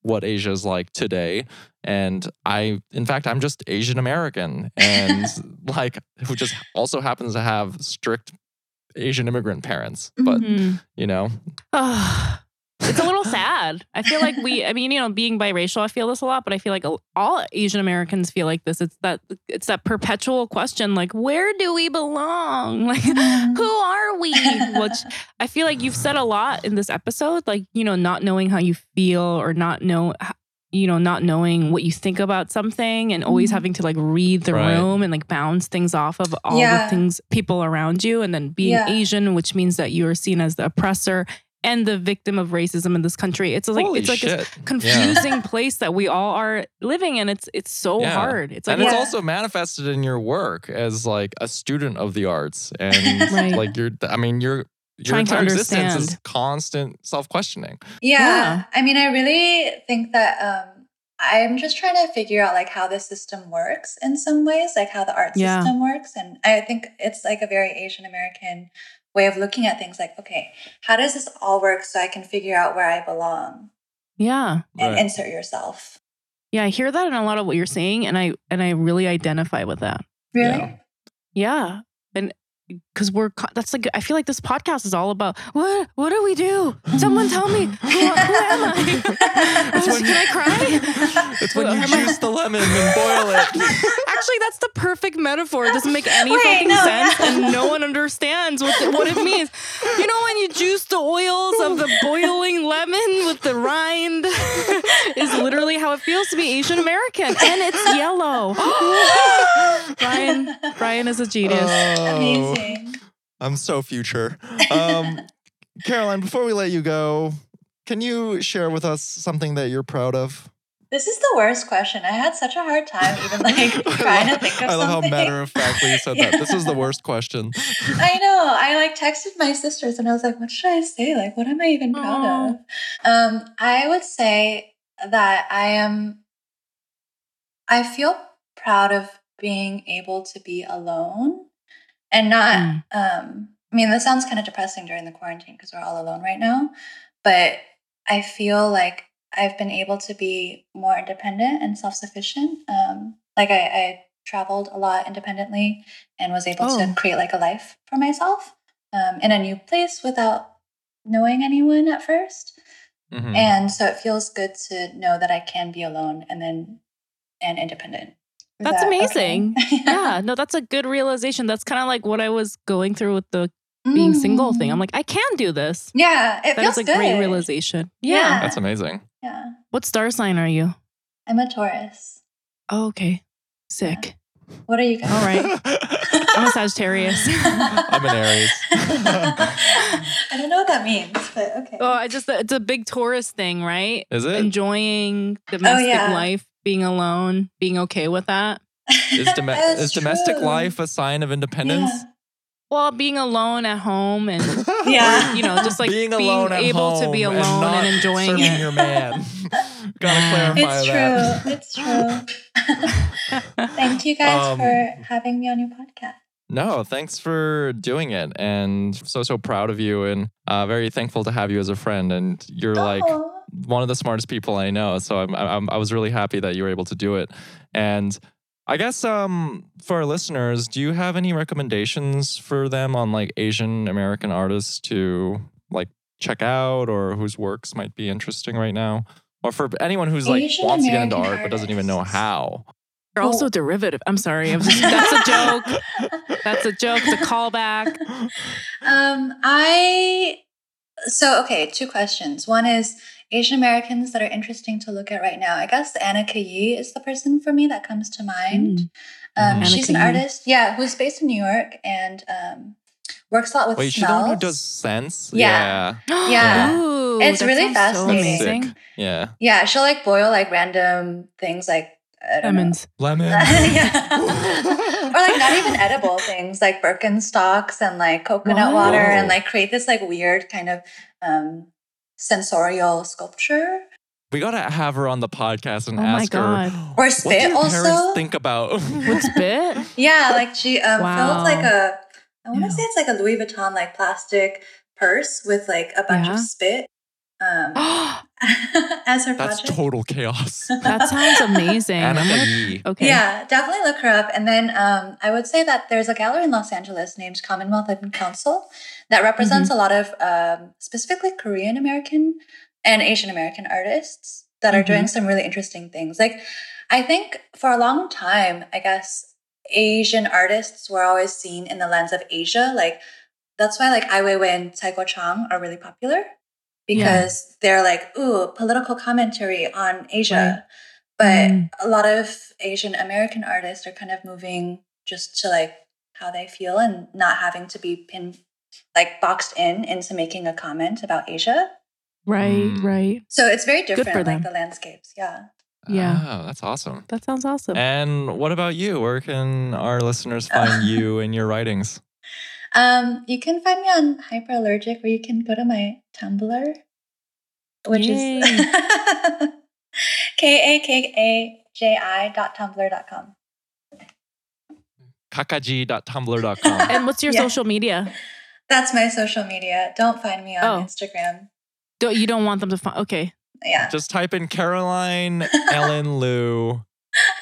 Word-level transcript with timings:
what 0.01 0.23
Asia 0.23 0.51
is 0.51 0.65
like 0.65 0.91
today. 0.93 1.45
And 1.83 2.27
I, 2.45 2.79
in 2.91 3.05
fact, 3.05 3.27
I'm 3.27 3.39
just 3.39 3.63
Asian 3.67 3.99
American, 3.99 4.71
and 4.77 5.25
like 5.77 5.99
who 6.25 6.35
just 6.35 6.55
also 6.73 7.01
happens 7.01 7.33
to 7.33 7.41
have 7.41 7.81
strict 7.81 8.31
Asian 8.95 9.27
immigrant 9.27 9.63
parents. 9.63 10.11
But 10.17 10.39
Hmm. 10.41 10.75
you 10.95 11.07
know, 11.07 11.29
it's 12.81 12.99
a 12.99 13.03
little 13.03 13.23
sad. 13.23 13.85
I 13.93 14.03
feel 14.03 14.19
like 14.21 14.35
we, 14.37 14.63
I 14.65 14.73
mean, 14.73 14.91
you 14.91 14.99
know, 14.99 15.09
being 15.09 15.39
biracial, 15.39 15.81
I 15.81 15.87
feel 15.87 16.07
this 16.07 16.21
a 16.21 16.25
lot, 16.25 16.43
but 16.43 16.53
I 16.53 16.57
feel 16.57 16.71
like 16.71 16.85
all 17.15 17.45
Asian 17.51 17.79
Americans 17.79 18.29
feel 18.31 18.45
like 18.45 18.63
this. 18.65 18.79
It's 18.81 18.97
that, 19.01 19.21
it's 19.47 19.67
that 19.67 19.83
perpetual 19.85 20.47
question, 20.47 20.93
like, 20.93 21.11
where 21.13 21.51
do 21.57 21.73
we 21.73 21.89
belong? 21.89 22.85
Like, 22.87 23.01
Mhm. 23.01 23.57
who 23.57 23.63
are 23.63 24.19
we? 24.19 24.31
Which 24.79 24.97
I 25.39 25.47
feel 25.47 25.65
like 25.65 25.81
you've 25.81 25.95
said 25.95 26.15
a 26.15 26.23
lot 26.23 26.63
in 26.65 26.75
this 26.75 26.89
episode, 26.89 27.43
like, 27.47 27.65
you 27.73 27.83
know, 27.83 27.95
not 27.95 28.21
knowing 28.23 28.49
how 28.49 28.59
you 28.59 28.75
feel 28.95 29.21
or 29.21 29.53
not 29.53 29.81
know, 29.81 30.13
h- 30.21 30.31
you 30.75 30.87
know, 30.87 30.97
not 30.97 31.23
knowing 31.23 31.71
what 31.71 31.83
you 31.83 31.91
think 31.91 32.19
about 32.19 32.51
something 32.51 33.13
and 33.13 33.23
always 33.23 33.49
Mhm. 33.49 33.53
having 33.53 33.73
to 33.73 33.83
like 33.83 33.95
read 33.97 34.43
the 34.43 34.53
Right. 34.53 34.75
room 34.77 35.01
and 35.03 35.11
like 35.11 35.27
bounce 35.27 35.67
things 35.67 35.93
off 35.93 36.19
of 36.19 36.35
all 36.43 36.59
Yeah. 36.59 36.83
the 36.83 36.89
things 36.89 37.21
people 37.31 37.63
around 37.63 38.03
you. 38.03 38.21
And 38.21 38.33
then 38.33 38.49
being 38.49 38.71
Yeah. 38.73 38.89
Asian, 38.89 39.33
which 39.35 39.55
means 39.55 39.77
that 39.77 39.91
you 39.91 40.05
are 40.07 40.15
seen 40.15 40.41
as 40.41 40.55
the 40.55 40.65
oppressor 40.65 41.25
and 41.63 41.87
the 41.87 41.97
victim 41.97 42.37
of 42.37 42.49
racism 42.49 42.93
in 42.93 43.01
this 43.01 43.15
country. 43.15 43.55
It's 43.55 43.67
like, 43.67 43.85
holy 43.85 43.99
it's 44.01 44.09
like 44.09 44.19
shit. 44.19 44.39
a 44.41 44.59
confusing 44.65 45.41
place 45.41 45.77
that 45.77 45.95
we 45.95 46.07
all 46.07 46.35
are 46.35 46.65
living 46.81 47.15
in. 47.17 47.27
It's, 47.27 47.49
it's 47.55 47.71
so 47.71 48.01
Yeah. 48.01 48.11
hard. 48.13 48.51
It's 48.51 48.67
like, 48.67 48.75
and 48.75 48.83
it's 48.83 48.93
Yeah. 48.93 48.99
also 48.99 49.19
manifested 49.21 49.87
in 49.87 50.03
your 50.03 50.19
work 50.19 50.69
as 50.69 51.07
like 51.07 51.33
a 51.41 51.47
student 51.47 51.97
of 51.97 52.13
the 52.13 52.25
arts 52.25 52.71
and 52.79 52.95
Right. 53.31 53.55
like 53.55 53.75
you're 53.77 53.91
i 54.07 54.15
mean 54.17 54.41
you're 54.41 54.65
your 54.97 55.05
Trying 55.05 55.25
to 55.25 55.31
entire 55.33 55.43
existence 55.43 55.95
is 55.95 56.17
constant 56.23 57.05
self-questioning 57.05 57.79
Yeah. 58.01 58.19
Yeah. 58.19 58.63
I 58.73 58.81
mean, 58.81 58.97
I 58.97 59.05
really 59.07 59.71
think 59.87 60.13
that 60.13 60.41
um, 60.41 60.85
I'm 61.19 61.57
just 61.57 61.77
trying 61.77 61.95
to 61.95 62.13
figure 62.13 62.41
out 62.41 62.53
like 62.53 62.69
how 62.69 62.87
the 62.87 62.99
system 62.99 63.49
works 63.51 63.97
in 64.01 64.17
some 64.17 64.45
ways, 64.45 64.71
like 64.75 64.89
how 64.89 65.03
the 65.03 65.15
art 65.15 65.33
Yeah. 65.35 65.59
system 65.61 65.81
works. 65.81 66.13
And 66.15 66.37
I 66.45 66.61
think 66.61 66.87
it's 66.99 67.23
like 67.25 67.41
a 67.41 67.47
very 67.47 67.71
Asian 67.71 68.05
American 68.05 68.69
way 69.13 69.27
of 69.27 69.37
looking 69.37 69.65
at 69.65 69.79
things 69.79 69.97
like, 69.99 70.11
okay, 70.19 70.51
how 70.81 70.95
does 70.97 71.13
this 71.13 71.29
all 71.41 71.61
work 71.61 71.83
so 71.83 71.99
I 71.99 72.07
can 72.07 72.23
figure 72.23 72.55
out 72.55 72.75
where 72.75 72.89
I 72.89 73.03
belong 73.03 73.69
yeah. 74.17 74.61
and 74.77 74.93
Right. 74.93 74.99
insert 75.01 75.27
yourself? 75.27 75.99
Yeah, 76.51 76.63
I 76.63 76.69
hear 76.69 76.91
that 76.91 77.07
in 77.07 77.13
a 77.13 77.23
lot 77.25 77.37
of 77.37 77.45
what 77.45 77.57
you're 77.57 77.65
saying, 77.65 78.07
and 78.07 78.17
I 78.17 78.31
and 78.49 78.63
I 78.63 78.69
really 78.69 79.07
identify 79.07 79.65
with 79.65 79.79
that. 79.79 80.05
Really? 80.33 80.57
Yeah. 80.57 80.77
Yeah, 81.33 81.79
and 82.13 82.33
because 82.93 83.11
we're 83.11 83.29
that's 83.53 83.73
like 83.73 83.87
I 83.93 83.99
feel 83.99 84.15
like 84.15 84.25
this 84.25 84.39
podcast 84.39 84.85
is 84.85 84.93
all 84.93 85.11
about 85.11 85.37
what 85.53 85.87
what 85.95 86.09
do 86.09 86.23
we 86.23 86.33
do? 86.33 86.75
Someone 86.97 87.29
tell 87.29 87.47
me 87.47 87.65
who, 87.65 87.87
who 87.87 87.97
am 87.99 88.63
I? 88.63 89.01
It's 89.75 89.87
when 89.87 90.03
Can 90.03 90.17
I 90.17 90.25
cry? 90.31 91.35
it's 91.41 91.55
when 91.55 91.71
you 91.71 91.87
juice 91.87 92.17
the 92.17 92.29
lemon 92.29 92.61
and 92.63 92.95
boil 92.95 93.29
it 93.29 93.35
Actually, 94.07 94.39
that's 94.39 94.57
the 94.59 94.69
perfect 94.73 95.17
metaphor. 95.17 95.65
It 95.65 95.73
doesn't 95.73 95.93
make 95.93 96.07
any 96.07 96.31
Wait, 96.31 96.41
fucking 96.41 96.67
no, 96.69 96.83
sense, 96.83 97.19
yeah. 97.19 97.25
and 97.25 97.51
no 97.51 97.67
one 97.67 97.83
understands 97.83 98.63
what 98.63 98.79
the, 98.79 98.89
what 98.89 99.07
it 99.07 99.21
means. 99.23 99.51
You 99.83 100.07
know, 100.07 100.21
when 100.23 100.37
you 100.37 100.47
juice 100.49 100.85
the 100.85 100.97
oils 100.97 101.59
of 101.59 101.77
the 101.77 101.91
boiling 102.01 102.63
lemon 102.63 103.25
with 103.25 103.41
the 103.41 103.53
rind, 103.53 104.25
is 105.15 105.33
literally 105.33 105.77
how 105.77 105.93
it 105.93 105.99
feels 105.99 106.27
to 106.29 106.37
be 106.37 106.57
Asian 106.57 106.79
American, 106.79 107.27
and 107.27 107.61
it's 107.61 107.95
yellow. 107.95 108.55
Brian, 109.99 110.55
Brian 110.77 111.07
is 111.07 111.19
a 111.19 111.27
genius. 111.27 111.69
Oh, 111.69 112.15
Amazing. 112.15 112.95
i'm 113.41 113.55
so 113.57 113.81
future 113.81 114.37
um 114.71 115.19
caroline 115.83 116.19
before 116.21 116.45
we 116.45 116.53
let 116.53 116.71
you 116.71 116.81
go 116.81 117.33
can 117.85 117.99
you 118.01 118.41
share 118.41 118.69
with 118.69 118.85
us 118.85 119.01
something 119.01 119.55
that 119.55 119.69
you're 119.69 119.83
proud 119.83 120.15
of 120.15 120.49
This 120.91 121.07
is 121.07 121.17
the 121.19 121.33
worst 121.35 121.67
question. 121.67 122.03
I 122.05 122.11
had 122.11 122.33
such 122.35 122.55
a 122.55 122.63
hard 122.63 122.87
time 122.87 123.17
even 123.25 123.41
like 123.41 123.55
trying 123.99 124.27
love- 124.29 124.39
to 124.39 124.45
think 124.45 124.53
of 124.53 124.59
something. 124.59 124.69
I 124.69 124.75
love 124.75 124.89
something. 124.91 125.11
how 125.11 125.17
matter 125.17 125.41
of 125.41 125.49
factly 125.51 125.91
you 125.91 125.97
said 125.97 126.17
that. 126.17 126.39
This 126.39 126.53
is 126.53 126.63
the 126.65 126.73
worst 126.73 127.03
question. 127.03 127.51
I 127.99 128.17
know. 128.17 128.39
I 128.57 128.75
like 128.75 128.95
texted 128.97 129.33
my 129.37 129.51
sisters 129.51 129.99
and 129.99 130.07
I 130.07 130.13
was 130.13 130.23
like, 130.23 130.39
what 130.39 130.49
should 130.49 130.69
I 130.71 130.81
say? 130.81 131.13
Like, 131.15 131.35
what 131.35 131.47
am 131.47 131.59
I 131.59 131.65
even 131.67 131.91
proud 131.93 132.23
Aw. 132.23 132.49
of? 132.49 132.55
Um, 133.03 133.45
I 133.59 133.87
would 133.89 134.03
say 134.05 134.73
that 135.05 135.47
I 135.51 135.67
am, 135.67 136.23
I 137.67 137.83
feel 137.83 138.15
proud 138.55 138.91
of 138.93 139.09
being 139.39 139.83
able 139.87 140.23
to 140.23 140.39
be 140.39 140.63
alone 140.63 141.45
and 142.11 142.29
not, 142.29 142.55
Mm. 142.57 142.83
um, 142.93 143.49
I 143.71 143.75
mean, 143.75 143.89
this 143.89 144.03
sounds 144.03 144.25
kind 144.25 144.39
of 144.39 144.45
depressing 144.45 144.85
during 144.85 145.05
the 145.05 145.11
quarantine 145.11 145.55
because 145.55 145.73
we're 145.73 145.81
all 145.81 146.01
alone 146.01 146.21
right 146.21 146.39
now, 146.39 146.69
but 147.23 147.59
I 148.07 148.21
feel 148.21 148.69
like 148.69 149.05
I've 149.35 149.57
been 149.57 149.71
able 149.71 149.97
to 149.97 150.13
be 150.13 150.65
more 150.73 150.97
independent 150.97 151.61
and 151.61 151.77
self 151.77 151.95
sufficient. 151.95 152.59
Um, 152.69 153.15
like, 153.35 153.49
I, 153.51 153.59
I 153.65 154.05
traveled 154.25 154.69
a 154.71 154.77
lot 154.77 155.07
independently 155.07 155.83
and 156.17 156.31
was 156.31 156.47
able 156.47 156.65
Oh. 156.69 156.77
to 156.79 156.93
create 156.95 157.17
like 157.17 157.33
a 157.33 157.37
life 157.37 157.77
for 157.85 157.97
myself 157.97 158.55
um, 158.93 159.19
in 159.21 159.31
a 159.31 159.39
new 159.39 159.57
place 159.57 160.01
without 160.03 160.51
knowing 161.03 161.43
anyone 161.43 161.87
at 161.89 162.01
first. 162.01 162.57
Mhm. 163.11 163.35
And 163.35 163.71
so 163.71 163.85
it 163.85 163.97
feels 163.97 164.29
good 164.29 164.55
to 164.69 164.93
know 164.97 165.19
that 165.19 165.29
I 165.31 165.39
can 165.41 165.71
be 165.71 165.83
alone 165.83 166.25
and 166.29 166.41
then 166.41 166.79
and 167.41 167.59
independent. 167.59 168.15
Is 168.59 168.63
That's 168.63 168.81
that 168.81 168.87
okay? 168.87 168.97
amazing. 168.97 169.55
yeah, 169.85 170.21
no, 170.23 170.33
that's 170.35 170.55
a 170.55 170.61
good 170.61 170.85
realization. 170.85 171.45
That's 171.45 171.63
kind 171.63 171.81
of 171.81 171.87
like 171.87 172.05
what 172.05 172.21
I 172.21 172.29
was 172.29 172.57
going 172.67 172.95
through 172.95 173.15
with 173.15 173.25
the 173.31 173.51
being 173.83 174.13
single 174.13 174.53
thing. 174.53 174.71
I'm 174.71 174.77
Mm. 174.77 174.81
like, 174.81 174.91
I 174.95 175.03
can 175.03 175.35
do 175.35 175.51
this. 175.51 175.91
yeah, 175.93 176.39
it 176.43 176.55
That 176.55 176.61
feels 176.61 176.73
is 176.73 176.77
a 176.79 176.83
good. 176.85 176.95
great 176.97 177.19
realization. 177.19 177.91
Yeah. 178.01 178.15
Yeah. 178.15 178.39
That's 178.41 178.57
amazing. 178.57 179.01
Yeah, 179.21 179.43
What 179.71 179.85
star 179.85 180.09
sign 180.11 180.37
are 180.37 180.47
you? 180.47 180.73
I'm 181.27 181.37
a 181.39 181.49
Taurus. 181.49 182.21
Oh, 182.69 182.87
okay. 182.87 183.21
Sick. 183.69 184.15
What 184.67 184.79
are 184.79 184.83
you 184.83 184.99
guys? 184.99 185.11
All 185.11 185.25
right. 185.25 185.59
I'm 186.37 186.47
a 186.47 186.51
Sagittarius. 186.51 187.27
I'm 187.43 188.05
an 188.05 188.15
Aries. 188.15 188.51
I 188.71 190.37
don't 190.37 190.49
know 190.49 190.57
what 190.57 190.67
that 190.67 190.83
means, 190.83 191.11
but 191.33 191.55
okay. 191.57 191.77
oh, 191.79 191.91
I 191.91 192.07
just 192.07 192.29
it's 192.29 192.53
a 192.53 192.59
big 192.59 192.85
Taurus 192.85 193.31
thing, 193.31 193.63
right? 193.63 194.05
Is 194.11 194.25
it? 194.25 194.35
Enjoying 194.35 195.37
domestic 195.49 195.87
yeah. 195.87 196.13
life, 196.13 196.45
being 196.65 196.83
alone, 196.83 197.49
being 197.61 197.77
okay 197.77 198.09
with 198.09 198.25
that. 198.25 198.59
Is, 199.13 199.31
dom- 199.33 199.47
is 199.49 199.91
domestic 199.93 200.37
life 200.41 200.77
a 200.79 200.87
sign 200.87 201.23
of 201.23 201.31
independence? 201.31 201.89
Well, 202.69 202.91
being 202.91 203.17
alone 203.17 203.65
at 203.65 203.77
home 203.77 204.27
and 204.27 204.43
Yeah. 204.85 205.33
you 205.35 205.43
know, 205.43 205.55
just 205.57 205.79
like 205.79 205.89
being 205.91 206.09
being, 206.09 206.21
alone 206.29 206.51
at 206.51 206.61
able 206.63 206.99
to 206.99 207.11
be 207.11 207.23
alone 207.23 207.61
not 207.61 207.85
and, 207.85 207.95
enjoying 207.95 208.31
serving 208.31 208.43
it. 208.43 208.59
your 208.59 208.71
man. 208.73 209.23
Gotta 209.99 210.53
clarify 210.53 210.79
It's 210.81 210.87
that. 210.87 211.41
true. 211.43 211.51
It's 211.53 211.73
true. 211.73 213.67
Thank 213.75 214.05
you 214.05 214.15
guys 214.15 214.45
Um, 214.53 214.57
for 214.59 214.95
having 215.03 215.39
me 215.39 215.49
on 215.49 215.59
your 215.59 215.69
podcast. 215.69 216.15
No, 216.49 216.83
thanks 216.83 217.17
for 217.17 217.73
doing 217.73 218.11
it, 218.11 218.31
and 218.35 218.95
so 218.95 219.23
so 219.23 219.37
proud 219.37 219.69
of 219.71 219.79
you, 219.79 220.03
and 220.03 220.29
uh, 220.47 220.67
very 220.67 220.91
thankful 220.91 221.23
to 221.23 221.31
have 221.31 221.49
you 221.49 221.59
as 221.59 221.69
a 221.69 221.75
friend. 221.75 222.11
And 222.11 222.45
you're 222.49 222.75
like 222.75 223.03
Aw. 223.03 223.29
One 223.65 223.81
of 223.81 223.87
the 223.87 223.95
smartest 223.95 224.27
people 224.27 224.55
I 224.55 224.69
know. 224.71 224.99
So 224.99 225.19
I'm, 225.19 225.35
I'm 225.35 225.69
I 225.69 225.77
was 225.77 225.93
really 225.93 226.09
happy 226.09 226.39
that 226.39 226.55
you 226.55 226.63
were 226.63 226.69
able 226.69 226.85
to 226.85 226.95
do 226.95 227.15
it. 227.15 227.31
And 227.73 228.17
I 228.67 228.77
guess 228.77 229.03
um 229.03 229.65
for 229.83 229.97
our 229.97 230.05
listeners, 230.05 230.67
do 230.67 230.81
you 230.81 230.91
have 230.93 231.15
any 231.15 231.33
recommendations 231.33 232.37
for 232.37 232.67
them 232.69 232.95
on 232.95 233.11
like 233.11 233.31
Asian 233.37 233.87
American 233.87 234.31
artists 234.31 234.79
to 234.81 235.39
like 235.69 235.89
check 236.19 236.41
out 236.41 236.89
or 236.89 237.15
whose 237.15 237.37
works 237.37 237.75
might 237.75 237.95
be 237.95 238.09
interesting 238.09 238.55
right 238.55 238.73
now? 238.73 239.05
Or 239.43 239.51
for 239.51 239.69
anyone 239.79 240.09
who's 240.09 240.27
like 240.27 240.43
Asian 240.43 240.65
wants 240.65 240.85
to 240.85 240.91
get 240.91 241.03
into 241.03 241.15
American 241.15 241.39
art 241.39 241.45
but 241.45 241.51
doesn't 241.51 241.69
even 241.69 241.85
know 241.85 242.01
how. 242.01 242.65
You're 243.15 243.23
also 243.23 243.47
derivative. 243.47 244.01
I'm 244.07 244.17
sorry. 244.17 244.51
I 244.51 244.57
was 244.57 244.67
just, 244.67 244.81
that's 244.81 245.13
a 245.13 245.31
joke. 245.31 245.81
That's 246.43 246.65
a 246.65 246.71
joke. 246.73 247.01
It's 247.05 247.21
a 247.21 247.25
callback. 247.31 247.97
Um, 248.81 249.33
I 249.43 250.39
so 251.05 251.43
okay. 251.43 251.67
Two 251.67 251.87
questions. 251.87 252.47
One 252.47 252.65
is 252.65 252.99
Asian 253.31 253.57
Americans 253.57 254.13
that 254.13 254.21
are 254.21 254.29
interesting 254.29 254.79
to 254.81 254.91
look 254.91 255.11
at 255.11 255.21
right 255.21 255.39
now. 255.39 255.55
I 255.55 255.65
guess 255.65 255.97
Anicka 255.97 256.35
Yi 256.35 256.77
is 256.77 256.93
the 256.93 256.99
person 256.99 257.39
for 257.41 257.51
me 257.51 257.67
that 257.67 257.83
comes 257.87 258.09
to 258.11 258.23
mind. 258.23 258.77
Mhm. 258.79 258.89
Um, 259.37 259.57
Anna 259.57 259.65
she's 259.65 259.89
an 259.89 259.95
artist, 259.97 260.43
yeah, 260.45 260.75
who's 260.75 260.95
based 260.95 261.21
in 261.21 261.27
New 261.27 261.43
York 261.43 261.77
and 261.83 262.23
um, 262.29 262.75
works 263.29 263.53
a 263.53 263.57
lot 263.57 263.67
with 263.69 263.77
Wait, 263.77 263.91
she's 263.93 264.05
the 264.05 264.13
one 264.13 264.29
who 264.29 264.35
does 264.37 264.59
sense? 264.59 265.31
Yeah. 265.33 265.95
Yeah. 266.07 266.29
Yeah. 266.29 266.77
Ooh, 266.79 267.19
It's 267.21 267.41
really 267.41 267.73
sounds 267.73 267.97
so 267.97 268.07
fascinating. 268.07 268.75
Yeah. 268.95 269.29
Yeah, 269.39 269.65
she'll 269.65 269.81
like 269.81 270.03
boil 270.05 270.29
like 270.31 270.51
random 270.51 271.27
things 271.39 271.67
like 271.67 271.91
I 272.27 272.41
don't 272.41 272.55
know. 272.55 272.61
Lemons. 272.61 272.87
Lemon. 272.97 273.27
yeah. 273.29 274.09
or 275.09 275.11
like 275.13 275.37
not 275.37 275.53
even 275.57 275.75
edible 275.75 276.17
things 276.19 276.61
like 276.61 276.81
Birkenstocks 276.81 277.81
and 277.81 277.97
like 277.99 278.25
coconut 278.25 278.73
Wow. 278.73 278.85
water 278.85 278.97
and 278.97 279.27
like 279.27 279.45
create 279.45 279.69
this 279.71 279.87
like 279.87 280.01
weird 280.01 280.49
kind 280.49 280.69
of 280.69 280.81
um 281.21 281.67
sensorial 282.17 283.03
sculpture. 283.03 283.81
We 284.31 284.39
gotta 284.39 284.59
have 284.69 284.95
her 284.95 285.07
on 285.07 285.19
the 285.19 285.29
podcast 285.29 285.87
and 285.87 285.99
Oh 285.99 286.03
my 286.03 286.21
ask 286.21 286.33
her. 286.33 286.39
God. 286.39 286.71
Or 286.97 287.05
What 287.05 287.11
spit 287.13 287.49
do 287.51 287.55
also. 287.57 288.13
think 288.13 288.33
about? 288.33 288.71
what 288.81 289.21
spit? 289.21 289.77
Yeah, 289.95 290.31
like 290.33 290.55
she 290.55 290.81
um 290.81 291.01
Wow. 291.01 291.27
filled 291.33 291.43
like 291.43 291.63
a 291.65 291.99
I 292.45 292.49
want 292.49 292.61
to 292.63 292.69
Ew. 292.69 292.71
say 292.71 292.83
it's 292.83 292.97
like 292.97 293.07
a 293.07 293.13
Louis 293.21 293.37
Vuitton 293.37 293.73
like 293.73 293.95
plastic 293.95 294.63
purse 294.97 295.41
with 295.45 295.67
like 295.67 295.91
a 295.97 296.03
bunch 296.03 296.27
Yeah. 296.27 296.33
of 296.33 296.39
spit 296.39 296.85
um 297.41 297.73
as 299.07 299.25
her 299.25 299.35
That's 299.35 299.61
project. 299.61 299.75
total 299.77 300.03
chaos. 300.03 300.67
That 300.83 301.07
sounds 301.09 301.41
amazing. 301.41 301.97
Anna 301.97 302.21
I'm 302.21 302.27
gonna- 302.27 302.81
okay. 302.91 303.07
Yeah, 303.07 303.45
definitely 303.45 303.83
look 303.83 303.97
her 304.01 304.09
up. 304.09 304.29
And 304.33 304.47
then 304.47 304.69
um, 304.75 305.17
I 305.21 305.31
would 305.31 305.47
say 305.47 305.63
that 305.63 305.87
there's 305.89 306.09
a 306.09 306.13
gallery 306.13 306.43
in 306.43 306.51
Los 306.51 306.71
Angeles 306.71 307.17
named 307.17 307.41
Commonwealth 307.43 307.89
and 307.89 308.11
Council 308.13 308.67
that 309.09 309.23
represents 309.23 309.69
Mm-hmm. 309.69 309.77
a 309.79 309.81
lot 309.81 309.91
of 309.91 310.13
um, 310.19 310.73
specifically 310.79 311.31
Korean 311.37 311.77
American 311.77 312.35
and 312.83 313.01
Asian 313.01 313.29
American 313.29 313.67
artists 313.67 314.45
that 314.61 314.73
are 314.75 314.83
Mm-hmm. 314.83 314.93
doing 314.93 315.07
some 315.07 315.25
really 315.27 315.43
interesting 315.43 315.89
things. 315.89 316.19
Like, 316.19 316.39
I 316.89 317.01
think 317.01 317.41
for 317.55 317.71
a 317.71 317.77
long 317.77 318.09
time, 318.09 318.65
I 318.73 318.79
guess 318.79 319.33
Asian 319.71 320.27
artists 320.27 320.89
were 320.89 321.03
always 321.03 321.33
seen 321.33 321.65
in 321.67 321.79
the 321.79 321.87
lens 321.87 322.13
of 322.13 322.21
Asia. 322.29 322.73
Like, 322.75 322.99
that's 323.57 323.79
why 323.79 323.89
like 323.89 324.05
Ai 324.11 324.21
Weiwei 324.21 324.49
and 324.49 324.79
Cai 324.79 324.91
Guo-Qiang 324.91 325.47
are 325.51 325.59
really 325.61 325.77
popular 325.77 326.23
because 326.87 327.57
they're 327.61 327.83
like, 327.83 328.15
ooh, 328.17 328.51
political 328.55 328.95
commentary 328.95 329.71
on 329.73 330.07
Asia. 330.11 330.65
But 331.17 331.51
Mm. 331.51 331.69
a 331.81 331.87
lot 331.87 332.05
of 332.05 332.37
Asian 332.59 332.93
American 332.95 333.43
artists 333.43 333.87
are 333.87 333.91
kind 333.91 334.11
of 334.11 334.23
moving 334.25 334.83
just 335.05 335.39
to 335.41 335.49
like 335.49 335.73
how 336.13 336.29
they 336.31 336.47
feel 336.47 336.77
and 336.77 337.07
not 337.13 337.37
having 337.37 337.67
to 337.67 337.79
be 337.79 337.95
pin 337.95 338.35
like 338.95 339.19
boxed 339.21 339.57
in 339.57 339.83
into 339.83 340.13
making 340.13 340.47
a 340.47 340.53
comment 340.53 341.03
about 341.03 341.29
Asia. 341.29 341.69
Right, 342.25 342.71
Mm. 342.73 342.83
right. 342.83 343.21
So 343.29 343.45
it's 343.47 343.65
very 343.65 343.81
for 343.81 343.95
different, 343.95 344.25
like 344.25 344.25
them. 344.25 344.41
the 344.41 344.51
landscapes. 344.51 345.13
Yeah. 345.17 345.45
Yeah. 345.87 346.17
Oh, 346.41 346.45
that's 346.47 346.63
awesome. 346.63 347.03
That 347.09 347.23
sounds 347.23 347.45
awesome. 347.45 347.77
And 347.77 348.39
what 348.39 348.51
about 348.51 348.73
you? 348.75 348.99
Where 348.99 349.21
can 349.21 349.75
our 349.75 350.01
listeners 350.01 350.47
find 350.47 350.83
you 350.83 351.19
and 351.23 351.35
your 351.35 351.45
writings? 351.45 352.01
Um, 352.73 353.23
you 353.27 353.39
can 353.39 353.61
find 353.61 353.79
me 353.81 353.87
on 353.87 354.17
Hyperallergic, 354.31 355.03
or 355.03 355.07
you 355.07 355.21
can 355.21 355.39
go 355.41 355.53
to 355.55 355.63
my 355.63 356.01
Tumblr, 356.17 356.73
which 357.87 358.07
Yay. 358.07 358.39
is 358.39 358.67
k 360.37 360.41
a 360.75 360.79
k 360.79 361.13
a 361.15 361.29
j 361.75 361.95
i 361.95 362.29
dot 362.35 362.55
tumblr 362.57 362.89
dot 362.89 363.05
com. 363.07 363.35
kakaji.tumblr.com. 365.31 366.89
and 366.89 367.05
what's 367.05 367.21
your 367.23 367.33
Yeah. 367.33 367.41
social 367.41 367.63
media? 367.63 368.11
That's 368.69 368.93
my 368.93 369.07
social 369.09 369.43
media. 369.43 369.93
Don't 369.97 370.21
find 370.21 370.43
me 370.43 370.57
on 370.57 370.63
Oh. 370.63 370.83
Instagram. 370.83 371.47
Don't 371.99 372.15
you 372.15 372.27
don't 372.27 372.45
want 372.45 372.59
them 372.61 372.69
to 372.69 372.77
find? 372.77 372.97
Okay. 372.97 373.33
Yeah. 373.63 373.89
Just 373.89 374.09
type 374.09 374.33
in 374.33 374.47
Caroline 374.47 375.47
Ellen 375.71 376.19
Liu 376.19 376.83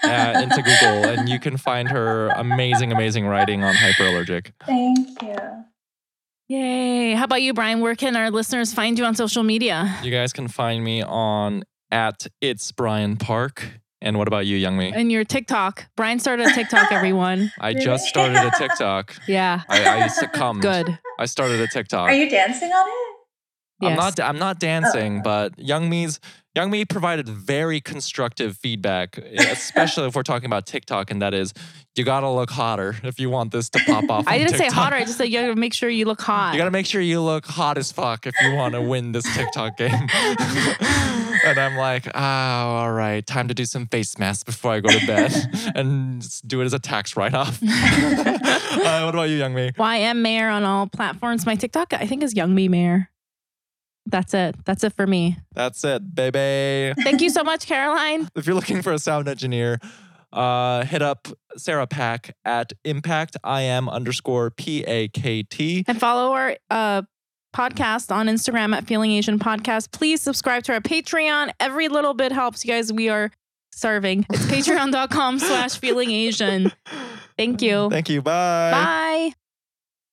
uh, 0.03 0.33
into 0.43 0.61
Google, 0.61 1.09
and 1.09 1.27
you 1.27 1.39
can 1.39 1.57
find 1.57 1.89
her 1.89 2.27
amazing, 2.29 2.91
amazing 2.91 3.25
writing 3.25 3.63
on 3.63 3.73
hyperallergic. 3.73 4.51
Thank 4.65 5.21
you. 5.21 5.35
Yay. 6.49 7.13
How 7.13 7.23
about 7.23 7.41
you, 7.41 7.53
Brian? 7.53 7.79
Where 7.79 7.95
can 7.95 8.15
our 8.15 8.29
listeners 8.29 8.73
find 8.73 8.99
you 8.99 9.05
on 9.05 9.15
social 9.15 9.43
media? 9.43 9.97
You 10.03 10.11
guys 10.11 10.33
can 10.33 10.47
find 10.47 10.83
me 10.83 11.01
on 11.01 11.63
at 11.89 12.27
it's 12.41 12.71
Brian 12.71 13.17
Park. 13.17 13.79
And 14.03 14.17
what 14.17 14.27
about 14.27 14.45
you, 14.45 14.57
Young 14.57 14.77
Mi? 14.77 14.91
And 14.93 15.09
your 15.11 15.23
TikTok. 15.23 15.87
Brian 15.95 16.19
started 16.19 16.47
a 16.47 16.53
TikTok, 16.53 16.91
everyone. 16.91 17.53
I 17.59 17.73
just 17.73 18.05
started 18.05 18.35
a 18.37 18.51
TikTok. 18.57 19.15
Yeah. 19.27 19.61
I, 19.69 20.03
I 20.03 20.07
succumbed. 20.07 20.61
Good. 20.61 20.99
I 21.17 21.25
started 21.25 21.61
a 21.61 21.67
TikTok. 21.67 22.09
Are 22.09 22.13
you 22.13 22.29
dancing 22.29 22.69
on 22.69 22.85
it? 22.85 23.17
Yes. 23.79 23.91
I'm 23.91 23.95
not. 23.95 24.19
I'm 24.19 24.39
not 24.39 24.59
dancing, 24.59 25.19
Oh. 25.19 25.23
but 25.23 25.57
Young 25.57 25.89
Mi's 25.89 26.19
Young 26.55 26.69
Mi 26.69 26.85
provided 26.85 27.27
very 27.27 27.81
constructive 27.81 28.55
feedback, 28.57 29.17
especially 29.17 30.07
if 30.07 30.15
we're 30.15 30.21
talking 30.21 30.45
about 30.45 30.67
TikTok, 30.67 31.09
and 31.09 31.19
that 31.19 31.33
is, 31.33 31.51
you 31.95 32.03
gotta 32.03 32.29
look 32.29 32.51
hotter 32.51 32.95
if 33.03 33.19
you 33.19 33.31
want 33.31 33.51
this 33.51 33.69
to 33.69 33.79
pop 33.87 34.07
off. 34.07 34.25
I 34.27 34.37
didn't 34.37 34.57
say 34.57 34.67
hotter. 34.67 34.95
I 34.95 35.03
just 35.03 35.17
said 35.17 35.25
you 35.25 35.39
gotta 35.41 35.55
make 35.55 35.73
sure 35.73 35.89
you 35.89 36.05
look 36.05 36.21
hot. 36.21 36.53
You 36.53 36.59
gotta 36.59 36.69
make 36.69 36.85
sure 36.85 37.01
you 37.01 37.21
look 37.21 37.47
hot 37.47 37.79
as 37.79 37.91
fuck 37.91 38.27
if 38.27 38.35
you 38.39 38.53
want 38.53 38.75
to 38.75 38.81
win 38.83 39.13
this 39.13 39.25
TikTok 39.35 39.77
game. 39.77 39.91
and 41.45 41.59
I'm 41.59 41.75
like, 41.75 42.07
oh, 42.13 42.19
all 42.19 42.91
right, 42.91 43.25
time 43.25 43.47
to 43.47 43.55
do 43.55 43.65
some 43.65 43.87
face 43.87 44.19
masks 44.19 44.43
before 44.43 44.73
I 44.73 44.79
go 44.79 44.89
to 44.89 45.07
bed 45.07 45.33
and 45.75 46.23
do 46.45 46.61
it 46.61 46.65
as 46.65 46.73
a 46.73 46.79
tax 46.79 47.17
write-off. 47.17 47.59
uh, 47.63 49.01
what 49.05 49.15
about 49.15 49.29
you, 49.29 49.37
Young 49.37 49.55
Mi? 49.55 49.71
YM 49.71 50.17
Mayer 50.17 50.49
on 50.49 50.63
all 50.63 50.85
platforms. 50.85 51.47
My 51.47 51.55
TikTok, 51.55 51.93
I 51.93 52.05
think, 52.05 52.21
is 52.21 52.35
Young 52.35 52.53
Mi 52.53 52.67
Mayer. 52.67 53.09
That's 54.05 54.33
it. 54.33 54.55
That's 54.65 54.83
it 54.83 54.93
for 54.93 55.07
me. 55.07 55.37
That's 55.53 55.83
it, 55.83 56.13
baby. 56.13 56.93
Thank 57.03 57.21
you 57.21 57.29
so 57.29 57.43
much, 57.43 57.65
Caroline. 57.65 58.27
if 58.35 58.45
you're 58.45 58.55
looking 58.55 58.81
for 58.81 58.91
a 58.91 58.99
sound 58.99 59.27
engineer, 59.27 59.79
uh, 60.31 60.83
hit 60.83 61.01
up 61.01 61.27
Sarah 61.57 61.87
Pack 61.87 62.35
at 62.43 62.73
impact 62.83 63.37
im 63.45 63.87
underscore 63.87 64.51
p 64.51 64.83
a 64.83 65.07
k 65.07 65.43
t. 65.43 65.85
And 65.87 65.99
follow 65.99 66.33
our 66.33 66.57
uh, 66.69 67.03
podcast 67.53 68.13
on 68.13 68.27
Instagram 68.27 68.75
at 68.75 68.85
Feeling 68.85 69.11
Asian 69.11 69.39
Podcast. 69.39 69.91
Please 69.91 70.21
subscribe 70.21 70.63
to 70.63 70.73
our 70.73 70.81
Patreon. 70.81 71.51
Every 71.59 71.87
little 71.87 72.13
bit 72.13 72.31
helps, 72.31 72.65
you 72.65 72.73
guys. 72.73 72.91
We 72.91 73.09
are 73.09 73.31
starving. 73.71 74.25
It's 74.31 74.45
patreon.com 74.47 75.39
slash 75.39 75.77
feeling 75.77 76.11
Asian. 76.11 76.71
Thank 77.37 77.61
you. 77.61 77.89
Thank 77.89 78.09
you. 78.09 78.21
Bye. 78.21 78.71
Bye. 78.71 79.33